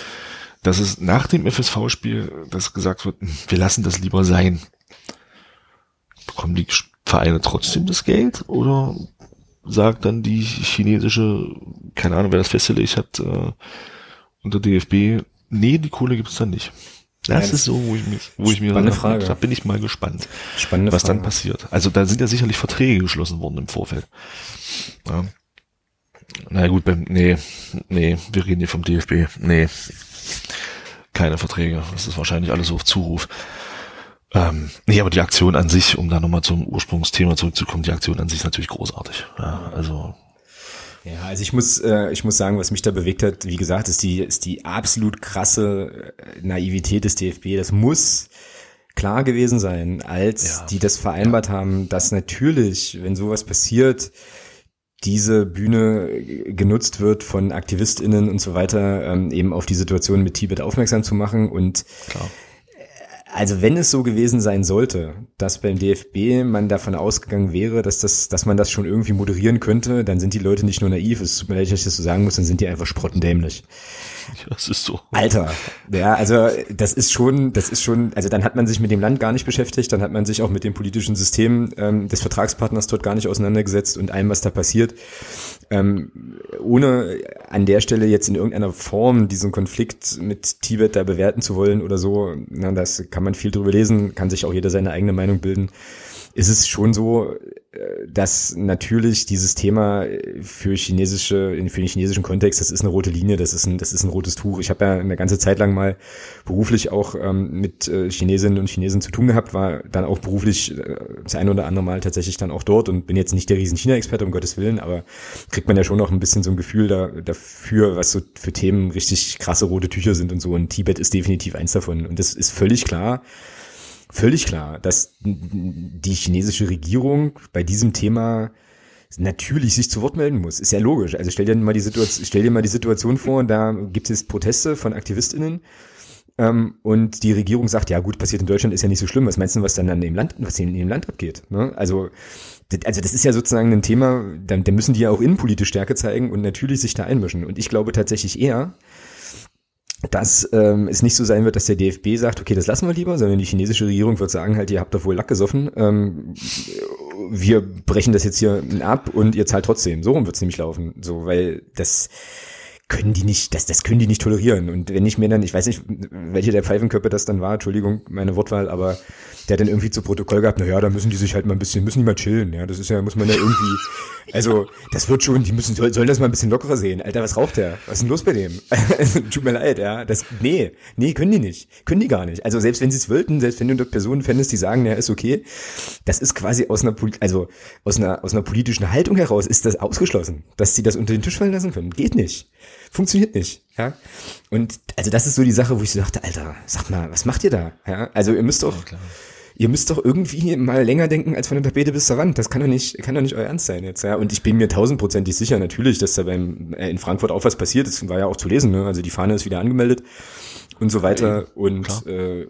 [0.63, 4.59] dass es nach dem FSV-Spiel, dass gesagt wird, wir lassen das lieber sein.
[6.27, 6.67] Bekommen die
[7.05, 8.95] Vereine trotzdem das Geld oder
[9.63, 11.55] sagt dann die chinesische,
[11.95, 13.51] keine Ahnung, wer das festgelegt hat, äh,
[14.43, 16.71] unter DFB, nee, die Kohle gibt's dann nicht.
[17.27, 19.25] Das ja, ist so, wo ich mich, wo ich mir Spannende Frage.
[19.25, 21.15] da bin ich mal gespannt, Spannende was Frage.
[21.15, 21.67] dann passiert.
[21.69, 24.07] Also da sind ja sicherlich Verträge geschlossen worden im Vorfeld.
[25.07, 25.25] Ja.
[26.49, 27.37] Na gut, beim, nee,
[27.89, 29.27] nee, wir reden hier vom DFB.
[29.39, 29.67] Nee,
[31.13, 31.83] keine Verträge.
[31.91, 33.27] Das ist wahrscheinlich alles auf Zuruf.
[34.33, 38.19] Ähm, nee, aber die Aktion an sich, um da nochmal zum Ursprungsthema zurückzukommen, die Aktion
[38.19, 39.25] an sich ist natürlich großartig.
[39.37, 40.15] Ja, also
[41.03, 43.87] ja, also ich muss, äh, ich muss sagen, was mich da bewegt hat, wie gesagt,
[43.87, 47.57] ist die, ist die absolut krasse äh, Naivität des DFB.
[47.57, 48.29] Das muss
[48.93, 50.65] klar gewesen sein, als ja.
[50.67, 54.11] die das vereinbart haben, dass natürlich, wenn sowas passiert,
[55.03, 56.09] diese Bühne
[56.47, 61.03] genutzt wird von AktivistInnen und so weiter, ähm, eben auf die Situation mit Tibet aufmerksam
[61.03, 61.49] zu machen.
[61.49, 62.29] Und Klar.
[63.33, 67.99] also wenn es so gewesen sein sollte, dass beim DFB man davon ausgegangen wäre, dass
[67.99, 71.19] das, dass man das schon irgendwie moderieren könnte, dann sind die Leute nicht nur naiv,
[71.21, 73.63] es tut mir leid, dass ich das so sagen muss, dann sind die einfach sprottendämlich.
[74.49, 74.99] Das ist so.
[75.11, 75.51] Alter,
[75.91, 78.99] ja, also das ist schon, das ist schon, also dann hat man sich mit dem
[78.99, 82.21] Land gar nicht beschäftigt, dann hat man sich auch mit dem politischen System ähm, des
[82.21, 84.93] Vertragspartners dort gar nicht auseinandergesetzt und allem, was da passiert.
[85.69, 86.11] Ähm,
[86.59, 87.19] ohne
[87.49, 91.81] an der Stelle jetzt in irgendeiner Form diesen Konflikt mit Tibet da bewerten zu wollen
[91.81, 95.13] oder so, na, das kann man viel drüber lesen, kann sich auch jeder seine eigene
[95.13, 95.69] Meinung bilden
[96.33, 97.35] ist es schon so,
[97.71, 100.05] äh, dass natürlich dieses Thema
[100.41, 103.93] für chinesische, für den chinesischen Kontext, das ist eine rote Linie, das ist ein, das
[103.93, 104.59] ist ein rotes Tuch.
[104.59, 105.97] Ich habe ja eine ganze Zeit lang mal
[106.45, 110.77] beruflich auch ähm, mit äh, Chinesinnen und Chinesen zu tun gehabt, war dann auch beruflich
[110.77, 113.57] äh, das eine oder andere Mal tatsächlich dann auch dort und bin jetzt nicht der
[113.57, 115.03] riesen China-Experte, um Gottes Willen, aber
[115.51, 118.51] kriegt man ja schon noch ein bisschen so ein Gefühl da, dafür, was so für
[118.51, 120.51] Themen richtig krasse rote Tücher sind und so.
[120.53, 122.05] Und Tibet ist definitiv eins davon.
[122.05, 123.21] Und das ist völlig klar
[124.11, 128.51] völlig klar, dass die chinesische Regierung bei diesem Thema
[129.17, 130.59] natürlich sich zu Wort melden muss.
[130.59, 131.15] Ist ja logisch.
[131.15, 134.25] Also stell dir mal die Situation, stell dir mal die Situation vor, da gibt es
[134.25, 135.61] Proteste von AktivistInnen
[136.37, 139.25] ähm, und die Regierung sagt, ja gut, passiert in Deutschland, ist ja nicht so schlimm.
[139.25, 141.43] Was meinst du, was dann an dem Land, was in dem Land abgeht?
[141.49, 141.73] Ne?
[141.75, 142.09] Also,
[142.85, 145.95] also das ist ja sozusagen ein Thema, da, da müssen die ja auch innenpolitisch Stärke
[145.95, 147.45] zeigen und natürlich sich da einmischen.
[147.45, 148.73] Und ich glaube tatsächlich eher,
[150.09, 152.93] dass ähm, es nicht so sein wird, dass der DFB sagt, okay, das lassen wir
[152.93, 156.33] lieber, sondern die chinesische Regierung wird sagen, halt, ihr habt doch wohl Lack gesoffen, ähm,
[157.29, 160.01] wir brechen das jetzt hier ab und ihr zahlt trotzdem.
[160.01, 160.95] So rum wird's nämlich laufen.
[161.01, 162.09] So, weil das
[162.91, 164.69] können die nicht, das, das können die nicht tolerieren.
[164.69, 168.01] Und wenn ich mir dann, ich weiß nicht, welche der Pfeifenköpfe das dann war, Entschuldigung,
[168.09, 168.97] meine Wortwahl, aber
[169.47, 171.53] der hat dann irgendwie zu Protokoll gehabt, na ja, da müssen die sich halt mal
[171.53, 173.77] ein bisschen, müssen die mal chillen, ja, das ist ja, muss man ja irgendwie,
[174.33, 177.01] also, das wird schon, die müssen, sollen das mal ein bisschen lockerer sehen.
[177.01, 177.77] Alter, was raucht der?
[177.85, 178.59] Was ist denn los bei dem?
[179.31, 182.43] Tut mir leid, ja, das, nee, nee, können die nicht, können die gar nicht.
[182.43, 184.93] Also, selbst wenn sie es wollten, selbst wenn du dort Personen fändest, die sagen, ja,
[184.93, 185.45] ist okay,
[186.03, 187.47] das ist quasi aus einer, also,
[187.85, 191.21] aus einer, aus einer politischen Haltung heraus ist das ausgeschlossen, dass sie das unter den
[191.21, 191.91] Tisch fallen lassen können.
[191.91, 192.49] Geht nicht.
[192.91, 193.93] Funktioniert nicht, ja.
[194.49, 197.25] Und, also, das ist so die Sache, wo ich so dachte, Alter, sag mal, was
[197.25, 197.71] macht ihr da?
[197.87, 198.97] Ja, also, ihr müsst doch, ja,
[199.55, 202.37] ihr müsst doch irgendwie mal länger denken als von der Tapete bis zur Wand.
[202.37, 204.03] Das kann doch nicht, kann doch nicht euer Ernst sein jetzt.
[204.03, 207.43] Ja, und ich bin mir tausendprozentig sicher natürlich, dass da beim äh, in Frankfurt auch
[207.45, 207.87] was passiert.
[207.87, 208.71] Das war ja auch zu lesen.
[208.71, 208.85] Ne?
[208.85, 210.03] Also die Fahne ist wieder angemeldet
[210.79, 211.45] und so weiter.
[211.55, 212.47] und äh,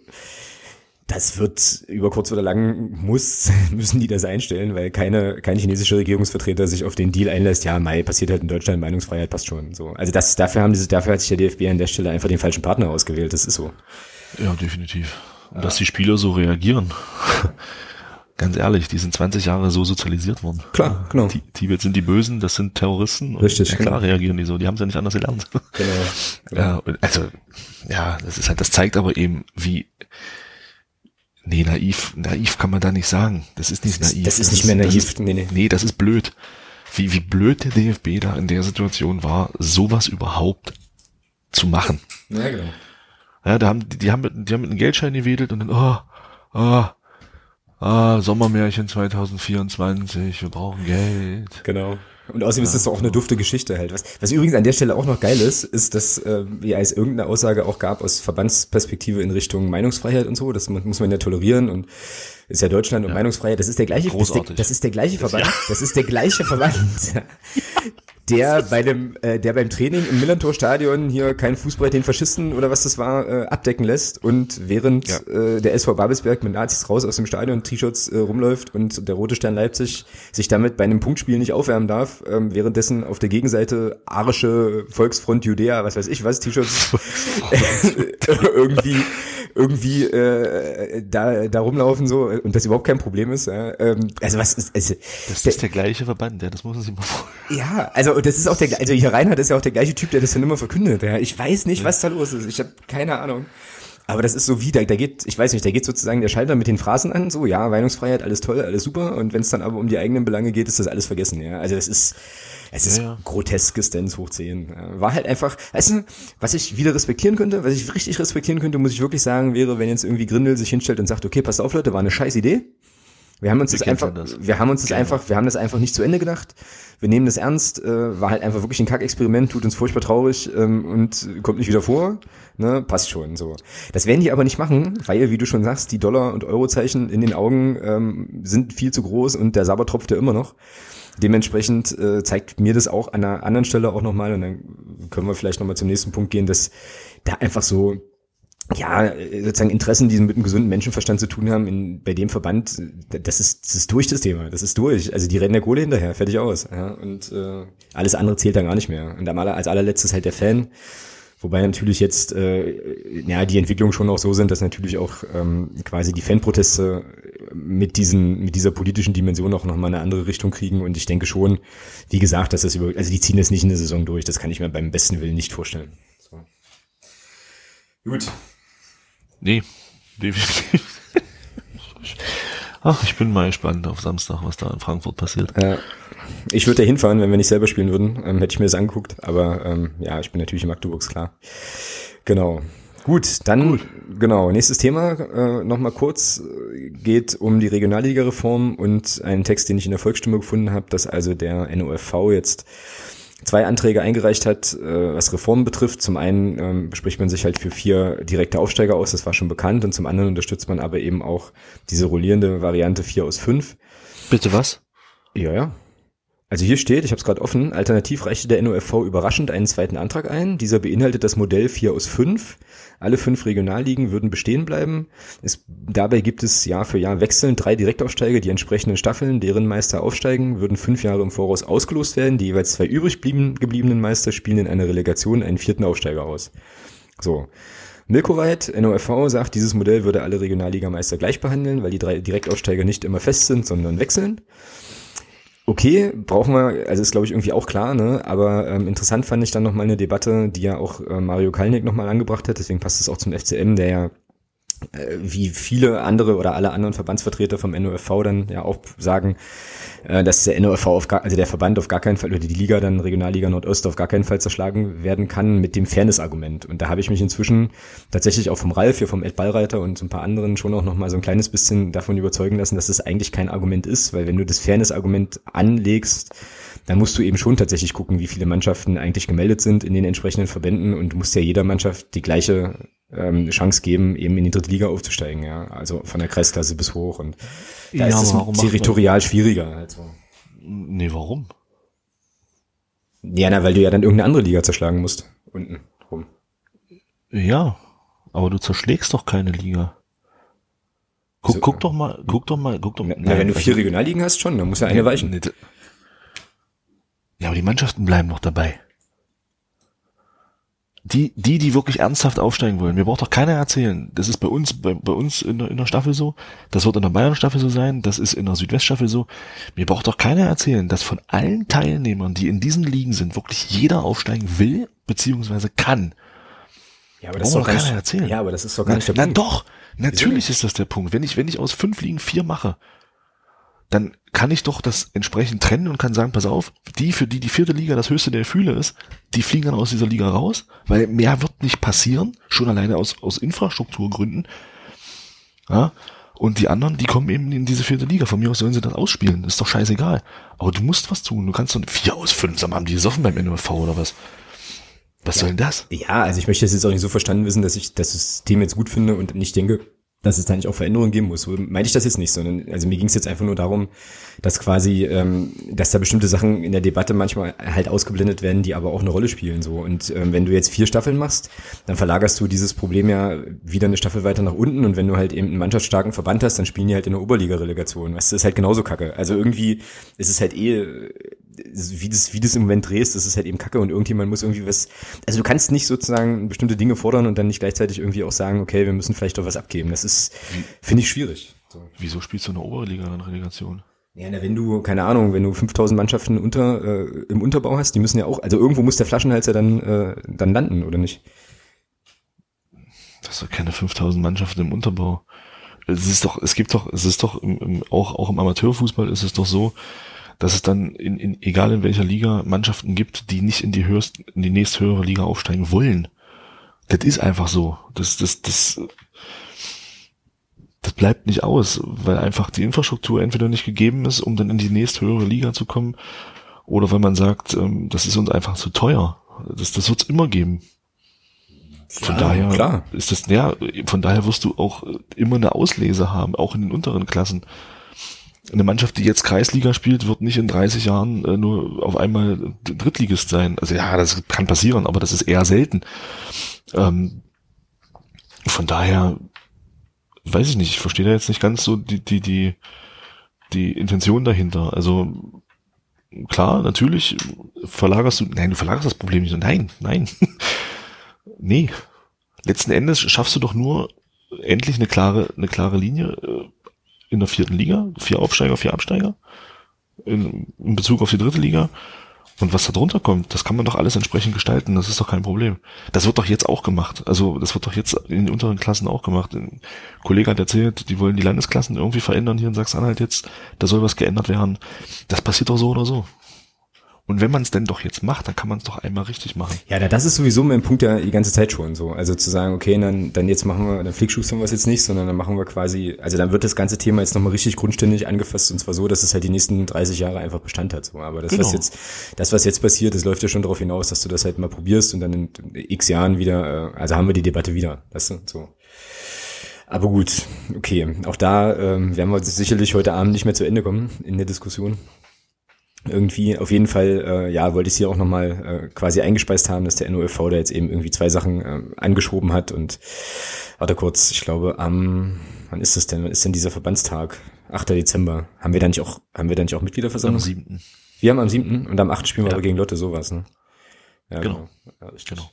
[1.12, 5.98] das wird über kurz oder lang muss, müssen die das einstellen, weil keine, kein chinesischer
[5.98, 7.66] Regierungsvertreter sich auf den Deal einlässt.
[7.66, 9.74] Ja, Mai passiert halt in Deutschland, Meinungsfreiheit passt schon.
[9.74, 9.90] So.
[9.90, 12.38] Also das, dafür haben diese, dafür hat sich der DFB an der Stelle einfach den
[12.38, 13.34] falschen Partner ausgewählt.
[13.34, 13.72] Das ist so.
[14.42, 15.18] Ja, definitiv.
[15.50, 15.62] Und ja.
[15.64, 16.94] dass die Spieler so reagieren.
[18.38, 20.64] Ganz ehrlich, die sind 20 Jahre so sozialisiert worden.
[20.74, 21.28] Klar, genau.
[21.28, 23.36] Die, Tibet sind die Bösen, das sind Terroristen.
[23.36, 23.70] Richtig.
[23.70, 24.12] Ja, klar genau.
[24.12, 25.48] reagieren die so, die haben es ja nicht anders gelernt.
[25.74, 25.90] Genau.
[26.50, 26.62] genau.
[26.88, 27.26] Ja, also,
[27.88, 29.86] ja, das ist halt, das zeigt aber eben, wie,
[31.44, 33.46] Nee, naiv, naiv kann man da nicht sagen.
[33.56, 34.24] Das ist nicht naiv.
[34.24, 34.96] Das ist, das ist nicht mehr naiv.
[34.96, 35.48] Ist, nee, nee.
[35.52, 36.34] nee, das ist blöd.
[36.94, 40.74] Wie, wie blöd der DFB da in der Situation war, sowas überhaupt
[41.52, 42.00] zu machen.
[42.30, 42.70] Ja, genau.
[43.44, 45.98] Ja, da haben, die haben mit, die haben mit einem Geldschein gewedelt und dann, oh,
[46.54, 46.86] oh,
[47.80, 51.64] ah, Sommermärchen 2024, wir brauchen Geld.
[51.64, 51.98] Genau.
[52.28, 52.70] Und außerdem ja.
[52.70, 53.92] ist das auch eine dufte Geschichte halt.
[53.94, 56.92] Was, was übrigens an der Stelle auch noch geil ist, ist, dass äh, ja, es
[56.92, 60.52] irgendeine Aussage auch gab aus Verbandsperspektive in Richtung Meinungsfreiheit und so.
[60.52, 61.88] Das muss man ja tolerieren und
[62.48, 63.16] ist ja Deutschland und ja.
[63.16, 63.60] Meinungsfreiheit.
[63.60, 65.48] Das ist der gleiche, das ist der, das ist der gleiche Verband.
[65.68, 66.76] Das ist der gleiche Verband.
[68.30, 72.70] der bei dem, äh, der beim Training im Millantor-Stadion hier kein Fußball den Faschisten oder
[72.70, 75.18] was das war äh, abdecken lässt und während ja.
[75.28, 79.16] äh, der SV Babelsberg mit Nazis raus aus dem Stadion T-Shirts äh, rumläuft und der
[79.16, 83.30] Rote Stern Leipzig sich damit bei einem Punktspiel nicht aufwärmen darf, ähm, währenddessen auf der
[83.30, 86.92] Gegenseite arische Volksfront Judäa, was weiß ich was, T-Shirts
[88.56, 88.98] irgendwie
[89.56, 93.48] irgendwie äh, da, da rumlaufen so und das überhaupt kein Problem ist.
[93.48, 93.80] Ja.
[93.80, 94.96] Ähm, also was ist also,
[95.28, 97.60] Das ist der, der gleiche Verband, ja, das muss man sich mal vorstellen.
[97.60, 100.12] Ja, also das ist auch der also hier Reinhard ist ja auch der gleiche Typ,
[100.12, 101.04] der das dann immer verkündet.
[101.04, 101.18] Ja.
[101.18, 102.48] Ich weiß nicht, was da los ist.
[102.48, 103.46] Ich habe keine Ahnung.
[104.08, 106.28] Aber das ist so wie, da, da geht, ich weiß nicht, da geht sozusagen der
[106.28, 109.16] Schalter mit den Phrasen an, so, ja, Meinungsfreiheit, alles toll, alles super.
[109.16, 111.60] Und wenn es dann aber um die eigenen Belange geht, ist das alles vergessen, ja.
[111.60, 112.16] Also das ist,
[112.72, 114.74] es ist ja, groteskes Dance hoch 10.
[114.96, 116.06] War halt einfach, weißt du,
[116.40, 119.78] was ich wieder respektieren könnte, was ich richtig respektieren könnte, muss ich wirklich sagen, wäre,
[119.78, 122.36] wenn jetzt irgendwie Grindel sich hinstellt und sagt, okay, passt auf, Leute, war eine scheiß
[122.38, 122.64] Idee.
[123.42, 124.38] Wir haben uns wir das einfach, das.
[124.40, 125.00] wir haben uns das genau.
[125.00, 126.54] einfach, wir haben das einfach nicht zu Ende gedacht.
[127.00, 130.52] Wir nehmen das ernst, äh, war halt einfach wirklich ein Kackexperiment, tut uns furchtbar traurig
[130.56, 132.20] ähm, und kommt nicht wieder vor.
[132.58, 133.56] Ne, passt schon so.
[133.94, 137.10] Das werden die aber nicht machen, weil, wie du schon sagst, die Dollar- und Eurozeichen
[137.10, 140.54] in den Augen ähm, sind viel zu groß und der Saber tropft ja immer noch.
[141.18, 145.28] Dementsprechend äh, zeigt mir das auch an einer anderen Stelle auch nochmal, und dann können
[145.28, 146.72] wir vielleicht nochmal zum nächsten Punkt gehen, dass
[147.24, 147.98] da einfach so
[148.76, 149.12] ja,
[149.44, 153.40] sozusagen Interessen, die mit einem gesunden Menschenverstand zu tun haben, in, bei dem Verband, das
[153.40, 155.14] ist, das ist durch das Thema, das ist durch.
[155.14, 156.68] Also die rennen der Kohle hinterher, fertig aus.
[156.72, 159.16] Ja, und äh, alles andere zählt dann gar nicht mehr.
[159.18, 160.68] Und als allerletztes halt der Fan.
[161.42, 165.72] Wobei natürlich jetzt äh, ja die Entwicklungen schon auch so sind, dass natürlich auch ähm,
[165.84, 167.04] quasi die Fanproteste
[167.54, 171.26] mit diesen mit dieser politischen Dimension auch nochmal eine andere Richtung kriegen und ich denke
[171.26, 171.60] schon,
[172.10, 174.40] wie gesagt, dass das über also die ziehen das nicht in der Saison durch, das
[174.40, 175.92] kann ich mir beim besten Willen nicht vorstellen.
[176.20, 176.40] So.
[178.04, 178.28] Gut,
[179.42, 179.64] Nee,
[180.18, 181.02] definitiv.
[182.84, 185.54] Ach, ich bin mal gespannt auf Samstag, was da in Frankfurt passiert.
[185.62, 185.78] Ja.
[186.52, 188.22] Ich würde da hinfahren, wenn wir nicht selber spielen würden.
[188.26, 189.24] Ähm, hätte ich mir das angeguckt.
[189.24, 191.34] Aber ähm, ja, ich bin natürlich in Magdeburgs, klar.
[192.26, 192.62] Genau.
[193.04, 193.88] Gut, dann Gut.
[194.20, 196.44] genau, nächstes Thema äh, nochmal kurz
[197.04, 201.08] geht um die Regionalliga-Reform und einen Text, den ich in der Volksstimme gefunden habe, dass
[201.08, 202.66] also der NOFV jetzt
[203.44, 206.02] zwei Anträge eingereicht hat, äh, was Reformen betrifft.
[206.02, 209.48] Zum einen ähm, bespricht man sich halt für vier direkte Aufsteiger aus, das war schon
[209.48, 211.52] bekannt, und zum anderen unterstützt man aber eben auch
[211.90, 213.78] diese rollierende Variante vier aus fünf.
[214.30, 214.82] Bitte was?
[215.34, 215.72] Ja, ja.
[216.52, 219.96] Also hier steht, ich habe es gerade offen, alternativ reichte der NOFV überraschend einen zweiten
[219.96, 220.58] Antrag ein.
[220.58, 222.58] Dieser beinhaltet das Modell 4 aus 5.
[223.00, 225.08] Alle fünf Regionalligen würden bestehen bleiben.
[225.42, 228.42] Es, dabei gibt es Jahr für Jahr wechselnd drei Direktaufsteiger.
[228.42, 232.38] Die entsprechenden Staffeln, deren Meister aufsteigen, würden fünf Jahre im Voraus ausgelost werden.
[232.38, 236.52] Die jeweils zwei übrig gebliebenen Meister spielen in einer Relegation einen vierten Aufsteiger aus.
[237.22, 237.48] So.
[238.08, 243.06] Milkoweit, NOFV, sagt, dieses Modell würde alle Regionalligameister gleich behandeln, weil die drei Direktaufsteiger nicht
[243.06, 244.42] immer fest sind, sondern wechseln
[245.72, 248.22] okay, brauchen wir, also ist glaube ich irgendwie auch klar, ne?
[248.26, 251.86] Aber ähm, interessant fand ich dann nochmal eine Debatte, die ja auch äh, Mario Kalnick
[251.86, 254.12] nochmal angebracht hat, deswegen passt es auch zum FCM, der ja
[255.22, 259.36] wie viele andere oder alle anderen Verbandsvertreter vom NOFV dann ja auch sagen,
[260.04, 262.48] äh, dass der NOFV auf gar, also der Verband auf gar keinen Fall oder die
[262.48, 266.66] Liga dann Regionalliga Nordost auf gar keinen Fall zerschlagen werden kann mit dem Fairness-Argument.
[266.66, 267.70] Und da habe ich mich inzwischen
[268.10, 270.96] tatsächlich auch vom Ralf hier vom Ed Ballreiter und ein paar anderen schon auch noch
[270.96, 274.28] mal so ein kleines bisschen davon überzeugen lassen, dass das eigentlich kein Argument ist, weil
[274.28, 276.34] wenn du das Fairness-Argument anlegst,
[276.86, 280.06] dann musst du eben schon tatsächlich gucken, wie viele Mannschaften eigentlich gemeldet sind in den
[280.06, 284.52] entsprechenden Verbänden und musst ja jeder Mannschaft die gleiche ähm, Chance geben, eben in die
[284.52, 285.68] dritte Liga aufzusteigen, ja.
[285.68, 287.38] Also von der Kreisklasse bis hoch und
[287.92, 289.76] da ja, ist es territorial schwieriger.
[289.76, 290.10] Also.
[290.60, 291.48] Nee, warum?
[293.22, 295.30] Ja, na, weil du ja dann irgendeine andere Liga zerschlagen musst.
[295.52, 296.26] Unten rum.
[297.30, 297.78] Ja,
[298.34, 299.98] aber du zerschlägst doch keine Liga.
[301.42, 303.16] Guck, so, guck doch mal, guck doch mal, guck doch mal.
[303.20, 305.40] Na, wenn du vier also, Regionalligen hast, schon, dann muss ja eine weichen.
[307.42, 308.80] Ja, aber die Mannschaften bleiben noch dabei.
[311.04, 312.94] Die, die, die wirklich ernsthaft aufsteigen wollen.
[312.94, 314.12] Mir braucht doch keiner erzählen.
[314.14, 316.36] Das ist bei uns, bei, bei uns in der, in der Staffel so.
[316.70, 318.04] Das wird in der Bayern-Staffel so sein.
[318.04, 319.26] Das ist in der Südwest-Staffel so.
[319.76, 323.72] Mir braucht doch keiner erzählen, dass von allen Teilnehmern, die in diesen Ligen sind, wirklich
[323.72, 326.14] jeder aufsteigen will, beziehungsweise kann.
[327.22, 328.28] Ja, aber das ist doch keiner nicht, erzählen.
[328.28, 329.28] Ja, aber das ist doch gar nicht der Punkt.
[329.30, 329.66] Na doch,
[329.98, 331.12] natürlich ist das der Punkt.
[331.12, 332.78] Wenn ich, wenn ich aus fünf Ligen vier mache,
[333.92, 337.42] dann kann ich doch das entsprechend trennen und kann sagen, pass auf, die, für die
[337.42, 338.96] die vierte Liga das höchste der Gefühle ist,
[339.36, 343.22] die fliegen dann aus dieser Liga raus, weil mehr wird nicht passieren, schon alleine aus,
[343.22, 344.48] aus Infrastrukturgründen.
[345.70, 345.92] Ja,
[346.42, 348.26] und die anderen, die kommen eben in diese vierte Liga.
[348.26, 349.44] Von mir aus sollen sie das ausspielen.
[349.44, 350.24] Ist doch scheißegal.
[350.58, 351.46] Aber du musst was tun.
[351.46, 354.16] Du kannst doch vier aus fünf, sag mal, haben die gesoffen beim NOV oder was?
[355.24, 355.42] Was ja.
[355.42, 355.86] soll denn das?
[355.92, 358.62] Ja, also ich möchte das jetzt auch nicht so verstanden wissen, dass ich das System
[358.62, 359.82] jetzt gut finde und nicht denke,
[360.24, 361.48] dass es da nicht auch Veränderungen geben muss.
[361.48, 363.88] Meinte ich das jetzt nicht, sondern also mir ging es jetzt einfach nur darum,
[364.42, 368.76] dass quasi, ähm, dass da bestimmte Sachen in der Debatte manchmal halt ausgeblendet werden, die
[368.76, 369.62] aber auch eine Rolle spielen.
[369.62, 371.50] So und ähm, wenn du jetzt vier Staffeln machst,
[371.88, 375.18] dann verlagerst du dieses Problem ja wieder eine Staffel weiter nach unten und wenn du
[375.18, 378.14] halt eben einen mannschaftsstarken Verband hast, dann spielen die halt in der Oberliga-Relegation.
[378.14, 379.18] Das ist halt genauso kacke.
[379.18, 379.82] Also irgendwie
[380.18, 381.10] ist es halt eh
[381.66, 384.44] wie das, wie das im Moment drehst, das ist halt eben kacke und irgendjemand muss
[384.44, 384.88] irgendwie was,
[385.26, 388.62] also du kannst nicht sozusagen bestimmte Dinge fordern und dann nicht gleichzeitig irgendwie auch sagen,
[388.62, 389.90] okay, wir müssen vielleicht doch was abgeben.
[389.90, 390.34] Das ist,
[390.82, 391.56] finde ich schwierig.
[391.70, 391.82] So.
[391.98, 393.84] Wieso spielst du eine Oberliga dann Relegation?
[394.14, 397.96] Ja, na, wenn du, keine Ahnung, wenn du 5000 Mannschaften unter, äh, im Unterbau hast,
[397.96, 400.98] die müssen ja auch, also irgendwo muss der Flaschenhals ja dann, äh, dann landen, oder
[400.98, 401.22] nicht?
[403.24, 405.24] Das sind keine 5000 Mannschaften im Unterbau.
[405.88, 409.08] Es ist doch, es gibt doch, es ist doch im, im, auch, auch im Amateurfußball
[409.10, 409.74] ist es doch so,
[410.42, 413.86] dass es dann in, in egal in welcher Liga Mannschaften gibt, die nicht in die
[413.86, 416.08] höchste, in die nächsthöhere Liga aufsteigen wollen.
[416.88, 417.78] Das ist einfach so.
[417.94, 418.82] Das, das, das,
[420.82, 424.58] das bleibt nicht aus, weil einfach die Infrastruktur entweder nicht gegeben ist, um dann in
[424.58, 425.96] die nächsthöhere Liga zu kommen,
[426.66, 429.22] oder weil man sagt, ähm, das ist uns einfach zu teuer.
[429.56, 430.62] Das, das wird es immer geben.
[431.88, 432.84] Von ja, daher klar.
[432.94, 433.54] ist das, ja,
[433.86, 434.84] von daher wirst du auch
[435.16, 437.44] immer eine Auslese haben, auch in den unteren Klassen
[438.52, 442.56] eine Mannschaft, die jetzt Kreisliga spielt, wird nicht in 30 Jahren äh, nur auf einmal
[442.64, 443.58] Drittligist sein.
[443.60, 445.82] Also ja, das kann passieren, aber das ist eher selten.
[446.74, 447.22] Ähm,
[448.48, 449.18] von daher
[450.26, 452.56] weiß ich nicht, ich verstehe da jetzt nicht ganz so die, die, die,
[453.54, 454.74] die Intention dahinter.
[454.74, 455.14] Also
[456.28, 457.18] klar, natürlich
[457.64, 459.38] verlagerst du, nein, du verlagerst das Problem nicht.
[459.38, 460.10] Nein, nein.
[461.38, 461.70] nee.
[462.44, 463.90] Letzten Endes schaffst du doch nur
[464.42, 466.50] endlich eine klare, eine klare Linie äh,
[467.12, 469.16] in der vierten Liga, vier Aufsteiger, vier Absteiger
[470.06, 471.70] in, in Bezug auf die dritte Liga.
[472.40, 475.08] Und was da drunter kommt, das kann man doch alles entsprechend gestalten, das ist doch
[475.08, 475.58] kein Problem.
[475.92, 477.04] Das wird doch jetzt auch gemacht.
[477.08, 479.36] Also das wird doch jetzt in den unteren Klassen auch gemacht.
[479.36, 479.62] Ein
[480.04, 483.30] Kollege hat erzählt, die wollen die Landesklassen irgendwie verändern hier in Sachsen-Anhalt jetzt.
[483.60, 484.58] Da soll was geändert werden.
[485.08, 486.06] Das passiert doch so oder so.
[487.12, 489.36] Und wenn man es denn doch jetzt macht, dann kann man es doch einmal richtig
[489.36, 489.60] machen.
[489.68, 491.92] Ja, das ist sowieso mein Punkt ja die ganze Zeit schon so.
[491.92, 494.82] Also zu sagen, okay, dann, dann jetzt machen wir, dann fliegschustern wir es jetzt nicht,
[494.84, 498.08] sondern dann machen wir quasi, also dann wird das ganze Thema jetzt nochmal richtig grundständig
[498.08, 500.86] angefasst und zwar so, dass es halt die nächsten 30 Jahre einfach Bestand hat.
[500.86, 501.00] So.
[501.00, 501.44] Aber das, genau.
[501.44, 501.78] was jetzt,
[502.16, 504.48] das, was jetzt passiert, das läuft ja schon darauf hinaus, dass du das halt mal
[504.48, 507.84] probierst und dann in x Jahren wieder, äh, also haben wir die Debatte wieder.
[507.92, 508.48] Weißt du, so.
[509.68, 510.96] Aber gut, okay.
[511.06, 514.26] Auch da ähm, werden wir sicherlich heute Abend nicht mehr zu Ende kommen in der
[514.26, 514.78] Diskussion
[515.90, 519.66] irgendwie auf jeden Fall, äh, ja, wollte ich sie auch nochmal äh, quasi eingespeist haben,
[519.66, 522.80] dass der NOFV da jetzt eben irgendwie zwei Sachen äh, angeschoben hat und
[523.58, 527.18] warte kurz, ich glaube am, wann ist das denn, wann ist denn dieser Verbandstag?
[527.50, 527.70] 8.
[527.70, 528.28] Dezember.
[528.40, 530.22] Haben wir da nicht auch, haben wir da nicht auch Mitgliederversammlung?
[530.22, 530.62] Am 7.
[531.00, 531.68] Wir haben am 7.
[531.68, 532.08] und am 8.
[532.08, 532.36] spielen wir ja.
[532.36, 533.26] aber gegen Lotte sowas, ne?
[534.10, 534.50] Ja, genau.
[534.64, 534.92] genau.
[534.92, 535.30] Ja, genau.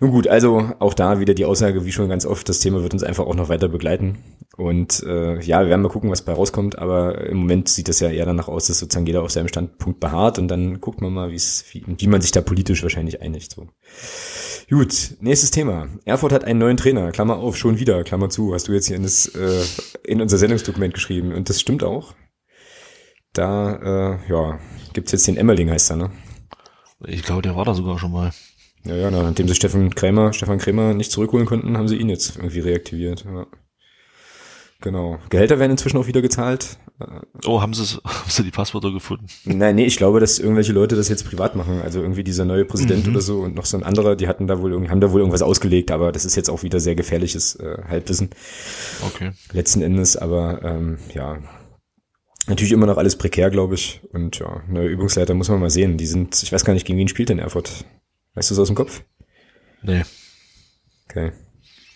[0.00, 2.92] Nun gut, also auch da wieder die Aussage, wie schon ganz oft, das Thema wird
[2.92, 4.18] uns einfach auch noch weiter begleiten.
[4.56, 8.00] Und äh, ja, wir werden mal gucken, was bei rauskommt, aber im Moment sieht es
[8.00, 11.12] ja eher danach aus, dass sozusagen jeder auf seinem Standpunkt beharrt und dann guckt man
[11.12, 13.52] mal, wie es, wie, wie man sich da politisch wahrscheinlich einigt.
[13.52, 13.68] So.
[14.70, 15.88] Gut, nächstes Thema.
[16.04, 18.96] Erfurt hat einen neuen Trainer, Klammer auf, schon wieder, Klammer zu, hast du jetzt hier
[18.96, 19.64] in, das, äh,
[20.04, 21.32] in unser Sendungsdokument geschrieben.
[21.32, 22.14] Und das stimmt auch.
[23.32, 24.60] Da, äh, ja,
[24.92, 26.10] gibt's jetzt den Emmerling, heißt er, ne?
[27.06, 28.30] Ich glaube, der war da sogar schon mal.
[28.84, 32.36] Ja, ja, nachdem sie Stefan Krämer, Stefan Krämer nicht zurückholen konnten, haben sie ihn jetzt
[32.36, 33.24] irgendwie reaktiviert.
[33.24, 33.46] Ja.
[34.80, 35.18] Genau.
[35.30, 36.78] Gehälter werden inzwischen auch wieder gezahlt.
[37.46, 39.26] Oh, haben sie, haben sie die Passwörter gefunden?
[39.44, 41.80] Nein, nee, ich glaube, dass irgendwelche Leute das jetzt privat machen.
[41.82, 43.12] Also irgendwie dieser neue Präsident mhm.
[43.12, 45.42] oder so und noch so ein anderer, die hatten da wohl, haben da wohl irgendwas
[45.42, 48.30] ausgelegt, aber das ist jetzt auch wieder sehr gefährliches äh, Halbwissen.
[49.06, 49.32] Okay.
[49.52, 51.38] Letzten Endes, aber ähm, ja,
[52.46, 54.02] natürlich immer noch alles prekär, glaube ich.
[54.12, 55.96] Und ja, neue Übungsleiter muss man mal sehen.
[55.96, 57.86] Die sind, ich weiß gar nicht, gegen wen spielt denn Erfurt?
[58.34, 59.02] Weißt du es aus dem Kopf?
[59.82, 60.02] Nee.
[61.08, 61.32] Okay.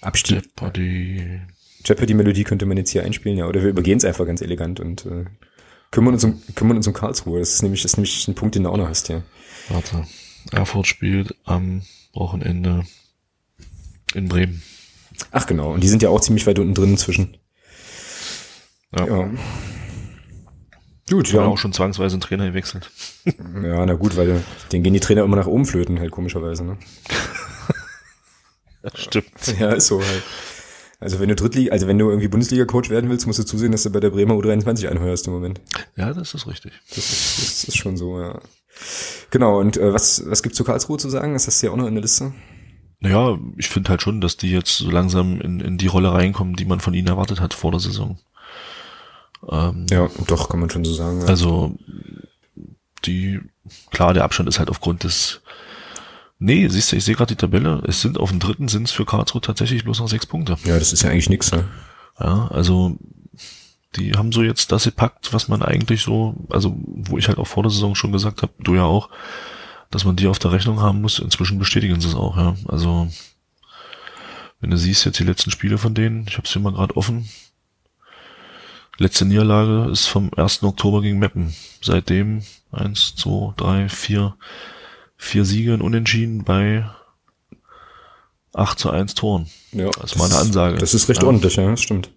[0.01, 0.43] Abstieg.
[0.44, 1.40] Jeopardy.
[1.85, 5.06] Jeopardy-Melodie könnte man jetzt hier einspielen, ja, oder wir übergehen es einfach ganz elegant und
[5.06, 5.24] äh,
[5.90, 7.40] kümmern, uns um, kümmern uns um Karlsruhe.
[7.40, 9.23] Das ist nämlich, das ist nämlich ein Punkt, den du auch noch hast, ja.
[9.69, 10.06] Warte.
[10.52, 11.82] Erfurt spielt am
[12.15, 12.85] Wochenende
[14.15, 14.62] in Bremen.
[15.31, 17.36] Ach genau, und die sind ja auch ziemlich weit unten drin inzwischen.
[18.97, 19.06] Ja.
[19.06, 19.31] ja.
[21.11, 21.45] Gut, ja.
[21.45, 22.91] auch schon zwangsweise einen Trainer gewechselt.
[23.63, 26.79] Ja, na gut, weil den gehen die Trainer immer nach oben flöten, halt komischerweise, ne?
[28.95, 29.27] Stimmt.
[29.59, 30.23] Ja, ist so halt.
[31.01, 33.85] Also wenn du Drittliga, also wenn du irgendwie Bundesliga-Coach werden willst, musst du zusehen, dass
[33.85, 35.61] du bei der Bremer U23 einheuerst im Moment.
[35.97, 36.73] Ja, das ist richtig.
[36.89, 38.41] Das ist, das ist schon so, ja.
[39.31, 41.35] Genau, und äh, was, was gibt's zu Karlsruhe zu sagen?
[41.35, 42.33] Ist das ja auch noch in der Liste?
[43.01, 46.57] Naja, ich finde halt schon, dass die jetzt so langsam in, in die Rolle reinkommen,
[46.57, 48.19] die man von ihnen erwartet hat vor der Saison.
[49.48, 51.20] Ähm, ja, doch, kann man schon so sagen.
[51.20, 51.27] Ja.
[51.27, 51.74] Also
[53.05, 53.40] die,
[53.90, 55.40] klar, der Abstand ist halt aufgrund des
[56.40, 57.82] Nee, siehst du, ich sehe gerade die Tabelle.
[57.86, 60.56] Es sind auf dem dritten sind es für Karlsruhe tatsächlich bloß noch sechs Punkte.
[60.65, 61.65] Ja, das ist ja eigentlich nix, ne?
[62.20, 62.97] Ja, also
[63.97, 67.47] die haben so jetzt das gepackt, was man eigentlich so, also wo ich halt auch
[67.47, 69.09] vor der Saison schon gesagt habe, du ja auch,
[69.90, 71.19] dass man die auf der Rechnung haben muss.
[71.19, 72.55] Inzwischen bestätigen sie es auch, ja.
[72.69, 73.09] Also
[74.60, 76.97] wenn du siehst jetzt die letzten Spiele von denen, ich habe es hier mal gerade
[76.97, 77.28] offen.
[79.01, 80.65] Letzte Niederlage ist vom 1.
[80.65, 81.55] Oktober gegen Meppen.
[81.81, 82.43] Seitdem
[82.73, 84.35] eins, zwei, drei, vier,
[85.16, 86.85] vier Siege und Unentschieden bei
[88.55, 89.47] 8 zu 1 Toren.
[89.70, 90.79] Ja, das ist mal eine Ansage.
[90.79, 91.29] Das ist recht ja.
[91.29, 92.11] ordentlich, ja, das stimmt.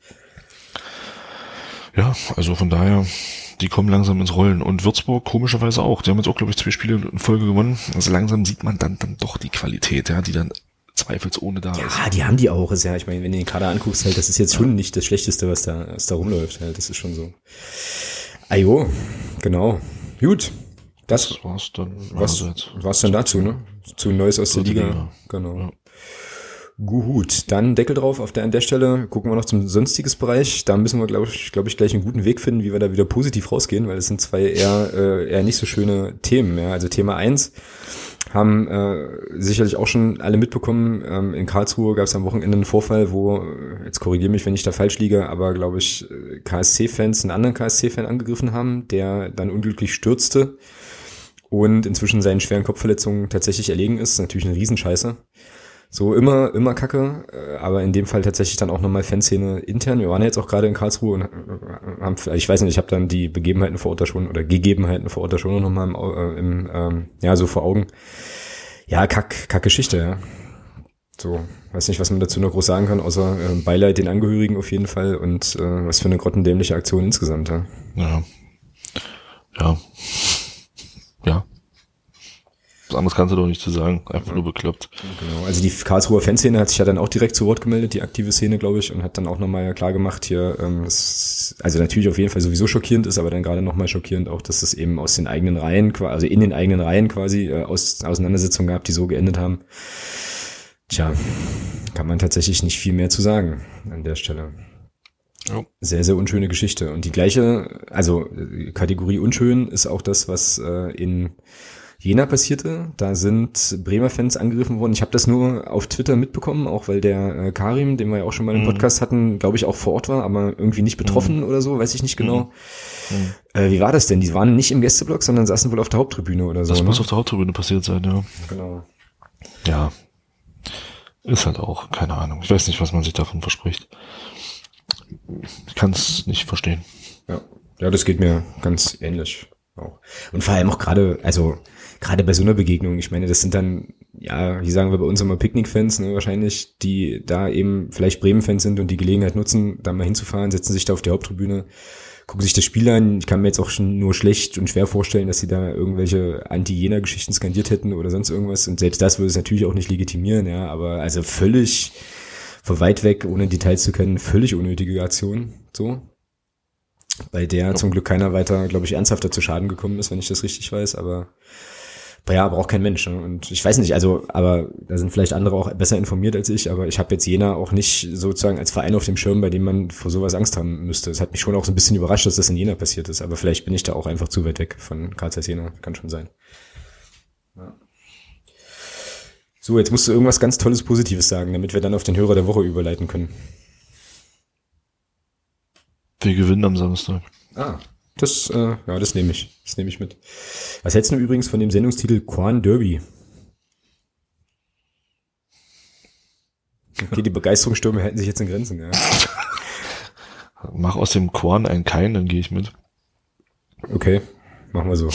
[1.95, 3.06] Ja, also von daher,
[3.60, 4.64] die kommen langsam ins Rollen.
[4.64, 6.02] Und Würzburg komischerweise auch.
[6.02, 7.78] Die haben jetzt auch, glaube ich, zwei Spiele in Folge gewonnen.
[7.94, 10.52] Also langsam sieht man dann, dann doch die Qualität, ja, die dann
[10.96, 11.98] zweifelsohne da ja, ist.
[11.98, 12.72] Ja, die haben die auch.
[12.72, 14.96] Ist ja, ich meine, wenn du den Kader anguckst, halt, das ist jetzt schon nicht
[14.96, 16.62] das Schlechteste, was da, was da rumläuft.
[16.62, 17.34] Halt, das ist schon so.
[18.50, 18.90] Ajo,
[19.42, 19.80] genau.
[20.20, 20.52] Gut.
[21.08, 21.92] Das, das war's dann.
[22.12, 22.44] Was
[22.82, 23.56] war's dann dazu, ne?
[23.98, 24.88] Zu Neues aus der Liga.
[24.88, 25.12] Liga.
[25.30, 25.58] Genau.
[25.58, 25.72] Ja.
[26.84, 29.08] Gut, dann Deckel drauf auf der, an der Stelle.
[29.08, 30.66] Gucken wir noch zum sonstiges Bereich.
[30.66, 32.92] Da müssen wir, glaube ich, glaube ich, gleich einen guten Weg finden, wie wir da
[32.92, 36.58] wieder positiv rausgehen, weil es sind zwei eher, äh, eher nicht so schöne Themen.
[36.58, 36.72] Ja.
[36.72, 37.52] Also Thema eins
[38.34, 39.07] haben äh,
[39.38, 41.03] sicherlich auch schon alle mitbekommen.
[41.06, 43.43] Ähm, in Karlsruhe gab es am Wochenende einen Vorfall, wo,
[43.84, 46.07] jetzt korrigiere mich, wenn ich da falsch liege, aber glaube ich,
[46.43, 50.57] KSC-Fans einen anderen KSC-Fan angegriffen haben, der dann unglücklich stürzte
[51.49, 54.19] und inzwischen seinen schweren Kopfverletzungen tatsächlich erlegen ist.
[54.19, 55.18] Natürlich eine Riesenscheiße.
[55.94, 60.00] So immer, immer Kacke, äh, aber in dem Fall tatsächlich dann auch nochmal Fanszene intern.
[60.00, 61.28] Wir waren jetzt auch gerade in Karlsruhe und äh,
[62.02, 65.10] haben, ich weiß nicht, ich habe dann die Begebenheiten vor Ort da schon oder Gegebenheiten
[65.10, 67.88] vor Ort da schon nochmal im, äh, im ähm, ja, so vor Augen.
[68.88, 70.18] Ja, Kack, Kack-Geschichte, ja.
[71.20, 71.42] So,
[71.74, 74.72] weiß nicht, was man dazu noch groß sagen kann, außer äh, Beileid den Angehörigen auf
[74.72, 77.50] jeden Fall und äh, was für eine grottendämliche Aktion insgesamt.
[77.50, 77.66] Ja.
[77.96, 78.24] Ja
[79.60, 79.78] ja.
[82.92, 84.02] Was anderes kannst du doch nicht zu sagen.
[84.08, 84.90] Einfach nur bekloppt.
[85.20, 85.46] Genau.
[85.46, 88.32] Also die Karlsruher Fanszene hat sich ja dann auch direkt zu Wort gemeldet, die aktive
[88.32, 92.10] Szene, glaube ich, und hat dann auch nochmal klar gemacht hier, ähm, das, also natürlich
[92.10, 95.00] auf jeden Fall sowieso schockierend ist, aber dann gerade nochmal schockierend auch, dass es eben
[95.00, 98.92] aus den eigenen Reihen, also in den eigenen Reihen quasi äh, aus, Auseinandersetzungen gab, die
[98.92, 99.62] so geendet haben.
[100.90, 101.14] Tja,
[101.94, 104.52] kann man tatsächlich nicht viel mehr zu sagen an der Stelle.
[105.48, 105.66] Ja.
[105.80, 106.92] Sehr, sehr unschöne Geschichte.
[106.92, 108.28] Und die gleiche, also
[108.74, 111.32] Kategorie unschön ist auch das, was äh, in
[112.03, 112.91] Jena passierte.
[112.98, 114.94] Da sind Bremer Fans angegriffen worden.
[114.94, 118.23] Ich habe das nur auf Twitter mitbekommen, auch weil der äh, Karim, den wir ja
[118.23, 118.65] auch schon mal im mhm.
[118.65, 121.44] Podcast hatten, glaube ich auch vor Ort war, aber irgendwie nicht betroffen mhm.
[121.44, 122.52] oder so, weiß ich nicht genau.
[123.10, 123.18] Mhm.
[123.18, 123.34] mhm.
[123.53, 124.19] Äh, wie war das denn?
[124.19, 126.73] Die waren nicht im Gästeblock, sondern saßen wohl auf der Haupttribüne oder so.
[126.73, 126.88] Das ne?
[126.88, 128.23] muss auf der Haupttribüne passiert sein, ja.
[128.49, 128.84] Genau.
[129.65, 129.91] Ja.
[131.23, 132.40] Ist halt auch, keine Ahnung.
[132.41, 133.88] Ich weiß nicht, was man sich davon verspricht
[135.68, 136.84] ich kann es nicht verstehen.
[137.28, 137.41] Ja.
[137.80, 139.99] ja, das geht mir ganz ähnlich auch.
[140.32, 141.57] Und vor allem auch gerade, also
[142.02, 145.06] gerade bei so einer Begegnung, ich meine, das sind dann, ja, wie sagen wir bei
[145.06, 149.80] uns immer Picknick-Fans, ne, wahrscheinlich, die da eben vielleicht Bremen-Fans sind und die Gelegenheit nutzen,
[149.82, 151.65] da mal hinzufahren, setzen sich da auf die Haupttribüne,
[152.26, 153.19] gucken sich das Spiel an.
[153.19, 156.49] Ich kann mir jetzt auch schon nur schlecht und schwer vorstellen, dass sie da irgendwelche
[156.49, 158.68] Anti-Jena-Geschichten skandiert hätten oder sonst irgendwas.
[158.68, 161.91] Und selbst das würde es natürlich auch nicht legitimieren, ja, aber also völlig
[162.64, 166.02] von weit weg, ohne Details zu kennen, völlig unnötige Aktion, so.
[167.32, 167.76] Bei der ja.
[167.76, 170.72] zum Glück keiner weiter, glaube ich, ernsthafter zu Schaden gekommen ist, wenn ich das richtig
[170.72, 171.28] weiß, aber
[172.32, 173.08] Ja, braucht kein Mensch.
[173.08, 173.20] Ne?
[173.20, 176.72] Und ich weiß nicht, also, aber da sind vielleicht andere auch besser informiert als ich,
[176.72, 179.64] aber ich habe jetzt Jena auch nicht sozusagen als Verein auf dem Schirm, bei dem
[179.64, 181.12] man vor sowas Angst haben müsste.
[181.12, 183.22] Es hat mich schon auch so ein bisschen überrascht, dass das in Jena passiert ist,
[183.22, 186.10] aber vielleicht bin ich da auch einfach zu weit weg von Karl Jena, kann schon
[186.10, 186.30] sein.
[187.56, 187.76] Ja.
[189.60, 192.36] So, jetzt musst du irgendwas ganz Tolles Positives sagen, damit wir dann auf den Hörer
[192.36, 193.30] der Woche überleiten können.
[196.22, 197.22] Wir gewinnen am Samstag.
[197.56, 197.80] Ah,
[198.18, 199.62] das, äh, ja, das nehme ich.
[199.66, 200.18] Das nehme ich mit.
[200.84, 203.02] Was hältst du übrigens von dem Sendungstitel Quan Derby?
[207.02, 208.92] Okay, die Begeisterungsstürme halten sich jetzt in Grenzen, ja.
[210.74, 212.72] Mach aus dem Quan ein Kein, dann gehe ich mit.
[213.92, 214.22] Okay,
[214.72, 215.10] machen wir so.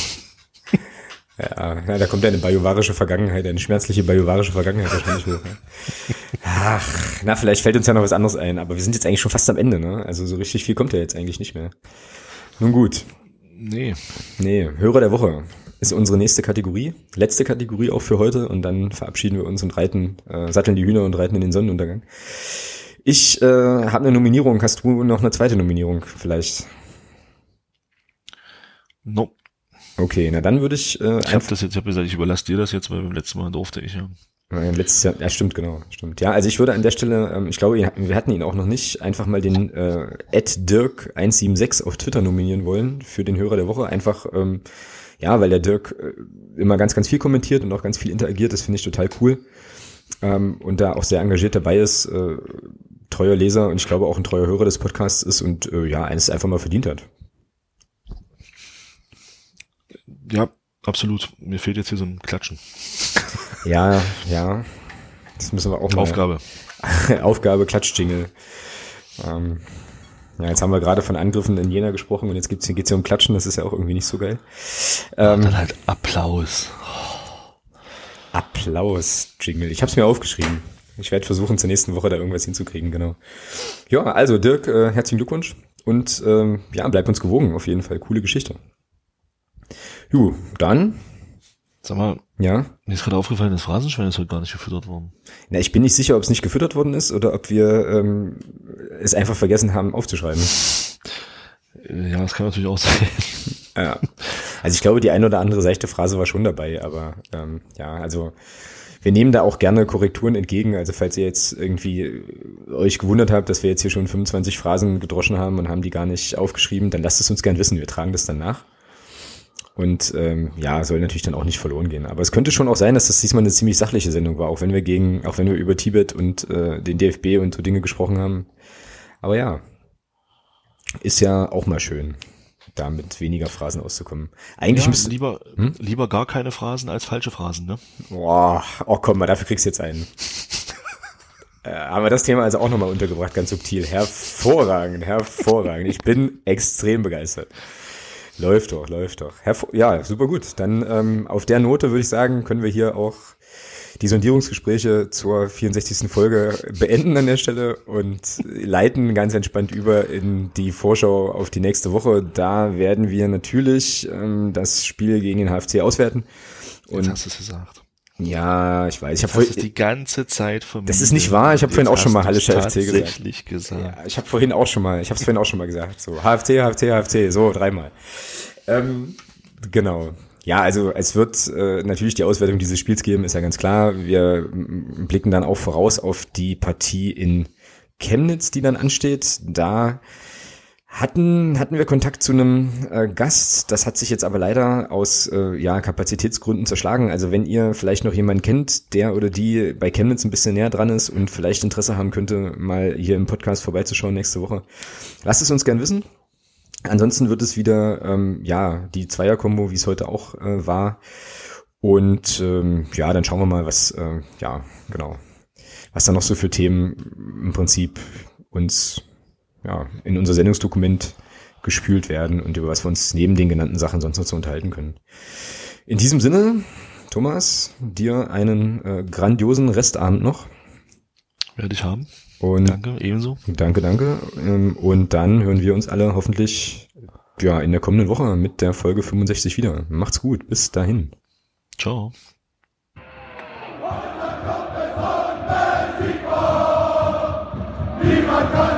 [1.39, 5.45] ja, ja, da kommt eine bajuwarische Vergangenheit, eine schmerzliche bajuwarische Vergangenheit wahrscheinlich hoch.
[5.45, 5.57] Ja.
[6.43, 9.21] Ach, na, vielleicht fällt uns ja noch was anderes ein, aber wir sind jetzt eigentlich
[9.21, 10.05] schon fast am Ende, ne?
[10.05, 11.71] Also so richtig viel kommt ja jetzt eigentlich nicht mehr.
[12.59, 13.05] Nun gut.
[13.55, 13.95] Nee.
[14.39, 15.45] Nee, Hörer der Woche
[15.81, 16.95] ist unsere nächste Kategorie.
[17.15, 20.85] Letzte Kategorie auch für heute und dann verabschieden wir uns und reiten, äh, satteln die
[20.85, 22.03] Hühner und reiten in den Sonnenuntergang.
[23.05, 24.63] Ich äh, habe eine Nominierung.
[24.63, 26.67] Hast du noch eine zweite Nominierung vielleicht?
[29.05, 29.33] No.
[29.99, 31.01] Okay, na dann würde ich.
[31.01, 33.13] Äh, ich habe das jetzt, ich habe gesagt, ich überlasse dir das jetzt, weil beim
[33.13, 34.09] letzten Mal durfte ich ja.
[34.53, 36.21] Ja, letztes Jahr, ja stimmt, genau, stimmt.
[36.21, 38.67] Ja, also ich würde an der Stelle, ähm, ich glaube, wir hatten ihn auch noch
[38.67, 43.87] nicht, einfach mal den äh, Dirk176 auf Twitter nominieren wollen für den Hörer der Woche.
[43.87, 44.61] Einfach, ähm,
[45.19, 48.53] ja, weil der Dirk äh, immer ganz, ganz viel kommentiert und auch ganz viel interagiert,
[48.53, 49.41] das finde ich total cool.
[50.23, 52.37] Ähm, und da auch sehr engagiert dabei ist, äh,
[53.11, 56.05] treuer Leser und ich glaube auch ein treuer Hörer des Podcasts ist und äh, ja,
[56.05, 57.03] eines einfach mal verdient hat.
[60.31, 60.51] Ja,
[60.85, 61.33] absolut.
[61.39, 62.59] Mir fehlt jetzt hier so ein Klatschen.
[63.67, 64.65] Ja, ja.
[65.37, 66.03] Das müssen wir auch mal.
[66.03, 66.39] Aufgabe.
[67.23, 68.31] Aufgabe, Klatschjingle.
[69.27, 69.61] Ähm,
[70.39, 72.97] ja, jetzt haben wir gerade von Angriffen in Jena gesprochen und jetzt geht's, geht's ja
[72.97, 74.39] um Klatschen, das ist ja auch irgendwie nicht so geil.
[75.17, 76.71] Ähm, dann halt Applaus.
[78.33, 79.71] Applaus, Jingle.
[79.71, 80.63] Ich habe es mir aufgeschrieben.
[80.99, 83.17] Ich werde versuchen, zur nächsten Woche da irgendwas hinzukriegen, genau.
[83.89, 87.99] Ja, also Dirk, äh, herzlichen Glückwunsch und ähm, ja, bleib uns gewogen, auf jeden Fall.
[87.99, 88.57] Coole Geschichte.
[90.11, 91.01] Ju, dann
[91.87, 92.67] Sag mal, ja?
[92.85, 95.13] mir ist gerade aufgefallen, das Phrasenschwein ist heute gar nicht gefüttert worden.
[95.49, 98.37] Na, ich bin nicht sicher, ob es nicht gefüttert worden ist oder ob wir ähm,
[99.01, 100.43] es einfach vergessen haben aufzuschreiben.
[101.89, 103.09] Ja, das kann natürlich auch sein.
[103.77, 103.99] Ja.
[104.63, 107.95] Also ich glaube, die eine oder andere seichte Phrase war schon dabei, aber ähm, ja,
[107.97, 108.33] also
[109.03, 110.75] wir nehmen da auch gerne Korrekturen entgegen.
[110.75, 112.25] Also falls ihr jetzt irgendwie
[112.73, 115.91] euch gewundert habt, dass wir jetzt hier schon 25 Phrasen gedroschen haben und haben die
[115.91, 117.79] gar nicht aufgeschrieben, dann lasst es uns gern wissen.
[117.79, 118.65] Wir tragen das dann nach.
[119.77, 122.07] Und ähm, ja, soll natürlich dann auch nicht verloren gehen.
[122.07, 124.63] Aber es könnte schon auch sein, dass das diesmal eine ziemlich sachliche Sendung war, auch
[124.63, 127.83] wenn wir gegen, auch wenn wir über Tibet und äh, den DFB und so Dinge
[127.83, 128.47] gesprochen haben.
[129.21, 129.61] Aber ja,
[131.03, 132.17] ist ja auch mal schön,
[132.75, 134.31] da mit weniger Phrasen auszukommen.
[134.57, 135.75] Eigentlich ja, müsste lieber hm?
[135.77, 137.79] lieber gar keine Phrasen als falsche Phrasen, ne?
[138.09, 140.07] Boah, oh komm mal, dafür kriegst du jetzt einen.
[141.65, 143.85] äh, haben wir das Thema also auch nochmal untergebracht, ganz subtil.
[143.87, 145.89] Hervorragend, hervorragend.
[145.89, 147.49] Ich bin extrem begeistert.
[148.39, 149.35] Läuft doch, läuft doch.
[149.43, 150.43] Hervor ja, super gut.
[150.57, 153.17] Dann ähm, auf der Note würde ich sagen, können wir hier auch
[154.03, 156.11] die Sondierungsgespräche zur 64.
[156.11, 161.61] Folge beenden an der Stelle und leiten ganz entspannt über in die Vorschau auf die
[161.61, 162.23] nächste Woche.
[162.23, 166.25] Da werden wir natürlich ähm, das Spiel gegen den HFC auswerten.
[166.89, 167.86] Und Jetzt hast du es gesagt.
[168.19, 169.19] Ja, ich weiß.
[169.19, 171.55] Ich habe vorhin die ganze Zeit von Das ist nicht wahr.
[171.55, 173.47] Ich habe vorhin auch schon mal Hallische FC gesagt.
[173.47, 173.83] gesagt.
[173.83, 175.03] Ja, ich habe vorhin auch schon mal.
[175.03, 176.01] Ich habe es vorhin auch schon mal gesagt.
[176.01, 177.31] So HFC, HFC, HFC.
[177.31, 177.91] So dreimal.
[178.67, 179.17] Ähm,
[179.71, 180.15] genau.
[180.45, 183.97] Ja, also es wird äh, natürlich die Auswertung dieses Spiels geben, ist ja ganz klar.
[183.99, 187.49] Wir blicken dann auch voraus auf die Partie in
[187.99, 189.41] Chemnitz, die dann ansteht.
[189.43, 190.01] Da
[190.87, 193.71] hatten, hatten wir Kontakt zu einem äh, Gast.
[193.71, 197.11] Das hat sich jetzt aber leider aus äh, ja, Kapazitätsgründen zerschlagen.
[197.11, 200.71] Also wenn ihr vielleicht noch jemanden kennt, der oder die bei Chemnitz ein bisschen näher
[200.71, 204.63] dran ist und vielleicht Interesse haben könnte, mal hier im Podcast vorbeizuschauen nächste Woche,
[205.25, 206.05] lasst es uns gern wissen.
[206.85, 211.01] Ansonsten wird es wieder ähm, ja die Zweier-Kombo, wie es heute auch äh, war.
[211.81, 215.17] Und ähm, ja, dann schauen wir mal, was äh, ja genau,
[215.93, 217.99] was da noch so für Themen im Prinzip
[218.51, 219.03] uns
[219.67, 221.15] ja, in unser Sendungsdokument
[221.63, 224.71] gespült werden und über was wir uns neben den genannten Sachen sonst noch zu unterhalten
[224.71, 224.95] können.
[225.85, 226.65] In diesem Sinne,
[227.11, 230.47] Thomas, dir einen äh, grandiosen Restabend noch.
[231.57, 232.07] Werde ich haben.
[232.39, 233.39] Und danke, ebenso.
[233.47, 234.19] Danke, danke.
[234.37, 236.89] Ähm, und dann hören wir uns alle hoffentlich
[237.41, 239.87] ja, in der kommenden Woche mit der Folge 65 wieder.
[239.89, 240.49] Macht's gut.
[240.49, 241.13] Bis dahin.
[241.79, 242.13] Ciao.
[248.03, 248.76] Niemand kann